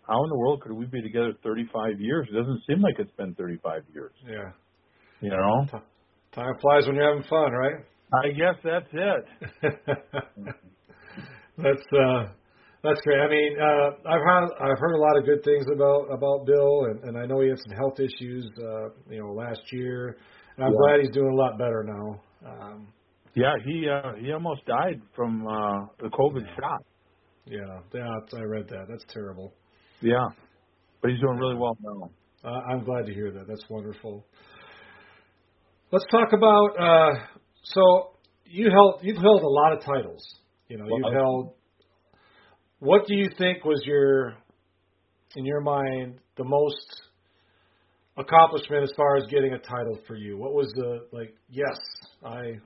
how 0.08 0.24
in 0.24 0.30
the 0.30 0.38
world 0.38 0.62
could 0.62 0.74
we 0.74 0.86
be 0.86 1.02
together 1.02 1.34
35 1.44 2.00
years? 2.00 2.28
It 2.32 2.36
doesn't 2.36 2.64
seem 2.68 2.82
like 2.82 2.96
it's 2.98 3.12
been 3.12 3.36
35 3.36 3.84
years. 3.94 4.12
Yeah. 4.26 4.52
You 5.22 5.30
know? 5.30 5.68
Time 6.34 6.54
flies 6.60 6.86
when 6.88 6.96
you're 6.96 7.08
having 7.08 7.24
fun, 7.30 7.52
right? 7.52 7.76
I 8.14 8.30
guess 8.30 8.56
that's 8.64 8.88
it. 8.92 9.26
that's 11.58 11.94
uh 11.94 12.28
that's 12.84 13.02
great. 13.02 13.20
I 13.20 13.30
mean, 13.30 13.58
uh 13.60 14.10
I've 14.10 14.22
heard 14.22 14.50
I've 14.60 14.80
heard 14.80 14.96
a 14.96 15.02
lot 15.02 15.18
of 15.18 15.26
good 15.26 15.44
things 15.44 15.66
about 15.74 16.08
about 16.12 16.46
Bill 16.46 16.86
and, 16.86 17.04
and 17.04 17.18
I 17.18 17.26
know 17.26 17.42
he 17.42 17.50
had 17.50 17.60
some 17.60 17.76
health 17.78 18.00
issues 18.00 18.50
uh, 18.58 18.90
you 19.10 19.20
know, 19.22 19.34
last 19.34 19.62
year. 19.72 20.18
And 20.56 20.66
I'm 20.66 20.72
yeah. 20.72 20.78
glad 20.78 21.00
he's 21.02 21.12
doing 21.12 21.32
a 21.32 21.36
lot 21.36 21.58
better 21.58 21.84
now. 21.88 22.22
Um 22.46 22.88
Yeah, 23.34 23.54
he 23.66 23.88
uh, 23.88 24.14
he 24.20 24.32
almost 24.34 24.66
died 24.66 25.02
from 25.16 25.48
uh, 25.48 25.86
the 26.00 26.10
COVID 26.10 26.44
yeah. 26.46 26.56
shot. 26.60 26.84
Yeah, 27.46 27.80
yeah, 27.94 28.40
I 28.40 28.44
read 28.44 28.68
that. 28.70 28.86
That's 28.90 29.06
terrible. 29.14 29.54
Yeah, 30.02 30.28
but 31.02 31.12
he's 31.12 31.20
doing 31.22 31.38
really 31.38 31.56
well 31.56 31.78
now. 31.82 32.12
Uh, 32.44 32.62
I'm 32.70 32.84
glad 32.84 33.06
to 33.06 33.14
hear 33.14 33.32
that. 33.32 33.48
That's 33.48 33.64
wonderful. 33.70 34.26
Let's 35.92 36.06
talk 36.12 36.34
about. 36.34 36.70
Uh, 36.80 37.14
so 37.64 38.12
you 38.46 38.70
held 38.70 39.02
you've 39.02 39.22
held 39.22 39.42
a 39.44 39.48
lot 39.48 39.74
of 39.74 39.84
titles. 39.84 40.24
You 40.68 40.78
know, 40.78 40.86
you've 40.88 41.14
held. 41.14 41.54
What 42.82 43.08
do 43.08 43.16
you 43.16 43.30
think 43.38 43.64
was 43.64 43.82
your, 43.86 44.32
in 45.36 45.46
your 45.46 45.62
mind, 45.62 46.20
the 46.36 46.44
most 46.44 46.76
accomplishment 48.18 48.84
as 48.84 48.92
far 48.98 49.18
as 49.18 49.24
getting 49.30 49.54
a 49.54 49.60
title 49.60 50.00
for 50.08 50.16
you? 50.16 50.38
What 50.38 50.54
was 50.54 50.68
the 50.76 51.08
like? 51.16 51.36
Yes, 51.48 51.78
I. 52.26 52.60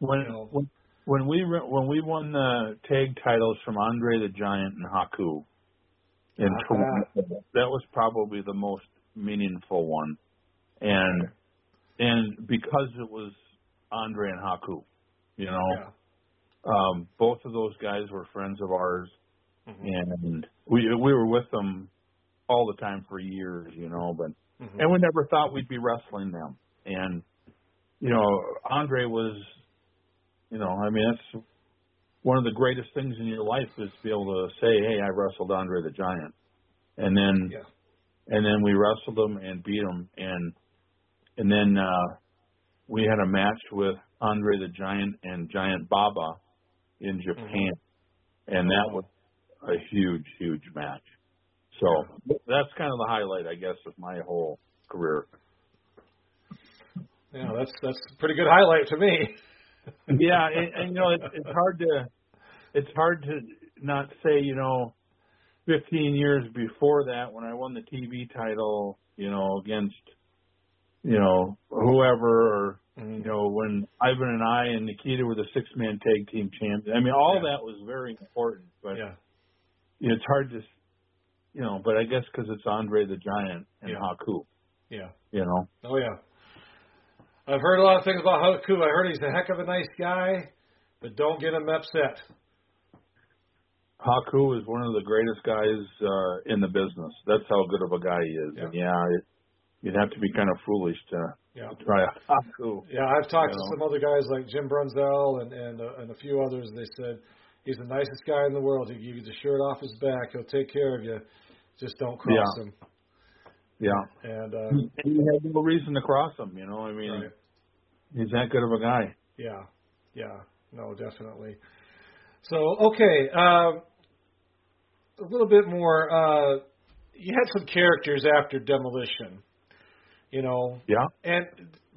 When 0.00 0.20
you 0.20 0.28
know, 0.28 0.48
when 0.50 0.70
when 1.04 1.26
we 1.26 1.42
re- 1.42 1.60
when 1.66 1.88
we 1.88 2.00
won 2.00 2.32
the 2.32 2.78
tag 2.88 3.16
titles 3.22 3.58
from 3.64 3.76
Andre 3.78 4.20
the 4.20 4.28
Giant 4.28 4.74
and 4.76 4.86
Haku 4.86 5.44
in 6.38 6.48
Uh-huh. 6.48 6.66
Toronto, 6.68 7.42
that 7.54 7.68
was 7.68 7.82
probably 7.92 8.42
the 8.44 8.54
most 8.54 8.84
meaningful 9.14 9.86
one, 9.86 10.16
and 10.80 11.28
and 11.98 12.46
because 12.46 12.88
it 12.98 13.10
was 13.10 13.32
Andre 13.92 14.30
and 14.30 14.40
Haku, 14.40 14.84
you 15.36 15.46
know, 15.46 15.76
yeah. 15.76 15.90
Um, 16.64 17.08
both 17.18 17.38
of 17.44 17.52
those 17.52 17.76
guys 17.78 18.10
were 18.10 18.26
friends 18.32 18.60
of 18.62 18.70
ours, 18.70 19.10
Mhm. 19.68 19.92
and 19.94 20.46
we 20.66 20.88
we 20.94 21.12
were 21.12 21.26
with 21.28 21.50
them 21.50 21.90
all 22.48 22.66
the 22.66 22.80
time 22.80 23.04
for 23.08 23.18
years, 23.18 23.72
you 23.74 23.88
know, 23.88 24.14
but 24.16 24.28
Mhm. 24.60 24.80
and 24.80 24.92
we 24.92 24.98
never 24.98 25.26
thought 25.30 25.52
we'd 25.52 25.68
be 25.68 25.78
wrestling 25.78 26.30
them. 26.32 26.58
And 26.86 27.22
you 28.00 28.10
know, 28.10 28.26
Andre 28.68 29.04
was, 29.06 29.40
you 30.50 30.58
know, 30.58 30.70
I 30.70 30.90
mean, 30.90 31.04
that's 31.10 31.44
one 32.22 32.38
of 32.38 32.44
the 32.44 32.52
greatest 32.52 32.92
things 32.94 33.14
in 33.18 33.26
your 33.26 33.44
life 33.44 33.68
is 33.78 33.90
to 33.92 34.02
be 34.02 34.10
able 34.10 34.48
to 34.48 34.54
say, 34.60 34.80
"Hey, 34.80 35.00
I 35.00 35.08
wrestled 35.08 35.52
Andre 35.52 35.82
the 35.82 35.90
Giant," 35.90 36.34
and 36.98 37.16
then 37.16 37.50
Yeah. 37.50 37.64
and 38.28 38.44
then 38.46 38.62
we 38.62 38.74
wrestled 38.74 39.18
him 39.18 39.36
and 39.38 39.62
beat 39.64 39.82
him, 39.82 40.08
and 40.16 40.54
and 41.38 41.50
then 41.50 41.76
uh, 41.78 42.16
we 42.88 43.02
had 43.04 43.18
a 43.20 43.26
match 43.26 43.60
with 43.72 43.96
Andre 44.20 44.58
the 44.58 44.68
Giant 44.68 45.16
and 45.24 45.50
Giant 45.50 45.88
Baba 45.88 46.40
in 47.02 47.20
Japan, 47.20 47.46
mm-hmm. 47.48 48.54
and 48.54 48.70
that 48.70 48.86
was 48.90 49.04
a 49.68 49.74
huge, 49.90 50.24
huge 50.38 50.62
match. 50.74 51.02
So 51.80 51.86
that's 52.28 52.68
kind 52.78 52.90
of 52.90 52.98
the 52.98 53.06
highlight, 53.08 53.46
I 53.46 53.54
guess, 53.54 53.76
of 53.86 53.92
my 53.98 54.20
whole 54.26 54.58
career. 54.88 55.26
Yeah, 57.34 57.50
that's 57.56 57.72
that's 57.82 57.98
a 58.12 58.16
pretty 58.18 58.34
good 58.34 58.46
highlight 58.48 58.88
to 58.88 58.96
me. 58.96 59.36
yeah, 60.20 60.48
and, 60.54 60.74
and 60.74 60.88
you 60.90 60.94
know, 60.94 61.10
it's, 61.10 61.24
it's 61.34 61.48
hard 61.52 61.78
to 61.80 62.06
it's 62.74 62.88
hard 62.94 63.22
to 63.24 63.40
not 63.80 64.08
say, 64.22 64.40
you 64.40 64.54
know, 64.54 64.94
15 65.66 66.14
years 66.14 66.44
before 66.54 67.06
that 67.06 67.32
when 67.32 67.44
I 67.44 67.54
won 67.54 67.74
the 67.74 67.80
TV 67.80 68.32
title, 68.32 68.98
you 69.16 69.30
know, 69.30 69.60
against 69.64 69.94
you 71.02 71.18
know 71.18 71.56
whoever, 71.68 72.52
or 72.52 72.80
you 72.96 73.24
know 73.24 73.48
when 73.48 73.86
Ivan 74.00 74.28
and 74.28 74.42
I 74.42 74.66
and 74.76 74.86
Nikita 74.86 75.24
were 75.24 75.34
the 75.34 75.46
six 75.54 75.66
man 75.76 75.98
tag 75.98 76.28
team 76.30 76.50
champions. 76.60 76.88
I 76.94 77.00
mean, 77.00 77.12
all 77.12 77.36
Yeah. 77.36 77.50
that 77.52 77.62
was 77.62 77.80
very 77.86 78.16
important, 78.20 78.66
but 78.82 78.96
yeah. 78.96 79.14
you 79.98 80.08
know, 80.08 80.14
it's 80.14 80.24
hard 80.26 80.50
to, 80.50 80.60
you 81.54 81.62
know, 81.62 81.80
but 81.84 81.96
I 81.96 82.04
guess 82.04 82.24
because 82.30 82.50
it's 82.50 82.64
Andre 82.66 83.06
the 83.06 83.16
Giant 83.16 83.66
and 83.80 83.90
Yeah. 83.90 83.96
Haku, 83.98 84.44
Yeah. 84.90 85.08
you 85.30 85.44
know. 85.44 85.68
Oh 85.84 85.96
yeah. 85.96 86.16
I've 87.46 87.60
heard 87.60 87.78
a 87.80 87.82
lot 87.82 87.98
of 87.98 88.04
things 88.04 88.20
about 88.20 88.40
Haku. 88.42 88.76
I 88.82 88.88
heard 88.88 89.08
he's 89.10 89.20
a 89.22 89.32
heck 89.32 89.48
of 89.48 89.58
a 89.58 89.64
nice 89.64 89.88
guy, 89.98 90.50
but 91.00 91.16
don't 91.16 91.40
get 91.40 91.54
him 91.54 91.68
upset. 91.68 92.20
Haku 94.00 94.58
is 94.60 94.66
one 94.66 94.82
of 94.82 94.92
the 94.94 95.02
greatest 95.04 95.42
guys 95.44 95.80
uh, 96.02 96.52
in 96.52 96.60
the 96.60 96.66
business. 96.68 97.12
That's 97.26 97.44
how 97.48 97.64
good 97.70 97.82
of 97.86 97.92
a 97.92 98.04
guy 98.04 98.18
he 98.22 98.30
is. 98.34 98.52
Yeah. 98.56 98.64
And 98.64 98.74
yeah, 98.74 99.04
it, 99.18 99.24
you'd 99.82 99.94
have 99.94 100.10
to 100.10 100.18
be 100.20 100.30
kind 100.32 100.50
of 100.50 100.56
foolish 100.66 100.96
to 101.10 101.18
Yeah. 101.54 101.68
try 101.84 102.06
Haku. 102.28 102.82
Yeah, 102.90 103.04
I've 103.06 103.28
talked 103.28 103.52
You 103.52 103.58
to 103.58 103.64
know. 103.64 103.70
some 103.74 103.82
other 103.82 103.98
guys 103.98 104.24
like 104.30 104.48
Jim 104.48 104.68
Brunzell 104.68 105.42
and 105.42 105.52
and 105.52 105.80
uh, 105.80 105.96
and 105.98 106.10
a 106.10 106.14
few 106.14 106.42
others. 106.42 106.70
They 106.74 106.86
said 106.96 107.18
he's 107.64 107.76
the 107.76 107.84
nicest 107.84 108.24
guy 108.26 108.46
in 108.46 108.54
the 108.54 108.60
world. 108.60 108.88
He'll 108.90 108.96
give 108.98 109.16
you 109.16 109.22
the 109.22 109.34
shirt 109.42 109.60
off 109.60 109.80
his 109.80 109.92
back. 110.00 110.32
He'll 110.32 110.44
take 110.44 110.72
care 110.72 110.96
of 110.96 111.04
you. 111.04 111.18
Just 111.78 111.98
don't 111.98 112.18
cross 112.18 112.38
Yeah. 112.56 112.62
him. 112.64 112.72
Yeah. 113.80 114.02
And 114.22 114.54
uh, 114.54 114.68
And 115.04 115.14
you 115.16 115.26
have 115.34 115.52
no 115.52 115.60
reason 115.62 115.92
to 115.94 116.00
cross 116.00 116.32
him. 116.38 116.56
You 116.56 116.66
know, 116.66 116.86
I 116.86 116.92
mean, 116.92 117.10
right. 117.10 117.30
he's 118.16 118.30
that 118.32 118.48
good 118.50 118.62
of 118.62 118.70
a 118.72 118.80
guy. 118.80 119.14
Yeah, 119.36 119.62
yeah, 120.14 120.38
no, 120.72 120.94
definitely. 120.94 121.56
So 122.44 122.56
okay, 122.92 123.28
uh, 123.34 123.72
a 125.20 125.26
little 125.28 125.48
bit 125.48 125.66
more. 125.68 126.10
Uh, 126.10 126.58
you 127.14 127.34
had 127.34 127.52
some 127.58 127.66
characters 127.66 128.24
after 128.38 128.58
Demolition, 128.58 129.42
you 130.32 130.42
know, 130.42 130.80
Yeah. 130.88 131.06
and 131.22 131.46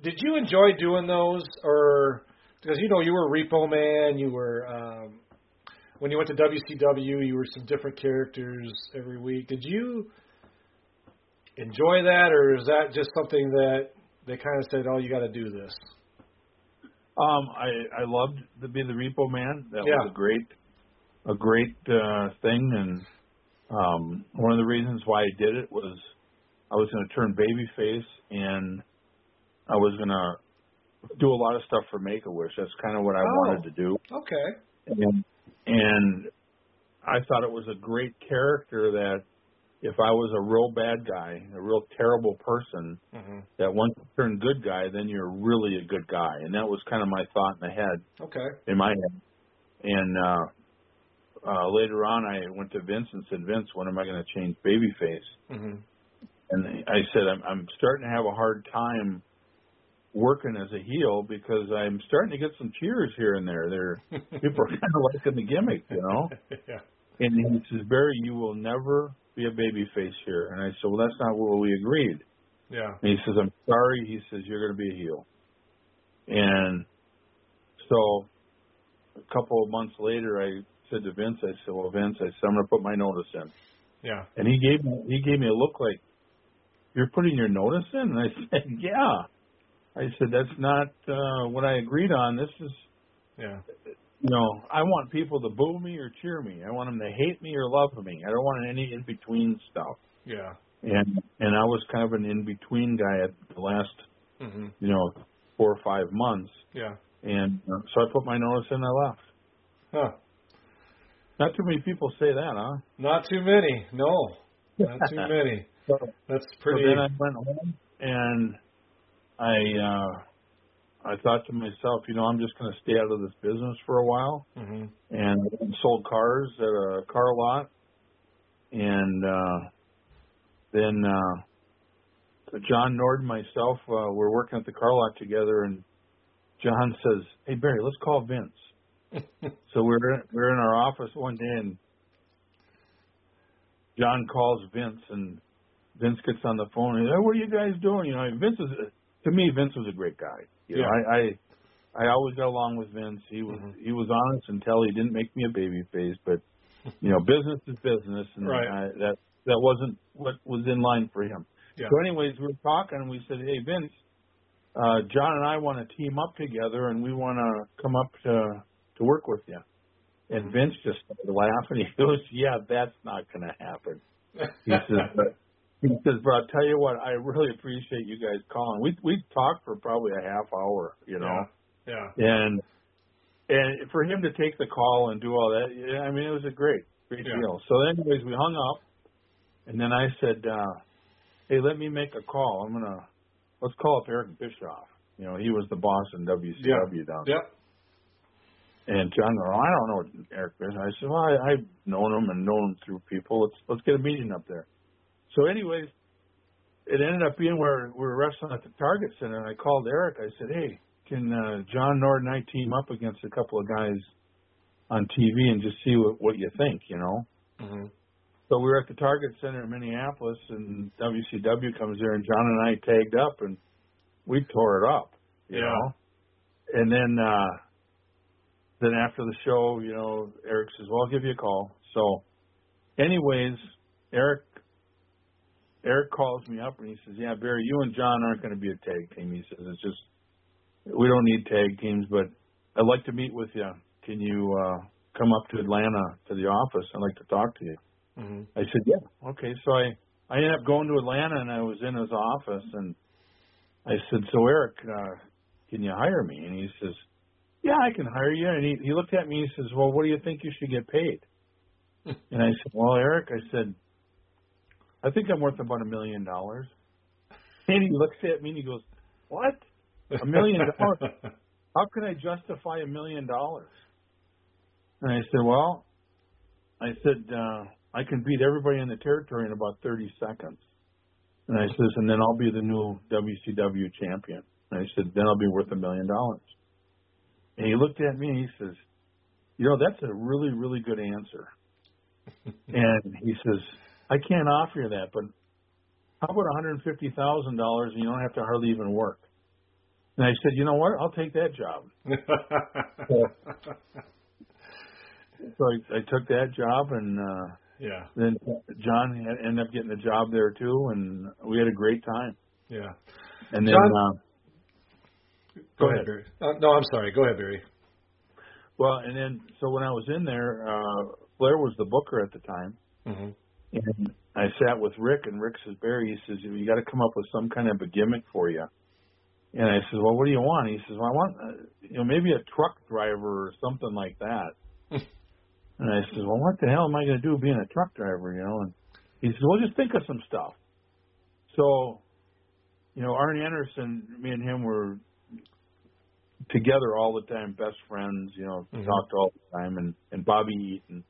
did 0.04 0.14
you 0.18 0.36
enjoy 0.36 0.78
doing 0.78 1.08
those, 1.08 1.44
or 1.64 2.26
because 2.62 2.78
you 2.80 2.90
know 2.90 3.00
you 3.02 3.14
were 3.14 3.28
a 3.28 3.32
Repo 3.32 3.70
Man, 3.70 4.20
you 4.20 4.30
were 4.30 4.68
um, 4.68 5.20
when 6.00 6.12
you 6.12 6.18
went 6.18 6.30
to 6.30 6.36
WCW, 6.36 7.26
you 7.26 7.36
were 7.36 7.46
some 7.56 7.66
different 7.66 8.00
characters 8.00 8.72
every 8.96 9.18
week. 9.18 9.48
Did 9.48 9.64
you 9.64 10.12
enjoy 11.58 12.04
that, 12.04 12.30
or 12.32 12.56
is 12.58 12.66
that 12.66 12.94
just 12.94 13.10
something 13.16 13.50
that 13.52 13.90
they 14.28 14.38
kind 14.38 14.58
of 14.60 14.68
said, 14.70 14.86
"Oh, 14.92 14.98
you 14.98 15.10
got 15.10 15.20
to 15.20 15.30
do 15.30 15.50
this"? 15.50 15.74
Um, 17.18 17.50
I 17.58 18.02
I 18.02 18.06
loved 18.06 18.40
to 18.62 18.68
be 18.68 18.84
the 18.84 18.94
Repo 18.94 19.32
Man. 19.32 19.68
That 19.72 19.86
Yeah. 19.86 19.96
was 19.96 20.12
a 20.12 20.14
great 20.14 20.48
a 21.26 21.34
great 21.34 21.76
uh, 21.88 22.30
thing, 22.42 22.72
and 22.76 23.02
um, 23.70 24.26
one 24.34 24.52
of 24.52 24.58
the 24.58 24.66
reasons 24.66 25.02
why 25.06 25.22
I 25.22 25.30
did 25.40 25.56
it 25.56 25.72
was 25.72 25.98
I 26.72 26.76
was 26.76 26.90
going 26.92 27.08
to 27.08 27.16
turn 27.16 27.36
babyface, 27.36 28.06
and 28.32 28.84
I 29.68 29.76
was 29.76 29.96
going 29.98 30.10
to 30.10 30.54
do 31.20 31.28
a 31.28 31.36
lot 31.42 31.56
of 31.56 31.64
stuff 31.68 31.84
for 31.92 32.00
Make 32.00 32.26
a 32.26 32.32
Wish. 32.32 32.52
That's 32.58 32.72
kind 32.84 32.98
of 32.98 33.04
what 33.06 33.16
I 33.18 33.24
Oh. 33.24 33.28
wanted 33.28 33.64
to 33.64 33.72
do, 33.72 33.98
Okay. 34.12 34.46
and 34.88 35.26
and 35.68 36.26
I 37.04 37.20
thought 37.28 37.44
it 37.44 37.52
was 37.52 37.68
a 37.72 37.80
great 37.80 38.14
character 38.28 38.92
that 38.94 39.24
if 39.82 39.96
I 40.00 40.12
was 40.12 40.34
a 40.36 40.42
real 40.42 40.72
bad 40.74 41.08
guy, 41.08 41.48
a 41.56 41.62
real 41.62 41.84
terrible 41.98 42.36
person, 42.40 43.00
hmm 43.14 43.40
that 43.60 43.74
once 43.74 43.94
you 43.98 44.04
turn 44.18 44.40
good 44.40 44.64
guy, 44.66 44.86
then 44.94 45.10
you're 45.10 45.30
really 45.32 45.78
a 45.78 45.88
good 45.88 46.08
guy. 46.08 46.34
And 46.44 46.54
that 46.56 46.68
was 46.68 46.82
kind 46.90 47.04
of 47.04 47.10
my 47.10 47.26
thought 47.34 47.56
in 47.62 47.70
the 47.70 47.74
head, 47.74 48.06
Okay. 48.22 48.50
in 48.68 48.78
my 48.78 48.90
head. 48.90 49.22
And 49.84 50.18
uh, 50.18 50.64
uh, 51.50 51.70
later 51.72 52.06
on, 52.06 52.26
I 52.26 52.42
went 52.58 52.72
to 52.74 52.82
Vince 52.82 53.08
and 53.14 53.26
said, 53.30 53.40
Vince, 53.48 53.70
when 53.76 53.88
am 53.88 53.98
I 54.00 54.06
going 54.06 54.24
to 54.24 54.40
change 54.40 54.58
babyface? 54.66 55.28
hmm 55.50 55.76
And 56.52 56.84
I 56.88 57.00
said, 57.14 57.24
I'm, 57.24 57.42
I'm 57.44 57.68
starting 57.78 58.08
to 58.08 58.14
have 58.16 58.26
a 58.26 58.36
hard 58.36 58.68
time 58.72 59.22
working 60.14 60.56
as 60.56 60.72
a 60.72 60.84
heel 60.84 61.24
because 61.24 61.68
I'm 61.76 62.00
starting 62.08 62.32
to 62.32 62.38
get 62.38 62.52
some 62.58 62.72
cheers 62.80 63.12
here 63.18 63.36
and 63.36 63.48
there. 63.48 63.70
They're 63.70 64.02
people 64.12 64.64
are 64.64 64.68
kind 64.68 64.96
of 64.96 65.02
liking 65.14 65.36
the 65.36 65.44
gimmick, 65.44 65.84
you 65.90 66.02
know. 66.02 66.30
yeah. 66.68 66.80
And 67.20 67.34
he 67.34 67.60
says, 67.70 67.86
Barry, 67.88 68.20
you 68.24 68.34
will 68.34 68.56
never 68.56 69.14
be 69.36 69.46
a 69.46 69.52
babyface 69.52 70.14
here. 70.26 70.50
And 70.52 70.62
I 70.62 70.70
said, 70.70 70.90
Well, 70.90 70.98
that's 70.98 71.20
not 71.20 71.38
what 71.38 71.60
we 71.60 71.74
agreed. 71.74 72.20
Yeah. 72.70 72.96
And 73.02 73.12
he 73.12 73.18
says, 73.26 73.36
I'm 73.40 73.52
sorry. 73.68 74.06
He 74.08 74.20
says, 74.30 74.42
You're 74.46 74.68
going 74.68 74.78
to 74.78 74.84
be 74.84 74.90
a 74.90 74.98
heel. 74.98 75.28
And 76.28 76.86
so 77.90 78.26
a 79.18 79.34
couple 79.34 79.64
of 79.64 79.70
months 79.70 79.96
later, 80.00 80.42
I 80.42 80.62
said 80.90 81.04
to 81.04 81.14
Vince, 81.14 81.38
I 81.44 81.52
said, 81.66 81.74
Well, 81.74 81.92
Vince, 81.92 82.18
I 82.20 82.26
said, 82.26 82.44
I'm 82.48 82.54
going 82.54 82.66
to 82.66 82.70
put 82.70 82.82
my 82.82 82.96
notice 82.96 83.28
in. 83.34 83.52
Yeah. 84.04 84.24
And 84.38 84.48
he 84.48 84.58
gave 84.60 84.84
me, 84.84 85.04
he 85.08 85.22
gave 85.22 85.40
me 85.40 85.48
a 85.48 85.54
look 85.54 85.80
like, 85.80 86.00
You're 86.96 87.12
putting 87.14 87.36
your 87.36 87.50
notice 87.50 87.86
in? 87.94 88.00
And 88.00 88.20
I 88.20 88.28
said, 88.52 88.64
Yeah. 88.80 89.24
I 89.98 90.02
said, 90.20 90.30
That's 90.32 90.60
not 90.60 90.88
uh, 91.08 91.50
what 91.50 91.66
I 91.66 91.78
agreed 91.78 92.12
on. 92.12 92.38
This 92.38 92.50
is, 92.62 92.72
Yeah. 93.38 93.62
you 93.86 94.30
know, 94.30 94.64
I 94.72 94.84
want 94.84 95.12
people 95.12 95.42
to 95.42 95.50
boo 95.50 95.80
me 95.80 95.98
or 95.98 96.12
cheer 96.22 96.42
me. 96.42 96.64
I 96.68 96.72
want 96.72 96.90
them 96.90 97.00
to 97.00 97.12
hate 97.18 97.42
me 97.42 97.56
or 97.56 97.70
love 97.70 97.92
me. 98.04 98.24
I 98.26 98.30
don't 98.30 98.44
want 98.44 98.70
any 98.70 98.92
in 98.94 99.04
between 99.04 99.60
stuff. 99.72 99.98
Yeah. 100.26 100.54
And 100.84 101.22
and 101.40 101.56
I 101.56 101.64
was 101.66 101.84
kind 101.92 102.04
of 102.06 102.14
an 102.14 102.26
in 102.26 102.46
between 102.46 102.98
guy 102.98 103.24
at 103.26 103.56
the 103.56 103.62
last 103.62 103.90
hmm 104.40 104.68
you 104.80 104.90
know, 104.90 105.26
four 105.58 105.72
or 105.72 105.80
five 105.84 106.12
months. 106.12 106.52
Yeah. 106.74 106.96
And 107.24 107.62
uh, 107.68 107.80
so 107.94 108.02
I 108.02 108.06
put 108.14 108.26
my 108.26 108.38
notice 108.38 108.68
in 108.70 108.76
and 108.76 108.86
I 108.86 109.08
left. 109.08 109.22
Huh. 109.94 110.12
Not 111.40 111.56
too 111.56 111.64
many 111.64 111.82
people 111.82 112.12
say 112.20 112.28
that, 112.34 112.54
huh? 112.56 112.78
Not 112.98 113.26
too 113.30 113.42
many. 113.42 113.88
No. 113.94 114.36
Not 114.78 115.00
too 115.10 115.16
many. 115.28 115.68
So, 115.88 115.98
That's 116.28 116.46
pretty. 116.62 116.84
so 116.84 116.90
then 116.90 117.00
I 117.00 117.08
went 117.18 117.36
home 117.36 117.78
and 118.00 118.56
I 119.40 119.56
uh 119.80 120.22
I 121.08 121.18
thought 121.22 121.46
to 121.48 121.54
myself, 121.54 122.04
you 122.08 122.16
know, 122.16 122.24
I'm 122.24 122.40
just 122.40 122.58
going 122.58 122.72
to 122.72 122.80
stay 122.82 122.94
out 123.00 123.12
of 123.12 123.22
this 123.22 123.34
business 123.42 123.78
for 123.86 124.00
a 124.00 124.06
while. 124.06 124.48
hmm 124.58 124.86
And 125.12 125.76
sold 125.82 126.06
cars 126.10 126.50
at 126.60 126.64
a 126.66 127.02
car 127.12 127.36
lot. 127.36 127.70
And 128.72 129.24
uh 129.24 129.70
then 130.74 131.04
uh 131.06 131.42
John 132.70 132.96
Nord 132.96 133.20
and 133.20 133.28
myself 133.28 133.80
uh, 133.88 134.12
were 134.14 134.32
working 134.32 134.60
at 134.60 134.66
the 134.66 134.72
car 134.72 134.94
lot 134.94 135.18
together, 135.18 135.64
and 135.64 135.84
John 136.64 136.96
says, 137.04 137.24
"Hey 137.46 137.56
Barry, 137.56 137.80
let's 137.82 137.98
call 138.04 138.26
Vince." 138.26 138.54
so 139.74 139.84
we're 139.84 140.14
in, 140.14 140.22
we're 140.32 140.54
in 140.54 140.60
our 140.60 140.76
office 140.76 141.10
one 141.16 141.36
day, 141.36 141.60
and 141.60 141.78
John 144.00 144.28
calls 144.32 144.62
Vince, 144.74 145.02
and 145.10 145.40
Vince 146.00 146.20
gets 146.26 146.40
on 146.44 146.58
the 146.58 146.66
phone 146.74 146.98
and, 146.98 147.08
hey, 147.08 147.20
"What 147.20 147.32
are 147.32 147.40
you 147.40 147.50
guys 147.50 147.80
doing?" 147.82 148.10
You 148.10 148.16
know, 148.16 148.30
Vince 148.38 148.60
is 148.60 148.92
to 149.26 149.32
me, 149.32 149.52
Vince 149.54 149.74
was 149.76 149.88
a 149.90 149.96
great 149.96 150.18
guy. 150.18 150.46
You 150.68 150.78
yeah. 150.78 150.84
know, 150.84 150.90
I, 150.90 151.16
I 151.16 152.06
I 152.06 152.08
always 152.10 152.36
got 152.36 152.48
along 152.48 152.78
with 152.78 152.94
Vince. 152.94 153.22
He 153.30 153.42
was 153.42 153.58
mm-hmm. 153.60 153.80
he 153.84 153.92
was 153.92 154.10
honest 154.12 154.46
until 154.50 154.84
he 154.84 154.92
didn't 154.92 155.14
make 155.14 155.36
me 155.36 155.46
a 155.46 155.54
baby 155.54 155.84
face, 155.92 156.16
but 156.26 156.40
you 157.02 157.10
know, 157.10 157.20
business 157.20 157.60
is 157.68 157.76
business, 157.84 158.28
and 158.36 158.48
right. 158.48 158.68
I, 158.68 158.82
that 159.00 159.16
that 159.46 159.60
wasn't 159.60 159.98
what 160.14 160.36
was 160.46 160.66
in 160.68 160.82
line 160.82 161.10
for 161.14 161.24
him. 161.24 161.46
Yeah. 161.78 161.88
So, 161.90 162.00
anyways, 162.06 162.36
we 162.40 162.48
were 162.48 162.62
talking, 162.64 163.00
and 163.00 163.10
we 163.10 163.22
said, 163.28 163.38
"Hey, 163.40 163.60
Vince, 163.66 163.92
uh, 164.76 165.02
John 165.14 165.38
and 165.38 165.46
I 165.46 165.58
want 165.58 165.88
to 165.88 165.96
team 165.96 166.20
up 166.20 166.36
together, 166.36 166.90
and 166.90 167.02
we 167.02 167.14
want 167.14 167.38
to 167.38 167.82
come 167.82 167.96
up 167.96 168.12
to 168.24 168.64
to 168.98 169.04
work 169.04 169.28
with 169.28 169.42
you." 169.48 169.60
And 170.30 170.52
Vince 170.52 170.74
just 170.84 171.00
started 171.06 171.32
laughing. 171.32 171.86
He 171.98 172.04
goes, 172.04 172.20
"Yeah, 172.32 172.58
that's 172.68 172.96
not 173.04 173.24
going 173.32 173.48
to 173.48 173.56
happen." 173.64 174.02
He 174.66 174.72
says, 174.72 175.10
"But 175.16 175.36
he 175.82 175.90
says, 176.04 176.16
but 176.24 176.32
I'll 176.32 176.48
tell 176.48 176.66
you 176.66 176.80
what, 176.80 176.98
I 177.00 177.12
really 177.12 177.52
appreciate 177.54 178.06
you 178.06 178.18
guys 178.20 178.42
calling. 178.50 178.82
We 178.82 178.98
we 179.04 179.24
talked 179.34 179.66
for 179.66 179.76
probably 179.76 180.12
a 180.14 180.22
half 180.22 180.52
hour, 180.54 180.96
you 181.06 181.20
know. 181.20 181.46
Yeah. 181.88 181.94
yeah. 182.18 182.46
And 182.46 182.62
and 183.50 183.92
for 183.92 184.04
him 184.04 184.22
to 184.22 184.30
take 184.32 184.58
the 184.58 184.66
call 184.68 185.10
and 185.12 185.22
do 185.22 185.34
all 185.34 185.50
that, 185.52 185.76
yeah, 185.76 186.02
I 186.02 186.12
mean, 186.12 186.26
it 186.26 186.32
was 186.32 186.46
a 186.48 186.54
great 186.54 186.84
great 187.10 187.26
yeah. 187.26 187.36
deal. 187.40 187.62
So, 187.70 187.82
anyways, 187.82 188.26
we 188.26 188.34
hung 188.34 188.56
up, 188.56 188.82
and 189.68 189.80
then 189.80 189.92
I 189.92 190.08
said, 190.20 190.44
uh, 190.50 190.80
"Hey, 191.50 191.60
let 191.62 191.78
me 191.78 191.90
make 191.90 192.16
a 192.16 192.24
call. 192.24 192.66
I'm 192.66 192.74
gonna 192.74 193.06
let's 193.62 193.76
call 193.82 194.02
up 194.02 194.10
Eric 194.10 194.40
Bischoff. 194.40 194.88
You 195.18 195.26
know, 195.26 195.38
he 195.38 195.50
was 195.50 195.66
the 195.70 195.76
boss 195.76 196.08
in 196.14 196.26
WCW 196.26 196.56
yeah. 196.66 197.04
down 197.08 197.24
there. 197.26 197.36
Yep. 197.36 197.52
And 198.88 199.12
John 199.16 199.36
goes, 199.36 199.50
I 199.50 199.70
don't 199.72 199.90
know 199.90 200.26
Eric 200.32 200.54
Bischoff. 200.60 200.78
I 200.78 200.92
said, 201.00 201.10
Well, 201.10 201.24
I, 201.24 201.54
I've 201.54 201.66
known 201.86 202.14
him 202.14 202.30
and 202.30 202.46
known 202.46 202.70
him 202.70 202.78
through 202.86 203.02
people. 203.10 203.42
Let's 203.42 203.56
let's 203.68 203.82
get 203.82 203.96
a 203.96 204.00
meeting 204.00 204.32
up 204.32 204.44
there. 204.48 204.68
So, 205.36 205.46
anyways, 205.46 205.88
it 206.88 207.02
ended 207.02 207.28
up 207.28 207.38
being 207.38 207.58
where 207.58 207.92
we 207.94 208.06
were 208.06 208.16
wrestling 208.16 208.52
at 208.54 208.64
the 208.64 208.70
Target 208.78 209.12
Center, 209.20 209.40
and 209.40 209.50
I 209.50 209.54
called 209.54 209.88
Eric. 209.88 210.18
I 210.20 210.30
said, 210.40 210.48
"Hey, 210.54 210.80
can 211.08 211.32
uh, 211.34 211.64
John 211.74 212.00
Nord 212.00 212.24
and 212.24 212.34
I 212.34 212.42
team 212.52 212.74
up 212.74 212.90
against 212.90 213.24
a 213.24 213.30
couple 213.30 213.60
of 213.60 213.68
guys 213.68 213.98
on 214.90 215.08
TV 215.18 215.52
and 215.52 215.62
just 215.62 215.78
see 215.84 215.96
what 215.96 216.22
what 216.22 216.38
you 216.38 216.50
think?" 216.58 216.82
You 216.88 216.98
know. 216.98 217.28
Mm-hmm. 217.60 217.86
So 218.50 218.60
we 218.60 218.66
were 218.66 218.80
at 218.80 218.88
the 218.88 218.94
Target 218.94 219.32
Center 219.42 219.64
in 219.64 219.70
Minneapolis, 219.70 220.38
and 220.50 220.92
WCW 221.00 221.78
comes 221.78 222.00
there, 222.00 222.14
and 222.14 222.24
John 222.24 222.46
and 222.46 222.62
I 222.70 222.76
tagged 222.86 223.16
up, 223.16 223.42
and 223.42 223.58
we 224.28 224.46
tore 224.54 224.86
it 224.86 224.90
up. 224.90 225.12
You 225.50 225.60
yeah. 225.60 225.66
know. 225.66 225.96
And 226.74 226.92
then 226.92 227.18
uh 227.20 227.58
then 228.82 228.94
after 228.94 229.24
the 229.24 229.36
show, 229.44 229.80
you 229.80 229.94
know, 229.94 230.32
Eric 230.48 230.70
says, 230.78 230.88
"Well, 230.90 231.04
I'll 231.04 231.12
give 231.12 231.24
you 231.24 231.32
a 231.32 231.36
call." 231.36 231.72
So, 231.96 232.24
anyways, 233.00 233.58
Eric 234.14 234.44
Eric 235.86 236.12
calls 236.12 236.42
me 236.48 236.60
up 236.60 236.80
and 236.80 236.90
he 236.90 236.98
says, 237.06 237.16
"Yeah, 237.18 237.36
Barry, 237.36 237.64
you 237.64 237.82
and 237.82 237.96
John 237.96 238.24
aren't 238.24 238.42
going 238.42 238.54
to 238.54 238.60
be 238.60 238.72
a 238.72 238.78
tag 238.86 239.16
team." 239.16 239.32
He 239.32 239.44
says, 239.50 239.66
"It's 239.68 239.82
just 239.82 240.02
we 240.86 241.08
don't 241.08 241.24
need 241.24 241.46
tag 241.46 241.80
teams, 241.80 242.06
but 242.10 242.26
I'd 242.76 242.86
like 242.86 243.06
to 243.06 243.12
meet 243.12 243.34
with 243.34 243.50
you. 243.54 243.70
Can 244.04 244.20
you 244.20 244.56
uh, 244.66 244.78
come 245.18 245.32
up 245.32 245.48
to 245.50 245.60
Atlanta 245.60 246.18
to 246.28 246.36
the 246.36 246.48
office? 246.48 246.86
I'd 246.94 247.02
like 247.02 247.16
to 247.18 247.26
talk 247.26 247.58
to 247.60 247.66
you." 247.66 247.78
Mm-hmm. 248.18 248.60
I 248.60 248.62
said, 248.62 248.82
"Yeah, 248.86 249.30
okay." 249.30 249.54
So 249.64 249.72
I 249.72 249.96
I 250.30 250.38
ended 250.38 250.56
up 250.56 250.66
going 250.66 250.88
to 250.88 250.96
Atlanta 250.96 251.40
and 251.40 251.52
I 251.52 251.62
was 251.62 251.78
in 251.82 251.96
his 251.96 252.12
office 252.12 252.66
and 252.74 252.96
I 253.86 253.94
said, 254.10 254.22
"So 254.32 254.48
Eric, 254.48 254.76
uh, 254.84 255.16
can 255.70 255.84
you 255.84 255.92
hire 255.96 256.24
me?" 256.24 256.38
And 256.46 256.56
he 256.56 256.68
says, 256.82 256.96
"Yeah, 257.62 257.78
I 257.78 257.94
can 257.96 258.08
hire 258.08 258.34
you." 258.34 258.50
And 258.50 258.66
he 258.66 258.76
he 258.84 258.94
looked 258.94 259.14
at 259.14 259.28
me 259.28 259.42
and 259.42 259.50
he 259.50 259.62
says, 259.62 259.72
"Well, 259.76 259.92
what 259.92 260.04
do 260.04 260.10
you 260.10 260.20
think 260.24 260.42
you 260.44 260.52
should 260.60 260.72
get 260.72 260.88
paid?" 260.88 261.20
and 262.32 262.42
I 262.42 262.50
said, 262.50 262.72
"Well, 262.74 262.96
Eric," 262.96 263.30
I 263.30 263.40
said. 263.52 263.76
I 265.06 265.12
think 265.12 265.28
I'm 265.32 265.40
worth 265.40 265.60
about 265.60 265.82
a 265.82 265.86
million 265.86 266.24
dollars. 266.24 266.68
And 267.68 267.82
he 267.82 267.90
looks 267.92 268.18
at 268.22 268.44
me 268.44 268.50
and 268.50 268.58
he 268.60 268.64
goes, 268.64 268.82
What? 269.28 269.56
A 270.22 270.24
million 270.24 270.60
dollars? 270.60 271.00
How 271.76 271.86
can 271.92 272.04
I 272.04 272.14
justify 272.14 272.82
a 272.84 272.86
million 272.86 273.26
dollars? 273.26 273.72
And 275.02 275.12
I 275.12 275.22
said, 275.32 275.42
Well, 275.44 275.84
I 276.80 276.90
said, 277.02 277.26
uh, 277.34 277.64
I 277.96 278.04
can 278.04 278.22
beat 278.22 278.40
everybody 278.46 278.80
in 278.80 278.88
the 278.88 278.98
territory 278.98 279.48
in 279.48 279.52
about 279.52 279.80
30 279.82 280.14
seconds. 280.20 280.60
And 281.48 281.58
I 281.58 281.68
says, 281.68 281.92
and 281.96 282.10
then 282.10 282.20
I'll 282.22 282.38
be 282.38 282.52
the 282.52 282.62
new 282.62 283.00
WCW 283.12 283.92
champion. 284.00 284.44
And 284.72 284.80
I 284.82 284.86
said, 284.96 285.12
then 285.16 285.26
I'll 285.26 285.38
be 285.38 285.48
worth 285.48 285.72
a 285.72 285.76
million 285.76 286.08
dollars. 286.08 286.42
And 287.58 287.68
he 287.68 287.76
looked 287.76 288.02
at 288.02 288.18
me 288.18 288.28
and 288.30 288.38
he 288.38 288.48
says, 288.60 288.76
you 289.58 289.70
know, 289.70 289.78
that's 289.78 290.02
a 290.04 290.14
really, 290.14 290.50
really 290.50 290.82
good 290.82 291.00
answer. 291.00 291.48
and 292.68 293.16
he 293.24 293.34
says, 293.46 293.62
I 294.10 294.18
can't 294.28 294.48
offer 294.48 294.82
you 294.82 294.90
that, 294.90 295.08
but 295.14 295.24
how 296.22 296.28
about 296.28 296.36
one 296.36 296.56
hundred 296.56 296.82
fifty 296.84 297.10
thousand 297.16 297.58
dollars 297.58 297.92
and 297.94 298.04
you 298.04 298.10
don't 298.10 298.22
have 298.22 298.34
to 298.34 298.42
hardly 298.42 298.70
even 298.70 298.92
work? 298.92 299.20
And 300.18 300.26
I 300.26 300.32
said, 300.42 300.52
you 300.54 300.64
know 300.64 300.76
what? 300.76 300.94
I'll 301.00 301.12
take 301.12 301.34
that 301.34 301.54
job. 301.56 301.86
so 305.58 305.66
I, 305.66 305.98
I 305.98 306.00
took 306.08 306.28
that 306.30 306.54
job, 306.56 306.92
and 306.92 307.20
uh, 307.20 307.56
yeah. 307.80 308.06
Then 308.16 308.36
John 308.80 309.26
had, 309.26 309.46
ended 309.46 309.68
up 309.68 309.74
getting 309.74 309.92
a 309.92 309.98
job 309.98 310.32
there 310.32 310.52
too, 310.52 310.90
and 310.94 311.28
we 311.46 311.58
had 311.58 311.68
a 311.68 311.74
great 311.74 312.04
time. 312.06 312.38
Yeah. 312.70 312.94
And 313.52 313.68
then, 313.68 313.74
John, 313.74 313.92
uh, 313.92 314.12
go, 315.78 315.88
go 315.88 315.90
ahead. 315.92 316.06
Barry. 316.06 316.24
Uh, 316.42 316.54
no, 316.60 316.72
I'm 316.72 316.84
sorry. 316.92 317.12
Go 317.12 317.24
ahead, 317.26 317.38
Barry. 317.38 317.62
well, 318.78 319.00
and 319.06 319.16
then 319.16 319.42
so 319.60 319.70
when 319.70 319.84
I 319.84 319.92
was 319.92 320.06
in 320.16 320.24
there, 320.24 320.66
uh, 320.68 321.04
Flair 321.38 321.58
was 321.58 321.74
the 321.78 321.86
booker 321.86 322.24
at 322.24 322.32
the 322.32 322.40
time. 322.40 322.78
Mm-hmm. 323.06 323.30
And 323.76 324.12
I 324.36 324.48
sat 324.60 324.80
with 324.80 324.94
Rick, 324.98 325.22
and 325.26 325.42
Rick 325.42 325.56
says, 325.66 325.76
Barry, 325.82 326.10
he 326.10 326.34
says, 326.34 326.42
you 326.44 326.66
got 326.66 326.76
to 326.76 326.86
come 326.90 327.02
up 327.02 327.12
with 327.16 327.26
some 327.32 327.50
kind 327.50 327.70
of 327.70 327.82
a 327.82 327.88
gimmick 327.88 328.24
for 328.32 328.50
you. 328.50 328.66
And 329.54 329.64
I 329.70 329.80
said, 329.90 330.00
well, 330.02 330.16
what 330.16 330.26
do 330.26 330.32
you 330.32 330.42
want? 330.42 330.70
He 330.70 330.78
says, 330.88 330.98
well, 331.00 331.10
I 331.10 331.14
want, 331.14 331.36
uh, 331.38 331.64
you 331.82 331.98
know, 331.98 332.04
maybe 332.04 332.32
a 332.32 332.44
truck 332.56 332.76
driver 332.90 333.48
or 333.48 333.52
something 333.64 333.94
like 333.94 334.18
that. 334.20 334.52
and 334.92 335.02
I 335.94 336.02
said, 336.14 336.26
well, 336.26 336.40
what 336.40 336.60
the 336.60 336.68
hell 336.68 336.86
am 336.86 336.96
I 336.96 337.06
going 337.06 337.22
to 337.22 337.28
do 337.28 337.38
being 337.38 337.60
a 337.60 337.74
truck 337.74 337.94
driver, 337.96 338.34
you 338.34 338.44
know? 338.44 338.62
And 338.62 338.74
he 339.22 339.28
says, 339.28 339.42
well, 339.42 339.60
just 339.60 339.78
think 339.78 339.94
of 339.94 340.02
some 340.08 340.22
stuff. 340.28 340.54
So, 341.56 342.02
you 342.96 343.04
know, 343.04 343.14
Arn 343.14 343.42
Anderson, 343.42 344.08
me 344.20 344.32
and 344.32 344.44
him 344.44 344.64
were 344.64 344.98
together 346.50 346.98
all 346.98 347.14
the 347.14 347.34
time, 347.34 347.54
best 347.54 347.78
friends, 347.88 348.32
you 348.38 348.46
know, 348.46 348.68
Mhm. 348.74 348.86
talked 348.86 349.14
all 349.14 349.32
the 349.34 349.58
time, 349.58 349.78
and, 349.78 349.96
and 350.12 350.26
Bobby 350.26 350.54
Eaton. 350.54 351.04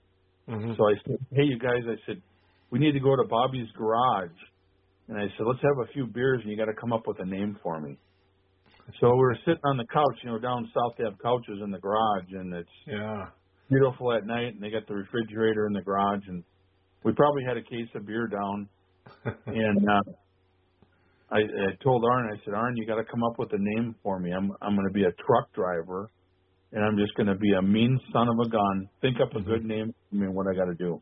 Mm-hmm. 0.47 0.73
So 0.77 0.87
I 0.87 0.93
said, 1.05 1.17
hey, 1.33 1.43
you 1.43 1.57
guys, 1.57 1.81
I 1.87 1.95
said, 2.05 2.21
we 2.71 2.79
need 2.79 2.93
to 2.93 2.99
go 2.99 3.15
to 3.15 3.23
Bobby's 3.29 3.69
garage. 3.77 4.35
And 5.07 5.17
I 5.17 5.27
said, 5.37 5.45
let's 5.45 5.61
have 5.61 5.87
a 5.87 5.91
few 5.93 6.07
beers 6.07 6.41
and 6.41 6.51
you 6.51 6.57
got 6.57 6.65
to 6.65 6.79
come 6.79 6.91
up 6.93 7.03
with 7.05 7.17
a 7.19 7.25
name 7.25 7.57
for 7.61 7.79
me. 7.79 7.97
So 8.99 9.09
we 9.11 9.17
were 9.17 9.37
sitting 9.45 9.61
on 9.63 9.77
the 9.77 9.85
couch, 9.91 10.17
you 10.23 10.29
know, 10.29 10.39
down 10.39 10.69
south 10.73 10.93
they 10.97 11.03
have 11.03 11.17
couches 11.21 11.59
in 11.63 11.71
the 11.71 11.79
garage 11.79 12.29
and 12.31 12.53
it's 12.53 12.69
Yeah. 12.87 13.25
beautiful 13.69 14.13
at 14.13 14.25
night 14.25 14.53
and 14.53 14.61
they 14.61 14.69
got 14.69 14.87
the 14.87 14.95
refrigerator 14.95 15.67
in 15.67 15.73
the 15.73 15.81
garage 15.81 16.23
and 16.27 16.43
we 17.03 17.13
probably 17.13 17.43
had 17.47 17.57
a 17.57 17.63
case 17.63 17.89
of 17.95 18.05
beer 18.05 18.27
down 18.27 18.69
and 19.47 19.89
uh 19.89 20.11
I, 21.31 21.37
I 21.39 21.83
told 21.83 22.05
Arn, 22.05 22.29
I 22.31 22.43
said, 22.45 22.53
Arn, 22.53 22.77
you 22.77 22.85
got 22.85 22.95
to 22.95 23.03
come 23.03 23.23
up 23.23 23.39
with 23.39 23.51
a 23.51 23.57
name 23.57 23.95
for 24.03 24.19
me. 24.19 24.31
I'm 24.31 24.51
I'm 24.61 24.75
going 24.75 24.87
to 24.87 24.93
be 24.93 25.03
a 25.03 25.11
truck 25.25 25.51
driver, 25.53 26.09
and 26.71 26.83
I'm 26.83 26.97
just 26.97 27.15
going 27.15 27.27
to 27.27 27.35
be 27.35 27.51
a 27.53 27.61
mean 27.63 27.99
son 28.13 28.27
of 28.29 28.35
a 28.45 28.49
gun. 28.49 28.89
Think 29.01 29.17
up 29.19 29.35
a 29.35 29.41
good 29.41 29.65
name 29.65 29.93
for 30.09 30.15
me 30.15 30.27
and 30.27 30.35
what 30.35 30.45
I 30.47 30.55
got 30.55 30.65
to 30.65 30.75
do. 30.75 31.01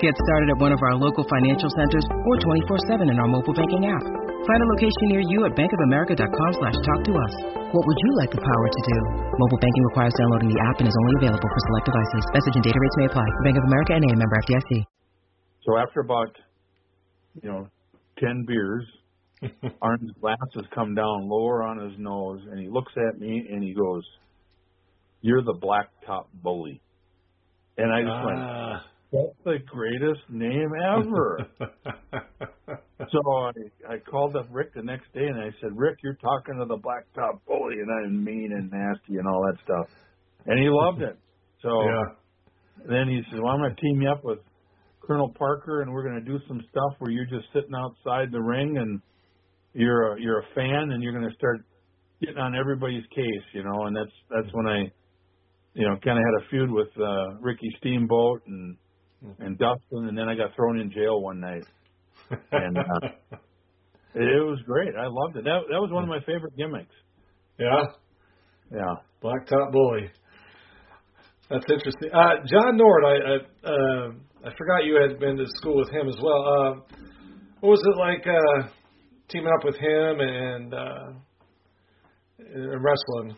Get 0.00 0.16
started 0.16 0.48
at 0.48 0.58
one 0.58 0.72
of 0.72 0.80
our 0.80 0.96
local 0.96 1.24
financial 1.28 1.68
centers 1.76 2.06
or 2.08 2.34
24-7 2.40 3.12
in 3.12 3.16
our 3.20 3.28
mobile 3.28 3.52
banking 3.52 3.84
app. 3.84 4.00
Find 4.00 4.60
a 4.64 4.68
location 4.72 5.12
near 5.12 5.20
you 5.20 5.44
at 5.44 5.52
bankofamerica.com 5.52 6.50
slash 6.56 6.76
talk 6.80 7.00
to 7.04 7.12
us. 7.12 7.32
What 7.68 7.84
would 7.84 7.98
you 8.00 8.10
like 8.16 8.32
the 8.32 8.40
power 8.40 8.66
to 8.72 8.80
do? 8.80 8.98
Mobile 9.36 9.60
banking 9.60 9.84
requires 9.92 10.14
downloading 10.16 10.48
the 10.48 10.60
app 10.72 10.80
and 10.80 10.88
is 10.88 10.96
only 11.04 11.14
available 11.20 11.44
for 11.44 11.60
select 11.68 11.84
devices. 11.92 12.22
Message 12.32 12.54
and 12.56 12.64
data 12.64 12.78
rates 12.80 12.96
may 12.96 13.06
apply. 13.12 13.26
Bank 13.44 13.56
of 13.60 13.64
America 13.68 13.92
and 13.92 14.04
a 14.08 14.16
member 14.16 14.36
FDIC. 14.48 14.72
So 15.68 15.76
after 15.76 16.00
about, 16.00 16.32
you 17.44 17.48
know, 17.52 17.68
10 18.24 18.44
beers, 18.48 18.84
Arn's 19.82 20.12
glasses 20.20 20.64
come 20.74 20.94
down 20.94 21.28
lower 21.28 21.62
on 21.62 21.76
his 21.78 21.92
nose, 21.98 22.40
and 22.50 22.58
he 22.58 22.68
looks 22.68 22.92
at 22.96 23.20
me 23.20 23.46
and 23.52 23.62
he 23.62 23.72
goes, 23.72 24.04
"You're 25.22 25.40
the 25.42 25.54
blacktop 25.56 26.24
bully." 26.42 26.80
And 27.78 27.92
I 27.92 28.00
just 28.00 28.12
Ah. 28.12 28.24
went, 28.26 28.82
that's 29.12 29.36
the 29.44 29.58
greatest 29.66 30.20
name 30.28 30.70
ever. 30.96 31.38
so 33.10 33.32
I 33.32 33.94
I 33.94 33.98
called 33.98 34.36
up 34.36 34.46
Rick 34.50 34.74
the 34.74 34.82
next 34.82 35.12
day 35.12 35.26
and 35.26 35.36
I 35.36 35.50
said, 35.60 35.70
Rick, 35.74 35.98
you're 36.02 36.18
talking 36.22 36.58
to 36.58 36.66
the 36.66 36.76
blacktop 36.76 37.40
bully 37.46 37.74
and 37.74 37.90
I'm 37.90 38.24
mean 38.24 38.52
and 38.52 38.70
nasty 38.70 39.18
and 39.18 39.26
all 39.26 39.42
that 39.42 39.58
stuff. 39.64 39.86
And 40.46 40.58
he 40.58 40.68
loved 40.68 41.02
it. 41.02 41.16
So 41.62 41.68
yeah. 41.82 42.88
then 42.88 43.06
he 43.06 43.20
said, 43.30 43.38
Well, 43.38 43.52
I'm 43.52 43.60
gonna 43.60 43.74
team 43.74 44.00
you 44.00 44.08
up 44.08 44.24
with 44.24 44.38
Colonel 45.02 45.30
Parker 45.36 45.82
and 45.82 45.92
we're 45.92 46.04
gonna 46.04 46.24
do 46.24 46.38
some 46.48 46.58
stuff 46.70 46.96
where 47.00 47.10
you're 47.10 47.26
just 47.26 47.52
sitting 47.52 47.74
outside 47.76 48.32
the 48.32 48.40
ring 48.40 48.78
and 48.78 48.98
you're 49.74 50.14
a 50.14 50.22
you're 50.22 50.38
a 50.38 50.46
fan 50.54 50.90
and 50.90 51.02
you're 51.02 51.12
gonna 51.12 51.34
start 51.36 51.60
getting 52.18 52.38
on 52.38 52.56
everybody's 52.56 53.04
case, 53.14 53.44
you 53.52 53.62
know, 53.62 53.84
and 53.84 53.94
that's 53.94 54.12
that's 54.30 54.48
when 54.54 54.68
I 54.68 54.90
you 55.74 55.86
know, 55.86 55.96
kind 56.02 56.18
of 56.18 56.24
had 56.24 56.46
a 56.46 56.48
feud 56.48 56.70
with 56.70 56.88
uh 56.98 57.36
Ricky 57.40 57.68
Steamboat 57.78 58.42
and 58.46 58.76
and 59.38 59.58
Dustin, 59.58 60.08
and 60.08 60.16
then 60.16 60.28
I 60.28 60.34
got 60.34 60.54
thrown 60.56 60.80
in 60.80 60.90
jail 60.90 61.20
one 61.20 61.40
night, 61.40 61.64
and 62.52 62.78
uh, 62.78 63.08
it, 64.14 64.22
it 64.22 64.44
was 64.44 64.60
great. 64.66 64.94
I 64.96 65.06
loved 65.08 65.36
it. 65.36 65.44
That 65.44 65.60
that 65.70 65.80
was 65.80 65.90
one 65.92 66.02
of 66.02 66.08
my 66.08 66.20
favorite 66.20 66.56
gimmicks. 66.56 66.94
Yeah, 67.58 67.84
yeah. 68.72 68.94
Blacktop 69.22 69.72
Bully. 69.72 70.10
That's 71.50 71.64
interesting. 71.68 72.10
Uh, 72.14 72.46
John 72.46 72.76
Nord, 72.76 73.04
I 73.04 73.08
I, 73.08 73.36
uh, 73.68 74.10
I 74.46 74.56
forgot 74.56 74.84
you 74.84 75.00
had 75.00 75.18
been 75.18 75.36
to 75.36 75.46
school 75.56 75.76
with 75.76 75.90
him 75.90 76.08
as 76.08 76.16
well. 76.22 76.44
Uh, 76.44 76.96
what 77.60 77.70
was 77.70 77.82
it 77.84 77.98
like 77.98 78.26
uh, 78.26 78.68
teaming 79.28 79.52
up 79.58 79.64
with 79.64 79.76
him 79.76 80.20
and 80.20 80.74
uh, 80.74 81.12
and 82.38 82.82
wrestling? 82.82 83.36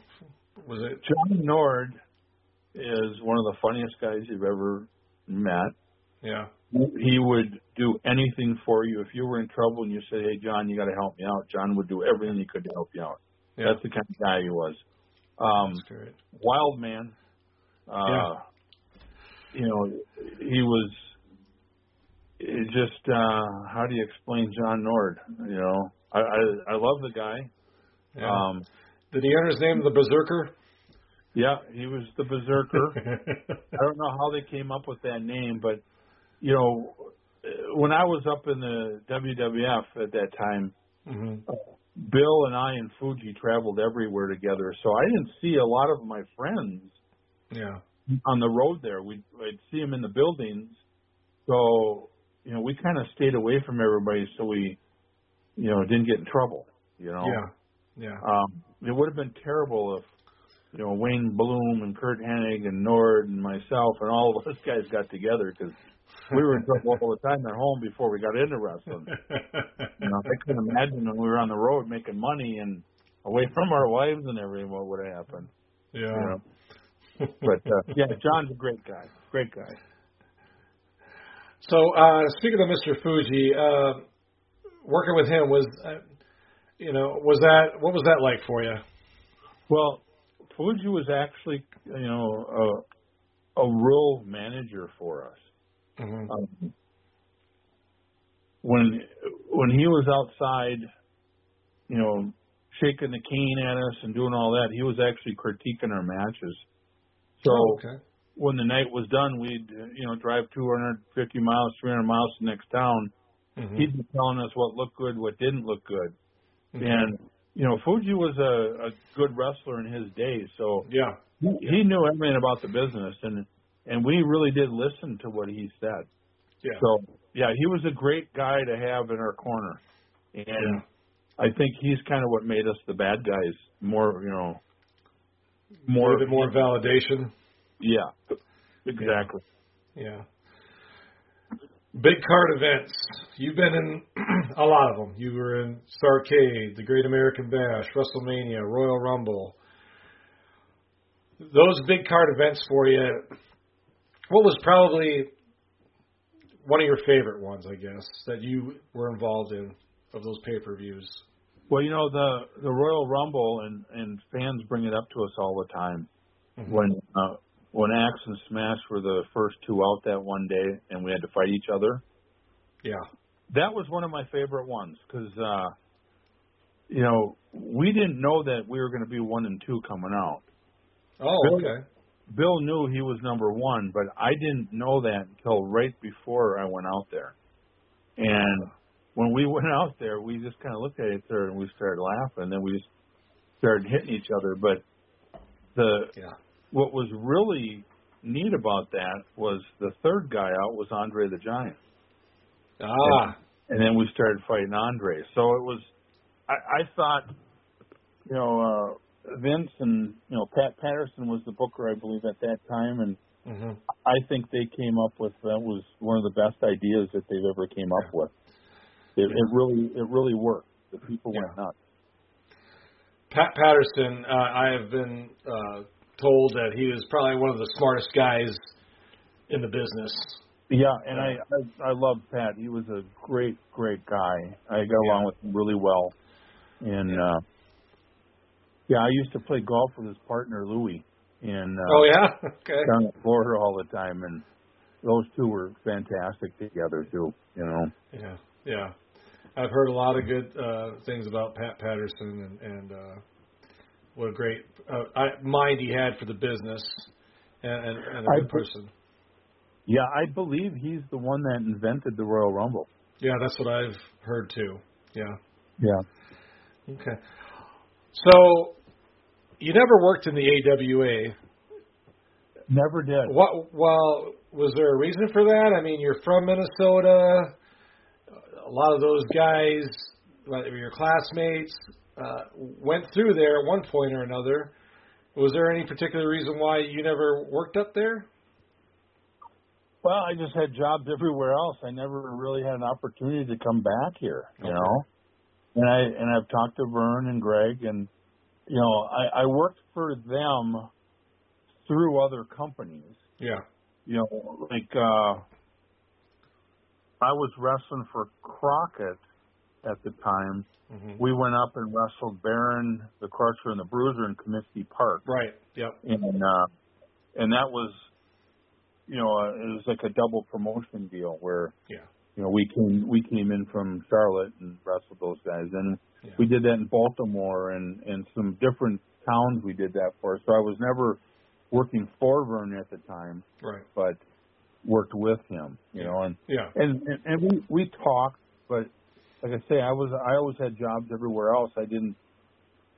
Was 0.66 0.80
it 0.83 1.01
John 1.03 1.45
Nord 1.45 1.95
is 2.74 3.20
one 3.22 3.37
of 3.39 3.45
the 3.45 3.57
funniest 3.61 3.97
guys 4.01 4.20
you've 4.28 4.45
ever 4.45 4.87
met. 5.27 5.73
Yeah. 6.23 6.47
He 6.73 7.18
would 7.18 7.61
do 7.77 7.99
anything 8.07 8.59
for 8.64 8.85
you. 8.85 9.01
If 9.01 9.09
you 9.14 9.27
were 9.27 9.41
in 9.41 9.49
trouble 9.49 9.83
and 9.83 9.93
you 9.93 10.01
said, 10.09 10.20
"Hey, 10.23 10.39
John, 10.43 10.68
you 10.70 10.77
got 10.77 10.87
to 10.87 10.95
help 10.95 11.18
me 11.18 11.25
out," 11.27 11.47
John 11.51 11.77
would 11.77 11.89
do 11.89 12.03
everything 12.05 12.39
he 12.39 12.47
could 12.47 12.64
to 12.64 12.70
help 12.75 12.89
you 12.95 13.03
out. 13.03 13.20
Yeah. 13.59 13.66
That's 13.68 13.83
the 13.83 13.91
kind 13.91 14.07
of 14.09 14.18
guy 14.18 14.41
he 14.43 14.49
was. 14.51 14.75
Um, 15.39 15.75
That's 15.75 15.89
great. 15.89 16.14
Wild 16.41 16.81
man. 16.81 17.12
Uh, 17.87 18.07
Yeah. 18.09 18.35
You 19.55 19.68
know, 19.68 19.99
he 20.39 20.62
was 20.62 20.91
it 22.41 22.66
just. 22.73 23.07
uh 23.09 23.45
How 23.73 23.85
do 23.89 23.95
you 23.95 24.03
explain 24.05 24.51
John 24.59 24.83
Nord? 24.83 25.18
You 25.47 25.57
know, 25.61 25.89
I 26.12 26.20
I, 26.20 26.73
I 26.73 26.77
love 26.77 27.03
the 27.03 27.11
guy. 27.14 27.37
Yeah. 28.16 28.31
Um, 28.31 28.62
Did 29.12 29.25
he 29.25 29.35
earn 29.35 29.51
his 29.51 29.61
name, 29.61 29.83
the 29.85 29.91
Berserker? 29.91 30.51
Yeah, 31.35 31.57
he 31.72 31.87
was 31.87 32.05
the 32.16 32.24
berserker. 32.24 32.95
I 33.72 33.85
don't 33.85 33.99
know 33.99 34.11
how 34.11 34.30
they 34.33 34.43
came 34.51 34.72
up 34.72 34.83
with 34.89 35.03
that 35.03 35.20
name, 35.22 35.61
but 35.62 35.83
you 36.41 36.55
know, 36.55 36.95
when 37.74 37.93
I 37.93 38.05
was 38.05 38.24
up 38.30 38.47
in 38.49 38.61
the 38.61 39.01
WWF 39.11 40.05
at 40.05 40.12
that 40.12 40.28
time, 40.39 40.74
hmm 41.07 41.37
Bill 42.11 42.47
and 42.47 42.57
I 42.57 42.72
and 42.74 42.91
Fuji 43.01 43.35
traveled 43.41 43.78
everywhere 43.80 44.28
together, 44.28 44.74
so 44.83 44.91
I 44.93 45.05
didn't 45.07 45.30
see 45.43 45.57
a 45.57 45.64
lot 45.66 45.91
of 45.91 46.05
my 46.07 46.22
friends 46.37 46.83
Yeah. 47.51 47.80
on 48.26 48.41
the 48.41 48.49
road 48.49 48.80
there. 48.83 49.03
We'd, 49.03 49.24
I'd 49.41 49.59
see 49.70 49.80
them 49.80 49.95
in 49.95 50.03
the 50.03 50.09
buildings, 50.09 50.70
so 51.47 52.11
you 52.45 52.55
know 52.55 52.61
we 52.62 52.76
kind 52.83 52.99
of 52.99 53.07
stayed 53.16 53.35
away 53.35 53.62
from 53.66 53.80
everybody, 53.80 54.26
so 54.39 54.45
we, 54.45 54.78
you 55.57 55.70
know, 55.70 55.83
didn't 55.85 56.07
get 56.07 56.20
in 56.20 56.26
trouble. 56.26 56.66
You 56.99 57.12
know, 57.12 57.26
Yeah. 57.26 57.47
Yeah. 57.97 58.18
um, 58.26 58.64
it 58.83 58.93
would 58.93 59.09
have 59.09 59.16
been 59.16 59.35
terrible 59.45 59.99
if 59.99 60.05
you 60.73 60.85
know 60.85 60.93
Wayne 60.93 61.33
Bloom 61.37 61.83
and 61.83 61.97
Curt 61.97 62.20
Hennig 62.20 62.66
and 62.66 62.83
Nord 62.83 63.29
and 63.29 63.41
myself 63.41 63.97
and 64.01 64.11
all 64.11 64.35
of 64.41 64.47
us 64.47 64.59
guys 64.66 64.89
got 64.91 65.11
together 65.11 65.55
because 65.57 65.73
we 66.35 66.43
were 66.43 66.57
in 66.57 66.64
trouble 66.64 66.99
all 67.01 67.11
the 67.11 67.29
time 67.29 67.45
at 67.47 67.55
home 67.55 67.81
before 67.81 68.11
we 68.11 68.20
got 68.20 68.37
into 68.37 68.59
wrestling. 68.59 69.07
You 69.07 70.09
know, 70.09 70.20
I 70.25 70.45
couldn't 70.45 70.68
imagine 70.70 71.05
when 71.05 71.16
we 71.16 71.29
were 71.29 71.39
on 71.39 71.49
the 71.49 71.57
road 71.57 71.89
making 71.89 72.18
money 72.18 72.59
and 72.59 72.83
away 73.25 73.47
from 73.55 73.73
our 73.73 73.89
wives 73.89 74.23
and 74.27 74.39
everything 74.39 74.70
what 74.70 74.87
would 74.87 75.05
have 75.05 75.14
happened. 75.14 75.49
yeah. 75.93 76.01
You 76.01 76.07
know? 76.09 76.43
But 77.18 77.61
uh, 77.66 77.83
yeah, 77.95 78.07
John's 78.09 78.51
a 78.51 78.55
great 78.55 78.83
guy. 78.85 79.05
Great 79.31 79.55
guy. 79.55 79.75
So 81.68 81.95
uh, 81.95 82.23
speaking 82.39 82.59
of 82.61 82.68
Mr. 82.68 83.01
Fuji, 83.03 83.53
uh, 83.55 84.01
working 84.85 85.14
with 85.14 85.29
him 85.29 85.49
was, 85.49 85.66
uh, 85.85 85.99
you 86.79 86.93
know, 86.93 87.20
was 87.23 87.39
that 87.41 87.81
what 87.81 87.95
was 87.95 88.03
that 88.05 88.20
like 88.20 88.45
for 88.47 88.62
you? 88.62 88.75
Well, 89.68 90.01
Fuji 90.63 90.89
was 90.89 91.09
actually, 91.11 91.67
you 91.87 92.07
know, 92.07 92.85
a, 93.57 93.63
a 93.63 93.69
real 93.69 94.23
manager 94.25 94.91
for 94.99 95.29
us. 95.29 95.39
Mm-hmm. 95.99 96.27
Um, 96.31 96.75
when 98.63 99.01
when 99.51 99.71
he 99.71 99.87
was 99.87 100.07
outside, 100.09 100.81
you 101.89 101.99
know, 101.99 102.33
shaking 102.81 103.11
the 103.13 103.21
cane 103.21 103.67
at 103.67 103.77
us 103.77 103.97
and 104.05 104.15
doing 104.15 104.35
all 104.35 104.53
that, 104.53 104.73
he 104.75 104.83
was 104.83 104.99
actually 105.01 105.37
critiquing 105.37 105.93
our 105.93 106.03
matches. 106.05 106.57
So 107.45 107.53
Oh, 107.53 107.73
okay. 107.79 108.03
when 108.35 108.57
the 108.57 108.65
night 108.65 108.91
was 108.91 109.09
done, 109.11 109.41
we'd 109.41 109.69
you 109.71 110.07
know 110.07 110.17
drive 110.17 110.45
250 110.55 111.41
miles, 111.41 111.73
300 111.81 112.05
miles 112.05 112.31
to 112.39 112.45
the 112.45 112.51
next 112.51 112.69
town. 112.71 113.13
Mhm. 113.59 113.77
He'd 113.77 113.93
be 113.97 114.05
telling 114.15 114.39
us 114.41 114.51
what 114.55 114.75
looked 114.75 114.97
good, 114.97 115.19
what 115.19 115.39
didn't 115.39 115.65
look 115.65 115.85
good, 115.85 116.17
Mhm. 116.75 117.01
and 117.01 117.19
you 117.55 117.64
know 117.64 117.78
Fuji 117.84 118.14
was 118.14 118.36
a, 118.38 118.88
a 118.88 118.90
good 119.16 119.36
wrestler 119.36 119.80
in 119.80 119.92
his 119.92 120.12
day, 120.14 120.46
so 120.59 120.86
yeah, 120.90 121.16
he, 121.40 121.48
he 121.61 121.84
knew 121.84 122.07
everything 122.07 122.36
about 122.36 122.62
the 122.62 122.68
business, 122.68 123.16
and 123.22 123.46
and 123.86 124.05
we 124.05 124.22
really 124.26 124.50
did 124.53 124.70
listen 124.70 125.18
to 125.22 125.30
what 125.30 125.48
he 125.48 125.70
said. 125.80 126.07
yeah, 126.62 126.80
So 126.80 126.98
yeah, 127.34 127.53
he 127.57 127.66
was 127.66 127.82
a 127.86 127.94
great 127.94 128.32
guy 128.34 128.59
to 128.66 128.76
have 128.76 129.11
in 129.11 129.18
our 129.18 129.34
corner, 129.34 129.82
and 130.34 130.46
Yeah. 130.46 130.80
I 131.38 131.46
think 131.57 131.76
he's 131.80 131.98
kind 132.09 132.24
of 132.24 132.30
what 132.30 132.44
made 132.44 132.66
us 132.68 132.76
the 132.86 132.94
bad 132.94 133.24
guys. 133.24 133.55
More, 133.80 134.22
you 134.22 134.30
know, 134.30 134.61
more 135.88 136.26
more 136.28 136.50
validation. 136.50 137.32
Yeah, 137.80 138.11
exactly. 138.86 139.40
Yeah. 139.96 140.22
Big 142.01 142.22
card 142.26 142.49
events. 142.57 142.93
You've 143.36 143.57
been 143.57 143.74
in 143.74 144.03
a 144.57 144.64
lot 144.64 144.90
of 144.93 144.97
them. 144.97 145.14
You 145.18 145.34
were 145.34 145.61
in 145.62 145.78
Starcade, 146.03 146.76
the 146.76 146.82
Great 146.82 147.05
American 147.05 147.51
Bash, 147.51 147.84
WrestleMania, 147.95 148.62
Royal 148.62 148.99
Rumble. 148.99 149.57
Those 151.38 151.80
big 151.86 152.07
card 152.09 152.28
events 152.34 152.64
for 152.68 152.86
you. 152.86 153.22
What 154.30 154.45
was 154.45 154.57
probably 154.62 155.24
one 156.66 156.80
of 156.80 156.86
your 156.86 156.99
favorite 157.05 157.43
ones, 157.43 157.66
I 157.66 157.74
guess, 157.74 158.09
that 158.26 158.40
you 158.40 158.76
were 158.95 159.12
involved 159.12 159.53
in 159.53 159.74
of 160.14 160.22
those 160.22 160.38
pay 160.47 160.59
per 160.64 160.76
views? 160.76 161.07
Well, 161.68 161.82
you 161.82 161.90
know 161.90 162.09
the 162.11 162.38
the 162.62 162.70
Royal 162.70 163.07
Rumble 163.07 163.61
and 163.66 163.84
and 163.93 164.18
fans 164.32 164.62
bring 164.68 164.84
it 164.84 164.95
up 164.95 165.09
to 165.11 165.24
us 165.24 165.32
all 165.38 165.62
the 165.66 165.72
time 165.74 166.09
Mhm. 166.59 166.68
when 166.70 167.01
uh, 167.16 167.36
when 167.73 167.91
Axe 167.91 168.20
and 168.27 168.37
Smash 168.49 168.79
were 168.91 169.01
the 169.01 169.23
first 169.35 169.57
two 169.66 169.83
out 169.83 170.03
that 170.05 170.23
one 170.23 170.47
day 170.49 170.79
and 170.91 171.05
we 171.05 171.11
had 171.11 171.20
to 171.23 171.29
fight 171.35 171.49
each 171.49 171.66
other. 171.73 172.03
Yeah. 172.85 172.95
That 173.55 173.73
was 173.75 173.87
one 173.89 174.05
of 174.05 174.11
my 174.11 174.25
favorite 174.33 174.66
ones 174.66 174.97
because 175.07 175.31
uh, 175.39 175.70
you 176.89 177.03
know 177.03 177.37
we 177.53 177.93
didn't 177.93 178.20
know 178.20 178.43
that 178.45 178.62
we 178.66 178.79
were 178.79 178.89
going 178.89 179.03
to 179.03 179.09
be 179.09 179.20
one 179.20 179.47
and 179.47 179.62
two 179.66 179.81
coming 179.87 180.12
out. 180.14 180.43
Oh, 181.20 181.37
Bill- 181.45 181.57
okay. 181.57 181.87
Bill 182.35 182.61
knew 182.61 182.87
he 182.87 183.03
was 183.03 183.18
number 183.23 183.53
one, 183.53 183.91
but 183.93 184.05
I 184.16 184.31
didn't 184.35 184.68
know 184.73 185.03
that 185.03 185.27
until 185.37 185.66
right 185.66 185.95
before 186.01 186.59
I 186.59 186.64
went 186.64 186.87
out 186.87 187.07
there. 187.11 187.35
And 188.16 188.70
when 189.14 189.33
we 189.33 189.45
went 189.57 189.66
out 189.66 189.97
there, 189.99 190.20
we 190.20 190.39
just 190.39 190.59
kind 190.61 190.75
of 190.75 190.81
looked 190.81 191.01
at 191.01 191.12
each 191.12 191.25
other 191.31 191.49
and 191.49 191.57
we 191.57 191.68
started 191.77 192.01
laughing. 192.01 192.45
And 192.45 192.53
then 192.53 192.62
we 192.62 192.73
just 192.73 192.89
started 193.59 193.87
hitting 193.87 194.14
each 194.14 194.29
other. 194.35 194.55
But 194.55 194.83
the 195.77 196.07
Yeah. 196.16 196.33
What 196.73 196.93
was 196.93 197.09
really 197.14 197.87
neat 198.25 198.55
about 198.55 198.91
that 198.93 199.25
was 199.37 199.62
the 199.81 199.93
third 200.03 200.31
guy 200.33 200.51
out 200.51 200.75
was 200.75 200.89
Andre 200.93 201.29
the 201.31 201.39
Giant, 201.39 201.79
Ah. 202.81 203.37
and 203.68 203.81
then 203.81 203.97
we 203.97 204.09
started 204.14 204.43
fighting 204.49 204.75
Andre. 204.75 205.23
So 205.35 205.43
it 205.57 205.62
was, 205.62 205.81
I, 206.49 206.55
I 206.55 206.83
thought, 206.97 207.25
you 208.29 208.37
know, 208.37 208.61
uh, 208.61 209.39
Vince 209.41 209.70
and 209.81 210.14
you 210.29 210.37
know 210.37 210.47
Pat 210.55 210.79
Patterson 210.79 211.29
was 211.29 211.43
the 211.47 211.53
booker, 211.53 211.91
I 211.91 211.95
believe, 211.95 212.23
at 212.25 212.41
that 212.41 212.59
time, 212.68 213.01
and 213.01 213.16
hmm 213.45 213.73
I 214.07 214.14
think 214.29 214.51
they 214.51 214.66
came 214.77 214.99
up 215.07 215.14
with 215.18 215.33
that 215.43 215.61
was 215.61 215.85
one 216.01 216.18
of 216.18 216.25
the 216.25 216.41
best 216.41 216.62
ideas 216.64 217.09
that 217.14 217.25
they've 217.29 217.51
ever 217.51 217.66
came 217.68 217.91
up 218.05 218.11
with. 218.12 218.31
It, 219.16 219.31
it 219.31 219.49
really 219.53 219.91
it 219.95 220.09
really 220.09 220.35
worked. 220.35 220.68
The 220.93 220.99
people 220.99 221.33
went 221.35 221.57
nuts. 221.57 221.79
Pat 223.31 223.55
Patterson, 223.57 224.25
uh, 224.29 224.35
I 224.35 224.66
have 224.79 224.91
been 224.91 225.31
uh, 225.47 225.72
told 226.23 226.53
that 226.55 226.73
he 226.75 226.85
is 226.85 227.05
probably 227.11 227.41
one 227.41 227.51
of 227.51 227.59
the 227.59 227.68
smartest 227.77 228.09
guys 228.14 228.51
in 229.51 229.61
the 229.61 229.68
business. 229.68 230.12
Yeah, 230.70 230.95
and 231.07 231.20
I, 231.20 231.35
I 231.53 231.91
I 231.91 231.93
love 231.93 232.16
Pat. 232.33 232.55
He 232.57 232.68
was 232.68 232.85
a 232.89 233.03
great 233.23 233.57
great 233.73 234.05
guy. 234.07 234.57
I 234.70 234.85
got 234.85 235.03
along 235.07 235.25
with 235.27 235.35
him 235.43 235.55
really 235.55 235.75
well. 235.75 236.14
And 236.81 237.12
uh 237.12 237.41
yeah, 238.89 238.99
I 238.99 239.09
used 239.11 239.33
to 239.33 239.41
play 239.41 239.61
golf 239.61 239.91
with 239.99 240.09
his 240.09 240.16
partner 240.27 240.66
Louis 240.66 241.05
in 241.43 241.77
uh, 241.79 241.95
oh 241.95 242.05
yeah, 242.05 242.49
okay. 242.49 242.81
down 242.91 243.05
in 243.05 243.23
Florida 243.23 243.61
all 243.61 243.77
the 243.77 243.97
time 243.97 244.23
and 244.23 244.43
those 245.03 245.25
two 245.37 245.47
were 245.47 245.73
fantastic 245.85 246.57
together 246.59 247.07
too. 247.11 247.35
You 247.57 247.64
know. 247.64 247.87
Yeah, 248.12 248.37
yeah. 248.64 248.93
I've 249.57 249.70
heard 249.70 249.89
a 249.89 249.93
lot 249.93 250.18
of 250.18 250.27
good 250.27 250.53
uh, 250.57 250.93
things 251.05 251.27
about 251.27 251.55
Pat 251.55 251.79
Patterson 251.79 252.59
and, 252.61 252.61
and 252.61 252.93
uh, 252.93 253.14
what 254.15 254.29
a 254.29 254.33
great 254.33 254.65
uh, 254.91 255.05
I, 255.17 255.43
mind 255.43 255.81
he 255.81 255.93
had 255.93 256.19
for 256.19 256.27
the 256.27 256.35
business 256.35 256.83
and, 257.63 257.73
and, 257.73 257.99
and 257.99 258.27
a 258.27 258.41
good 258.41 258.49
I, 258.49 258.51
person. 258.51 258.89
Yeah, 259.87 260.03
I 260.15 260.27
believe 260.27 260.75
he's 260.75 261.01
the 261.11 261.19
one 261.19 261.43
that 261.43 261.61
invented 261.67 262.17
the 262.17 262.25
Royal 262.25 262.53
Rumble. 262.53 262.89
Yeah, 263.19 263.33
that's 263.41 263.59
what 263.59 263.69
I've 263.69 263.97
heard 264.21 264.53
too. 264.55 264.79
Yeah. 265.15 265.25
Yeah. 265.81 266.95
Okay. 266.95 267.21
So 268.31 268.75
you 269.59 269.73
never 269.73 270.03
worked 270.03 270.27
in 270.27 270.35
the 270.35 270.43
AWA. 270.43 271.35
Never 272.69 273.03
did. 273.03 273.29
What? 273.29 273.73
Well, 273.73 274.33
was 274.53 274.73
there 274.77 274.95
a 274.95 274.99
reason 274.99 275.29
for 275.33 275.45
that? 275.45 275.75
I 275.77 275.83
mean, 275.83 276.01
you're 276.01 276.21
from 276.25 276.47
Minnesota. 276.47 277.55
A 278.67 278.71
lot 278.71 278.95
of 278.95 279.01
those 279.01 279.25
guys, 279.35 279.85
your 280.47 280.91
classmates, 280.91 281.75
uh, 282.17 282.45
went 282.57 283.07
through 283.15 283.35
there 283.35 283.61
at 283.61 283.67
one 283.67 283.83
point 283.91 284.13
or 284.13 284.23
another. 284.23 284.73
Was 285.35 285.53
there 285.53 285.71
any 285.71 285.87
particular 285.87 286.29
reason 286.29 286.59
why 286.59 286.79
you 286.79 287.03
never 287.03 287.45
worked 287.51 287.77
up 287.77 287.95
there? 287.95 288.27
Well, 290.03 290.15
I 290.15 290.35
just 290.35 290.55
had 290.55 290.75
jobs 290.75 291.05
everywhere 291.13 291.53
else. 291.53 291.77
I 291.85 291.91
never 291.91 292.35
really 292.37 292.63
had 292.63 292.75
an 292.75 292.83
opportunity 292.83 293.47
to 293.47 293.65
come 293.65 293.83
back 293.83 294.15
here, 294.19 294.45
you 294.59 294.65
okay. 294.65 294.75
know. 294.75 295.05
And 295.77 295.89
I 295.89 296.01
and 296.01 296.37
I've 296.37 296.49
talked 296.49 296.77
to 296.77 296.87
Verne 296.93 297.29
and 297.29 297.41
Greg, 297.41 297.85
and 297.85 298.09
you 298.67 298.77
know, 298.77 299.09
I, 299.11 299.43
I 299.43 299.47
worked 299.47 299.79
for 299.95 300.15
them 300.15 300.89
through 301.87 302.21
other 302.21 302.45
companies. 302.45 303.15
Yeah. 303.39 303.61
You 304.05 304.19
know, 304.19 304.69
like 304.71 304.91
uh 304.95 305.41
I 307.23 307.33
was 307.33 307.51
wrestling 307.57 308.07
for 308.13 308.29
Crockett 308.43 309.19
at 309.85 310.03
the 310.05 310.11
time. 310.22 310.64
Mm-hmm. 310.93 311.12
We 311.18 311.33
went 311.33 311.55
up 311.55 311.72
and 311.76 311.93
wrestled 311.95 312.43
Baron, 312.43 313.03
the 313.20 313.28
Crusher, 313.28 313.70
and 313.70 313.80
the 313.80 313.85
Bruiser 313.85 314.26
in 314.26 314.35
Comiskey 314.37 314.89
Park. 314.89 315.22
Right. 315.26 315.55
Yep. 315.74 315.99
And 316.05 316.43
uh, 316.43 316.66
and 317.37 317.53
that 317.53 317.70
was, 317.70 317.93
you 319.07 319.16
know, 319.16 319.39
uh, 319.39 319.55
it 319.55 319.72
was 319.72 319.83
like 319.87 320.01
a 320.05 320.11
double 320.11 320.47
promotion 320.51 321.09
deal 321.11 321.39
where, 321.41 321.72
yeah, 321.89 322.05
you 322.37 322.43
know, 322.43 322.51
we 322.51 322.68
came 322.74 323.09
we 323.09 323.22
came 323.22 323.53
in 323.53 323.66
from 323.72 324.05
Charlotte 324.11 324.53
and 324.61 324.76
wrestled 324.85 325.18
those 325.20 325.39
guys, 325.45 325.68
and 325.72 325.99
yeah. 326.22 326.30
we 326.39 326.47
did 326.47 326.62
that 326.64 326.74
in 326.74 326.87
Baltimore 326.91 327.72
and 327.72 328.01
and 328.05 328.26
some 328.35 328.59
different 328.61 329.01
towns. 329.26 329.64
We 329.64 329.72
did 329.72 329.95
that 329.95 330.12
for. 330.20 330.39
So 330.45 330.53
I 330.53 330.61
was 330.61 330.76
never 330.78 331.18
working 331.70 332.07
for 332.20 332.45
Verne 332.45 332.76
at 332.78 332.91
the 332.91 332.99
time, 333.09 333.43
right? 333.62 333.83
But 333.95 334.16
worked 334.85 335.14
with 335.14 335.39
him, 335.49 335.78
you 335.93 336.05
know, 336.05 336.22
and 336.22 336.37
yeah, 336.49 336.68
and 336.74 337.03
and, 337.03 337.18
and 337.24 337.43
we 337.43 337.64
we 337.68 337.91
talked, 338.03 338.41
but 338.68 338.87
like 339.43 339.53
I 339.53 339.68
say, 339.68 339.80
I 339.80 339.93
was 339.93 340.11
I 340.12 340.36
always 340.36 340.57
had 340.59 340.78
jobs 340.78 341.11
everywhere 341.12 341.55
else. 341.55 341.72
I 341.76 341.84
didn't 341.84 342.16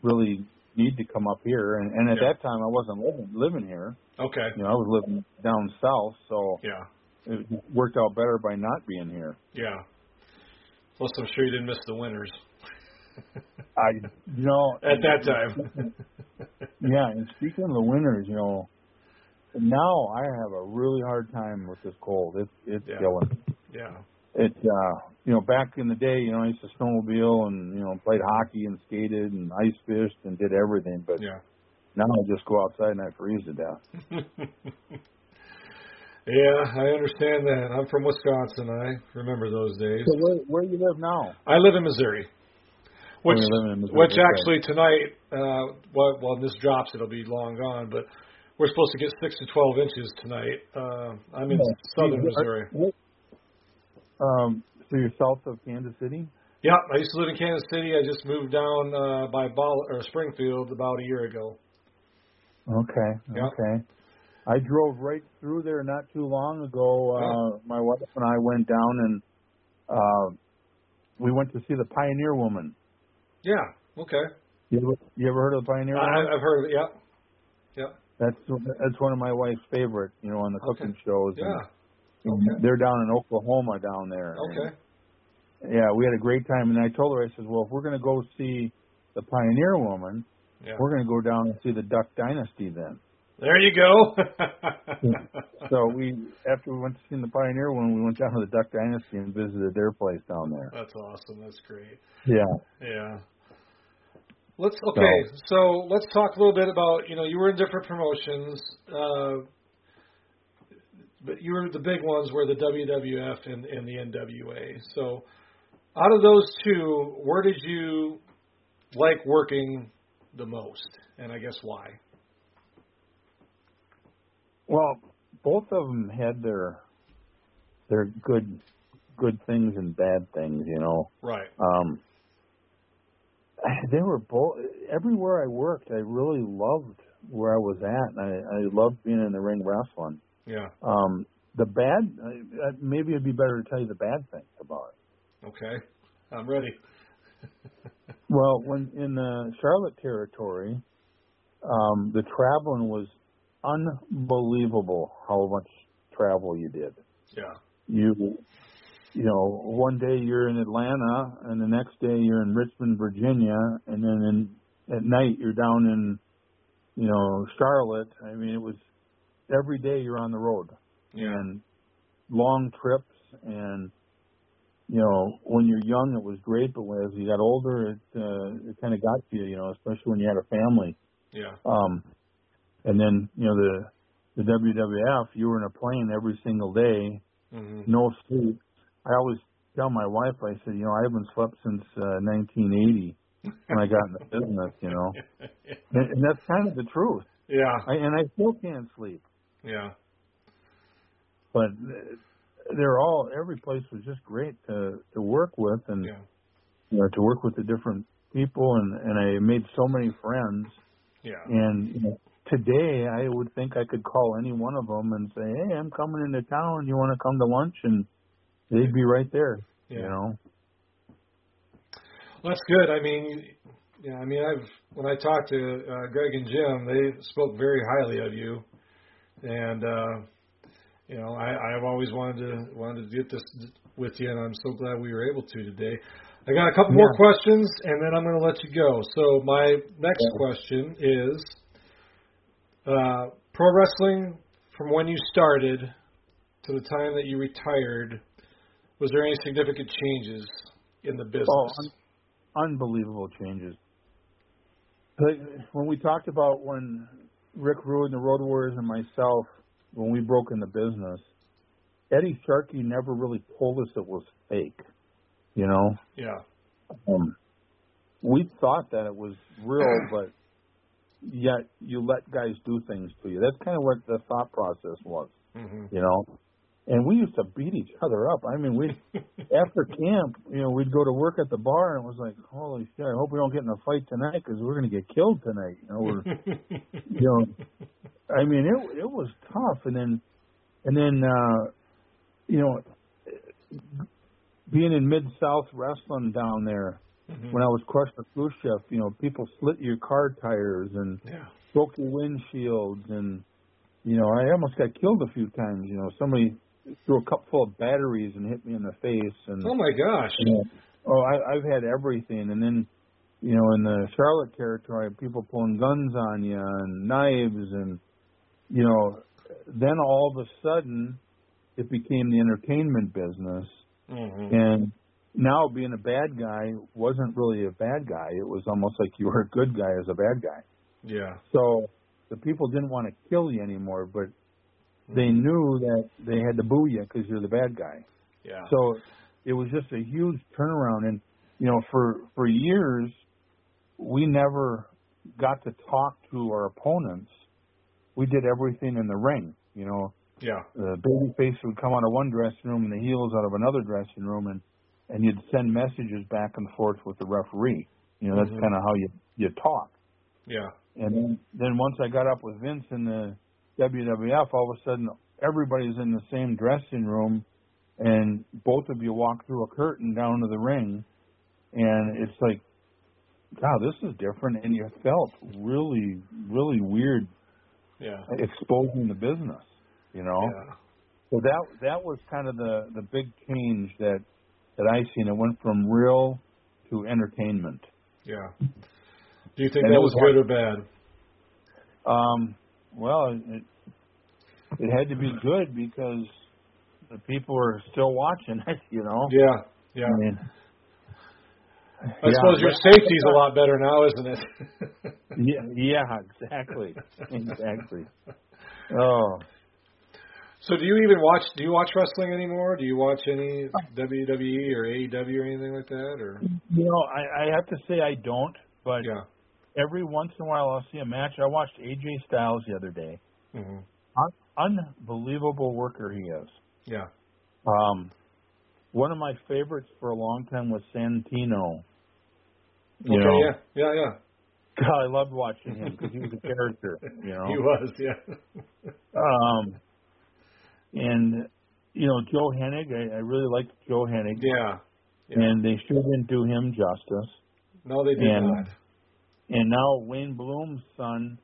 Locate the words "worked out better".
7.72-8.38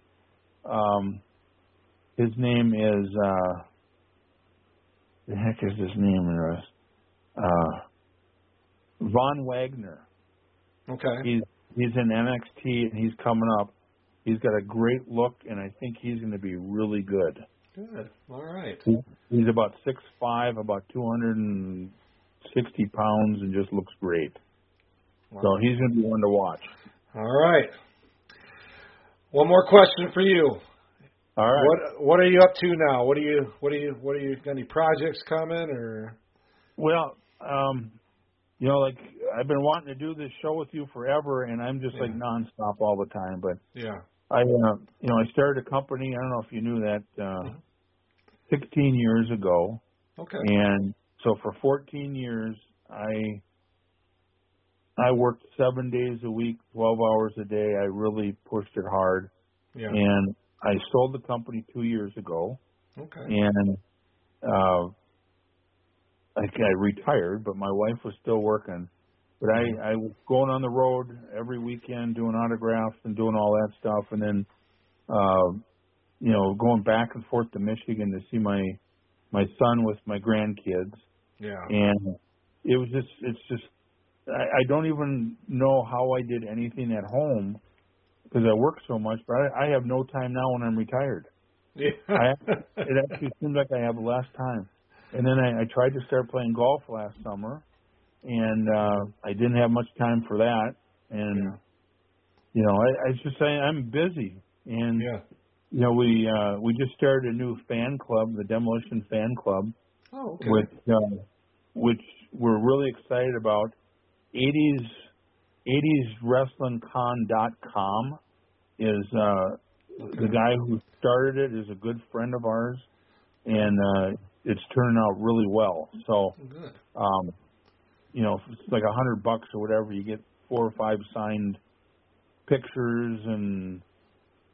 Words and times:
um, 0.64 1.20
his 2.16 2.30
name 2.36 2.74
is 2.74 3.09
uh, 3.24 3.62
the 5.28 5.36
heck 5.36 5.62
is 5.62 5.78
his 5.78 5.90
name? 5.96 6.28
Uh, 7.36 7.42
Von 9.01 9.44
Wagner. 9.46 10.07
Okay. 10.88 11.09
He's 11.24 11.42
he's 11.76 11.94
in 11.94 12.09
NXT 12.09 12.90
and 12.90 12.98
he's 12.98 13.12
coming 13.22 13.48
up. 13.61 13.72
He's 14.24 14.38
got 14.38 14.55
a 14.55 14.62
great 14.62 15.09
look, 15.09 15.36
and 15.48 15.59
I 15.59 15.72
think 15.80 15.96
he's 16.03 16.18
going 16.18 16.32
to 16.32 16.38
be 16.38 16.57
really 16.57 17.01
good. 17.03 17.38
Good. 17.74 18.11
All 18.28 18.44
right. 18.44 18.78
He, 18.84 18.96
he's 19.30 19.48
about 19.48 19.74
six 19.84 20.03
five, 20.18 20.57
about 20.57 20.84
two 20.92 21.07
hundred 21.09 21.36
and 21.36 21.90
sixty 22.55 22.86
pounds, 22.86 23.40
and 23.40 23.55
just 23.55 23.72
looks 23.72 23.92
great. 24.01 24.32
Wow. 25.30 25.42
So 25.42 25.57
he's 25.61 25.78
going 25.78 25.90
to 25.90 25.96
be 25.96 26.03
one 26.03 26.20
to 26.20 26.28
watch. 26.28 26.61
All 27.14 27.22
right. 27.22 27.68
One 29.31 29.49
more 29.49 29.66
question 29.68 30.11
for 30.12 30.22
you. 30.22 30.57
All 31.37 31.47
right. 31.47 31.64
What 31.66 32.07
What 32.07 32.20
are 32.20 32.26
you 32.26 32.41
up 32.41 32.55
to 32.57 32.74
now? 32.91 33.05
What 33.05 33.16
are 33.16 33.22
you 33.22 33.53
What 33.61 33.72
are 33.72 33.76
you 33.78 33.97
What 34.01 34.16
are 34.16 34.20
you 34.20 34.37
got 34.45 34.53
any 34.53 34.64
projects 34.64 35.22
coming 35.28 35.70
or? 35.70 36.16
Well, 36.76 37.16
um, 37.41 37.93
you 38.59 38.68
know, 38.68 38.78
like 38.78 38.97
I've 39.39 39.47
been 39.49 39.62
wanting 39.62 39.89
to 39.89 39.95
do 39.95 40.14
this 40.14 40.31
show 40.43 40.55
with 40.55 40.68
you 40.72 40.87
forever, 40.93 41.45
and 41.45 41.62
I'm 41.62 41.81
just 41.81 41.97
like 42.01 42.11
Yeah. 42.11 42.16
nonstop 42.16 42.81
all 42.81 42.97
the 42.97 43.11
time. 43.12 43.41
But 43.41 43.59
Yeah. 43.74 44.01
I, 44.31 44.43
uh, 44.43 44.76
you 45.01 45.09
know, 45.09 45.16
I 45.18 45.24
started 45.33 45.66
a 45.66 45.70
company. 45.70 46.14
I 46.14 46.20
don't 46.20 46.31
know 46.31 46.43
if 46.47 46.53
you 46.53 46.61
knew 46.62 46.81
that. 46.81 47.05
Uh, 47.18 47.43
Mm-hmm. 47.49 47.59
16 48.51 48.95
years 48.97 49.31
ago, 49.31 49.81
Okay. 50.18 50.39
And 50.43 50.95
so 51.22 51.37
for 51.43 51.53
14 51.62 52.14
years, 52.14 52.57
I 52.91 53.41
I 55.05 55.12
worked 55.12 55.44
seven 55.57 55.90
days 55.90 56.18
a 56.24 56.30
week, 56.30 56.59
12 56.72 56.98
hours 56.98 57.32
a 57.40 57.44
day. 57.44 57.74
I 57.80 57.84
really 57.84 58.36
pushed 58.48 58.76
it 58.76 58.84
hard. 58.90 59.30
Yeah. 59.74 59.88
And 59.88 60.34
I 60.62 60.72
sold 60.92 61.14
the 61.14 61.26
company 61.26 61.64
two 61.72 61.82
years 61.82 62.12
ago. 62.16 62.59
Okay. 62.98 63.20
And 63.28 63.76
uh, 64.42 64.88
I, 66.36 66.42
I 66.42 66.72
retired, 66.76 67.44
but 67.44 67.57
my 67.57 67.70
wife 67.70 67.98
was 68.05 68.14
still 68.22 68.38
working. 68.38 68.88
But 69.40 69.51
I, 69.51 69.92
I 69.92 69.96
was 69.96 70.12
going 70.28 70.51
on 70.51 70.61
the 70.61 70.68
road 70.68 71.18
every 71.38 71.59
weekend 71.59 72.14
doing 72.14 72.34
autographs 72.34 72.98
and 73.05 73.16
doing 73.16 73.34
all 73.34 73.53
that 73.53 73.72
stuff, 73.80 74.12
and 74.12 74.20
then, 74.20 74.46
uh, 75.09 75.53
you 76.20 76.30
know, 76.32 76.55
going 76.55 76.82
back 76.82 77.09
and 77.14 77.24
forth 77.30 77.51
to 77.53 77.59
Michigan 77.59 78.12
to 78.12 78.18
see 78.30 78.38
my 78.38 78.62
my 79.32 79.44
son 79.59 79.84
with 79.84 79.98
my 80.07 80.18
grandkids. 80.18 80.92
Yeah. 81.38 81.64
And 81.68 82.16
it 82.64 82.76
was 82.76 82.88
just, 82.92 83.09
it's 83.22 83.38
just, 83.48 83.62
I, 84.29 84.43
I 84.43 84.62
don't 84.68 84.87
even 84.87 85.39
know 85.49 85.85
how 85.91 86.12
I 86.12 86.23
did 86.23 86.45
anything 86.51 86.93
at 86.93 87.05
home 87.05 87.61
because 88.25 88.43
I 88.49 88.55
work 88.55 88.77
so 88.89 88.99
much, 88.99 89.21
but 89.27 89.37
I, 89.37 89.66
I 89.66 89.71
have 89.71 89.85
no 89.85 90.05
time 90.05 90.33
now 90.33 90.53
when 90.53 90.62
I'm 90.62 90.77
retired. 90.79 91.27
Yeah. 91.75 91.91
I, 92.14 92.33
it 92.85 92.97
actually 93.05 93.33
seems 93.41 93.57
like 93.57 93.68
I 93.75 93.81
have 93.85 93.97
less 93.97 94.25
time. 94.37 94.68
And 95.12 95.27
then 95.27 95.39
I, 95.39 95.62
I 95.62 95.64
tried 95.73 95.95
to 95.95 96.01
start 96.07 96.31
playing 96.31 96.53
golf 96.55 96.83
last 96.89 97.16
summer, 97.25 97.64
and 98.25 98.68
uh, 98.68 99.01
I 99.25 99.33
didn't 99.33 99.57
have 99.57 99.71
much 99.71 99.89
time 99.99 100.25
for 100.29 100.39
that. 100.39 100.75
And 101.11 101.45
Yeah. 101.45 101.57
you 102.53 102.64
know, 102.64 102.75
I, 102.75 103.11
I 103.11 103.12
should 103.23 103.35
say 103.39 103.47
I'm 103.47 103.91
busy. 103.91 104.43
And 104.66 105.03
Yeah. 105.03 105.21
you 105.71 105.81
know, 105.81 105.93
we 105.93 106.29
uh, 106.29 106.61
we 106.61 106.75
just 106.75 106.93
started 106.97 107.33
a 107.33 107.37
new 107.37 107.57
fan 107.68 107.99
club, 107.99 108.35
the 108.37 108.45
Demolition 108.45 109.07
Fan 109.11 109.35
Club, 109.43 109.73
Oh, 110.12 110.35
okay. 110.35 110.51
with 110.51 110.68
uh, 110.89 111.16
which 111.75 112.01
we're 112.33 112.61
really 112.64 112.91
excited 112.91 113.35
about. 113.39 113.73
80s 114.35 114.87
80swrestlingcon.com 115.68 118.18
is 118.78 119.05
uh, 119.14 119.57
the 119.99 120.28
guy 120.33 120.55
who 120.66 120.81
started 120.99 121.53
it 121.53 121.59
is 121.59 121.66
a 121.70 121.74
good 121.76 122.01
friend 122.12 122.35
of 122.35 122.45
ours, 122.45 122.76
and 123.47 123.78
uh, 123.78 124.11
it's 124.45 124.61
turning 124.74 124.99
out 124.99 125.18
really 125.20 125.47
well. 125.49 125.89
So, 126.07 126.35
um, 126.97 127.31
you 128.12 128.22
know, 128.22 128.39
it's 128.51 128.62
like 128.72 128.83
a 128.89 128.93
hundred 128.93 129.22
bucks 129.22 129.47
or 129.55 129.61
whatever, 129.61 129.93
you 129.93 130.05
get 130.05 130.20
four 130.49 130.66
or 130.66 130.72
five 130.78 130.99
signed 131.14 131.59
pictures, 132.49 133.20
and 133.26 133.83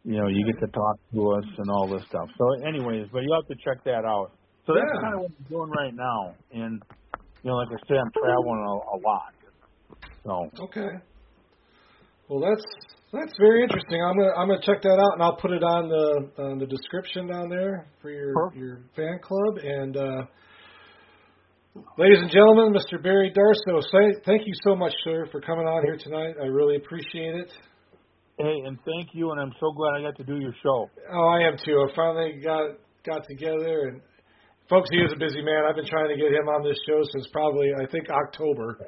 you 0.05 0.17
know, 0.19 0.29
you 0.29 0.45
get 0.47 0.61
to 0.67 0.73
talk 0.73 0.97
to 1.15 1.31
us 1.33 1.45
and 1.59 1.71
all 1.71 1.89
this 1.89 2.05
stuff. 2.09 2.29
So, 2.39 2.45
anyways, 2.69 3.09
but 3.13 3.23
you 3.23 3.33
have 3.35 3.47
to 3.49 3.57
check 3.65 3.83
that 3.85 4.05
out. 4.07 4.33
So 4.67 4.75
that's 4.75 4.91
Yeah. 4.93 5.01
kind 5.01 5.15
of 5.15 5.21
what 5.23 5.31
I'm 5.39 5.47
doing 5.49 5.71
right 5.71 5.95
now, 5.95 6.37
and 6.51 6.83
you 7.43 7.51
know, 7.51 7.57
like 7.59 7.69
I 7.71 7.79
said, 7.89 7.99
I'm 7.99 8.11
traveling 8.19 8.65
a, 8.67 8.75
a 8.97 8.99
lot. 8.99 9.36
So, 10.27 10.51
Okay. 10.65 10.99
Well, 12.29 12.41
that's 12.41 12.65
that's 13.13 13.33
very 13.39 13.63
interesting. 13.63 14.03
I'm 14.03 14.17
gonna 14.19 14.35
I'm 14.37 14.49
gonna 14.49 14.61
check 14.61 14.83
that 14.83 14.99
out, 14.99 15.15
and 15.15 15.23
I'll 15.23 15.37
put 15.37 15.53
it 15.53 15.63
on 15.63 15.89
the 15.89 16.43
on 16.43 16.59
the 16.59 16.67
description 16.67 17.29
down 17.29 17.49
there 17.49 17.87
for 18.03 18.11
your 18.11 18.35
Perfect. 18.35 18.61
your 18.61 18.81
fan 18.97 19.21
club. 19.23 19.59
And 19.63 19.97
uh, 19.97 20.23
ladies 21.97 22.19
and 22.19 22.31
gentlemen, 22.31 22.75
Mr. 22.75 23.01
Barry 23.01 23.31
Darsow, 23.31 23.81
say 23.81 24.21
thank 24.27 24.43
you 24.47 24.55
so 24.65 24.75
much, 24.75 24.93
sir, 25.05 25.29
for 25.31 25.41
coming 25.41 25.67
on 25.67 25.85
here 25.85 25.97
tonight. 25.97 26.35
I 26.43 26.47
really 26.47 26.77
appreciate 26.77 27.37
it. 27.37 27.53
hey, 28.39 28.57
and 28.67 28.77
thank 28.85 29.15
you, 29.15 29.31
and 29.31 29.41
I'm 29.41 29.53
so 29.61 29.71
glad 29.71 29.95
I 29.95 30.03
got 30.03 30.17
to 30.17 30.25
do 30.25 30.41
your 30.41 30.55
show. 30.65 30.91
Oh, 31.13 31.29
I 31.29 31.47
am 31.47 31.57
too. 31.65 31.79
I 31.89 31.95
finally 31.95 32.41
got 32.43 32.75
got 33.07 33.23
together, 33.29 33.95
and 33.95 34.01
folks, 34.69 34.89
he 34.91 34.99
is 34.99 35.13
a 35.13 35.19
busy 35.19 35.43
man. 35.43 35.63
I've 35.69 35.77
been 35.77 35.87
trying 35.87 36.09
to 36.09 36.17
get 36.17 36.33
him 36.35 36.49
on 36.49 36.65
this 36.67 36.77
show 36.91 36.99
since 37.15 37.29
probably 37.33 37.71
I 37.81 37.87
think 37.87 38.11
October. 38.11 38.79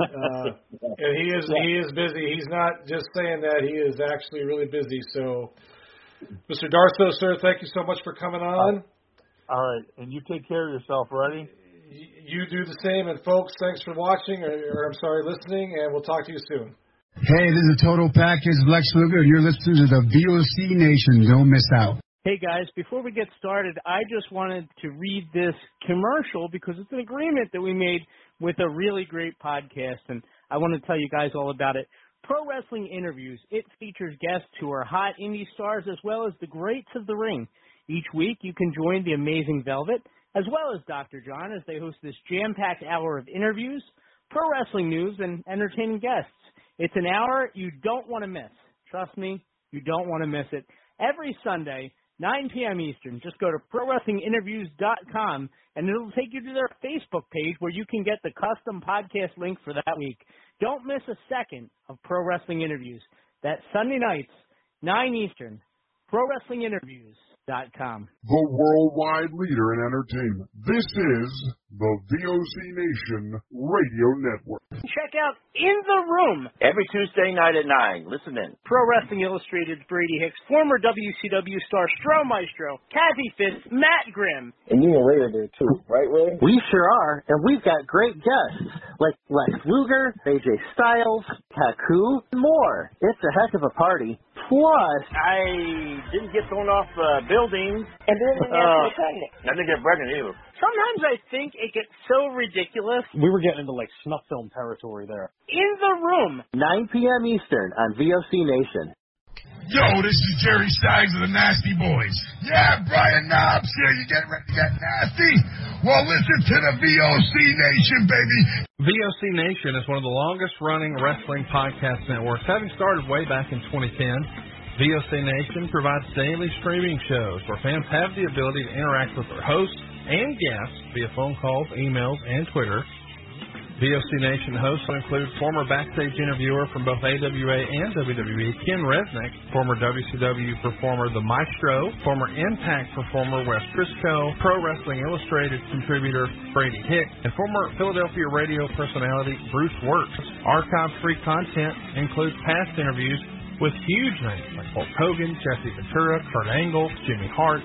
Uh, 0.00 0.50
and 0.82 1.12
he 1.20 1.28
is 1.36 1.44
he 1.62 1.72
is 1.78 1.92
busy. 1.92 2.34
He's 2.34 2.48
not 2.48 2.86
just 2.88 3.04
saying 3.14 3.40
that; 3.42 3.62
he 3.62 3.74
is 3.76 4.00
actually 4.00 4.44
really 4.44 4.66
busy. 4.66 5.00
So, 5.14 5.52
Mr. 6.50 6.68
Darsow, 6.72 7.12
sir, 7.12 7.36
thank 7.42 7.62
you 7.62 7.68
so 7.74 7.82
much 7.84 7.98
for 8.04 8.14
coming 8.14 8.40
on. 8.40 8.82
All 9.48 9.62
right, 9.62 9.84
and 9.98 10.12
you 10.12 10.20
take 10.30 10.46
care 10.48 10.68
of 10.68 10.80
yourself. 10.80 11.08
Ready? 11.10 11.48
Y- 11.90 12.06
You 12.24 12.46
do 12.46 12.64
the 12.64 12.76
same, 12.82 13.08
and 13.08 13.18
folks, 13.24 13.52
thanks 13.60 13.82
for 13.82 13.94
watching, 13.94 14.42
or, 14.44 14.52
or 14.52 14.86
I'm 14.86 14.94
sorry, 15.00 15.24
listening, 15.24 15.74
and 15.82 15.92
we'll 15.92 16.02
talk 16.02 16.24
to 16.26 16.32
you 16.32 16.38
soon. 16.48 16.74
Hey, 17.16 17.50
this 17.50 17.58
is 17.58 17.82
a 17.82 17.84
Total 17.84 18.08
Package 18.14 18.54
Lex 18.66 18.86
Luger, 18.94 19.18
and 19.18 19.28
you're 19.28 19.40
listening 19.42 19.76
to 19.82 19.86
the 19.90 20.02
VOC 20.06 20.76
Nation. 20.78 21.28
Don't 21.28 21.50
miss 21.50 21.66
out. 21.74 21.98
Hey 22.22 22.36
guys, 22.38 22.66
before 22.76 23.02
we 23.02 23.10
get 23.10 23.26
started, 23.38 23.76
I 23.86 24.02
just 24.08 24.30
wanted 24.30 24.68
to 24.82 24.90
read 24.90 25.26
this 25.32 25.54
commercial 25.86 26.48
because 26.52 26.74
it's 26.78 26.92
an 26.92 27.00
agreement 27.00 27.48
that 27.52 27.60
we 27.62 27.72
made 27.72 28.02
with 28.40 28.58
a 28.58 28.68
really 28.68 29.04
great 29.04 29.38
podcast, 29.38 30.00
and 30.08 30.22
I 30.50 30.56
want 30.58 30.74
to 30.74 30.86
tell 30.86 30.98
you 30.98 31.08
guys 31.10 31.30
all 31.34 31.50
about 31.50 31.76
it. 31.76 31.86
Pro 32.24 32.46
Wrestling 32.46 32.86
Interviews. 32.86 33.40
It 33.50 33.64
features 33.78 34.16
guests 34.20 34.48
who 34.60 34.70
are 34.72 34.84
hot 34.84 35.14
indie 35.20 35.46
stars 35.54 35.84
as 35.90 35.98
well 36.04 36.26
as 36.26 36.32
the 36.40 36.46
greats 36.46 36.88
of 36.96 37.06
the 37.06 37.16
ring. 37.16 37.46
Each 37.88 38.04
week, 38.14 38.38
you 38.42 38.54
can 38.54 38.72
join 38.74 39.04
the 39.04 39.12
Amazing 39.12 39.62
Velvet 39.64 40.02
as 40.36 40.44
well 40.46 40.74
as 40.74 40.80
Dr. 40.86 41.20
John 41.20 41.52
as 41.52 41.62
they 41.66 41.78
host 41.78 41.96
this 42.02 42.14
jam-packed 42.30 42.84
hour 42.84 43.18
of 43.18 43.26
interviews, 43.28 43.82
pro 44.30 44.48
wrestling 44.48 44.88
news, 44.88 45.16
and 45.18 45.42
entertaining 45.48 45.98
guests. 45.98 46.30
It's 46.78 46.94
an 46.94 47.06
hour 47.06 47.50
you 47.54 47.70
don't 47.82 48.08
want 48.08 48.22
to 48.22 48.28
miss. 48.28 48.50
Trust 48.90 49.16
me, 49.18 49.44
you 49.72 49.80
don't 49.80 50.08
want 50.08 50.22
to 50.22 50.28
miss 50.28 50.46
it. 50.52 50.64
Every 51.00 51.36
Sunday, 51.42 51.92
9 52.20 52.50
p.m. 52.52 52.80
Eastern. 52.80 53.18
Just 53.22 53.38
go 53.38 53.50
to 53.50 53.56
ProWrestlingInterviews.com 53.74 55.48
and 55.74 55.88
it'll 55.88 56.10
take 56.12 56.32
you 56.32 56.42
to 56.42 56.52
their 56.52 56.68
Facebook 56.84 57.22
page 57.32 57.56
where 57.60 57.72
you 57.72 57.86
can 57.88 58.04
get 58.04 58.18
the 58.22 58.30
custom 58.32 58.82
podcast 58.86 59.36
link 59.38 59.58
for 59.64 59.72
that 59.72 59.96
week. 59.98 60.18
Don't 60.60 60.84
miss 60.84 61.02
a 61.08 61.16
second 61.28 61.70
of 61.88 61.96
Pro 62.04 62.22
Wrestling 62.22 62.60
Interviews. 62.60 63.02
That's 63.42 63.62
Sunday 63.72 63.98
nights, 63.98 64.30
9 64.82 65.14
Eastern. 65.14 65.60
ProWrestlingInterviews.com. 66.12 68.08
The 68.24 68.46
worldwide 68.50 69.32
leader 69.32 69.74
in 69.74 69.80
entertainment. 69.80 70.50
This 70.66 70.84
is 70.84 71.54
the 71.78 71.92
VOC 72.10 72.54
Nation 72.74 73.38
Radio 73.54 74.08
Network. 74.18 74.62
Check 74.74 75.14
out 75.14 75.38
In 75.54 75.76
the 75.86 76.00
Room. 76.02 76.48
Every 76.60 76.86
Tuesday 76.90 77.30
night 77.30 77.54
at 77.54 77.66
9. 77.66 78.10
Listen 78.10 78.34
in. 78.38 78.56
Pro 78.66 78.82
Wrestling 78.90 79.22
Illustrated's 79.22 79.82
Brady 79.88 80.18
Hicks, 80.18 80.34
former 80.48 80.78
WCW 80.82 81.58
star 81.66 81.86
Stro 82.02 82.26
Maestro, 82.26 82.78
Kathy 82.90 83.28
Fitz, 83.38 83.62
Matt 83.70 84.10
Grimm. 84.12 84.52
And 84.70 84.82
you 84.82 84.90
and 84.90 85.06
Ray 85.06 85.22
are 85.22 85.32
there 85.32 85.50
too, 85.58 85.70
right, 85.86 86.10
Ray? 86.10 86.38
We 86.42 86.60
sure 86.70 86.88
are, 87.06 87.24
and 87.28 87.38
we've 87.44 87.62
got 87.62 87.86
great 87.86 88.14
guests 88.18 88.74
like 88.98 89.14
Lex 89.30 89.62
Luger, 89.64 90.14
AJ 90.26 90.50
Styles, 90.74 91.24
Taku, 91.54 92.20
and 92.32 92.40
more. 92.40 92.90
It's 93.00 93.20
a 93.22 93.32
heck 93.40 93.54
of 93.54 93.62
a 93.62 93.70
party. 93.78 94.18
Plus, 94.50 95.02
I 95.14 96.02
didn't 96.10 96.32
get 96.34 96.42
thrown 96.50 96.66
off 96.66 96.90
uh, 96.98 97.22
buildings. 97.30 97.86
And 98.08 98.16
didn't 98.18 98.50
get 98.50 98.58
uh. 98.58 98.90
I 99.46 99.54
didn't 99.54 99.70
get 99.70 99.78
pregnant 99.82 100.10
either. 100.18 100.34
Sometimes 100.60 101.00
I 101.08 101.16
think 101.32 101.56
it 101.56 101.72
gets 101.72 101.88
so 102.04 102.28
ridiculous. 102.36 103.08
We 103.16 103.32
were 103.32 103.40
getting 103.40 103.64
into 103.64 103.72
like 103.72 103.88
snuff 104.04 104.20
film 104.28 104.52
territory 104.52 105.08
there. 105.08 105.32
In 105.48 105.70
the 105.80 105.94
Room. 106.04 106.44
9 106.52 106.88
p.m. 106.92 107.24
Eastern 107.24 107.72
on 107.80 107.96
VOC 107.96 108.44
Nation. 108.44 108.92
Yo, 109.72 110.02
this 110.04 110.12
is 110.12 110.32
Jerry 110.44 110.68
Sags 110.82 111.14
of 111.16 111.24
the 111.24 111.32
Nasty 111.32 111.72
Boys. 111.80 112.16
Yeah, 112.44 112.82
Brian 112.84 113.30
Knobbs 113.30 113.70
here. 113.80 113.92
You 113.96 114.04
getting 114.10 114.28
ready 114.28 114.44
to 114.50 114.56
get 114.58 114.72
nasty? 114.76 115.32
Well, 115.80 116.04
listen 116.04 116.38
to 116.44 116.56
the 116.60 116.74
VOC 116.76 117.34
Nation, 117.56 118.00
baby. 118.04 118.40
VOC 118.84 119.20
Nation 119.32 119.80
is 119.80 119.86
one 119.88 119.96
of 119.96 120.04
the 120.04 120.12
longest 120.12 120.58
running 120.60 120.92
wrestling 121.00 121.46
podcast 121.48 122.04
networks, 122.10 122.44
having 122.44 122.68
started 122.76 123.08
way 123.08 123.24
back 123.24 123.48
in 123.48 123.64
2010. 123.72 123.96
VOC 124.76 125.12
Nation 125.24 125.72
provides 125.72 126.04
daily 126.12 126.52
streaming 126.60 126.98
shows 127.08 127.40
where 127.48 127.60
fans 127.62 127.86
have 127.88 128.12
the 128.12 128.28
ability 128.28 128.64
to 128.66 128.72
interact 128.74 129.16
with 129.16 129.28
their 129.30 129.44
hosts 129.44 129.80
and 130.10 130.34
guests 130.34 130.78
via 130.94 131.08
phone 131.14 131.36
calls, 131.40 131.68
emails, 131.78 132.18
and 132.26 132.46
Twitter. 132.52 132.82
VOC 133.80 134.10
Nation 134.20 134.60
hosts 134.60 134.84
will 134.84 135.00
include 135.00 135.28
former 135.40 135.64
backstage 135.64 136.12
interviewer 136.20 136.68
from 136.68 136.84
both 136.84 137.00
AWA 137.00 137.58
and 137.64 137.88
WWE, 137.96 138.52
Ken 138.68 138.84
Resnick, 138.84 139.32
former 139.56 139.72
WCW 139.80 140.52
performer 140.60 141.08
The 141.08 141.24
Maestro, 141.24 141.88
former 142.04 142.28
Impact 142.28 142.92
performer 142.92 143.40
Wes 143.48 143.64
Briscoe, 143.72 144.36
Pro 144.44 144.60
Wrestling 144.60 145.00
Illustrated 145.00 145.64
contributor 145.72 146.28
Brady 146.52 146.76
Hicks, 146.92 147.14
and 147.24 147.32
former 147.32 147.72
Philadelphia 147.80 148.28
radio 148.28 148.68
personality 148.76 149.32
Bruce 149.48 149.78
Wirtz. 149.88 150.12
Archive-free 150.44 151.16
content 151.24 151.72
includes 151.96 152.36
past 152.44 152.76
interviews 152.76 153.20
with 153.64 153.72
huge 153.88 154.18
names 154.20 154.60
like 154.60 154.68
Hulk 154.76 154.92
Hogan, 155.00 155.32
Jesse 155.40 155.72
Ventura, 155.72 156.20
Kurt 156.28 156.48
Angle, 156.52 156.92
Jimmy 157.08 157.32
Hart, 157.32 157.64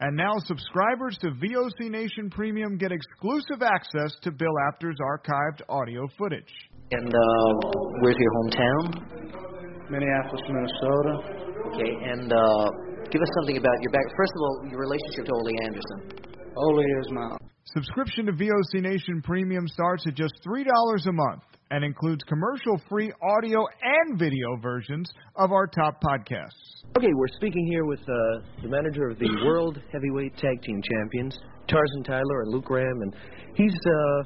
And 0.00 0.16
now 0.16 0.32
subscribers 0.46 1.18
to 1.20 1.28
VOC 1.28 1.90
Nation 1.90 2.30
Premium 2.30 2.78
get 2.78 2.90
exclusive 2.90 3.60
access 3.62 4.16
to 4.22 4.30
Bill 4.30 4.54
Apter's 4.68 4.96
archived 4.96 5.60
audio 5.68 6.08
footage. 6.16 6.48
And 6.90 7.08
uh, 7.08 7.70
where's 8.00 8.16
your 8.18 8.32
hometown? 8.40 9.90
Minneapolis, 9.90 10.40
Minnesota. 10.48 11.14
Okay, 11.74 11.92
and 12.12 12.32
uh, 12.32 12.70
give 13.12 13.20
us 13.20 13.28
something 13.40 13.58
about 13.58 13.76
your 13.82 13.92
back. 13.92 14.06
First 14.16 14.32
of 14.36 14.40
all, 14.40 14.70
your 14.70 14.80
relationship 14.80 15.26
to 15.26 15.32
Ole 15.32 15.52
Anderson. 15.64 16.30
Ole 16.56 16.80
is 16.80 17.10
my. 17.10 17.36
Subscription 17.66 18.24
to 18.26 18.32
VOC 18.32 18.80
Nation 18.80 19.20
Premium 19.22 19.68
starts 19.68 20.06
at 20.06 20.14
just 20.14 20.32
$3 20.48 20.64
a 20.64 21.12
month 21.12 21.42
and 21.70 21.84
includes 21.84 22.22
commercial 22.24 22.80
free 22.88 23.12
audio 23.22 23.64
and 23.82 24.18
video 24.18 24.56
versions 24.60 25.10
of 25.36 25.52
our 25.52 25.66
top 25.66 26.02
podcasts. 26.02 26.84
Okay, 26.96 27.12
we're 27.14 27.28
speaking 27.36 27.66
here 27.70 27.84
with 27.84 28.00
uh, 28.00 28.40
the 28.62 28.68
manager 28.68 29.08
of 29.08 29.18
the 29.18 29.28
World 29.44 29.80
Heavyweight 29.92 30.36
Tag 30.36 30.62
Team 30.62 30.80
Champions, 30.82 31.38
Tarzan 31.68 32.04
Tyler 32.04 32.42
and 32.42 32.52
Luke 32.52 32.64
Graham, 32.64 33.02
and 33.02 33.14
he's 33.54 33.74
uh, 33.86 34.24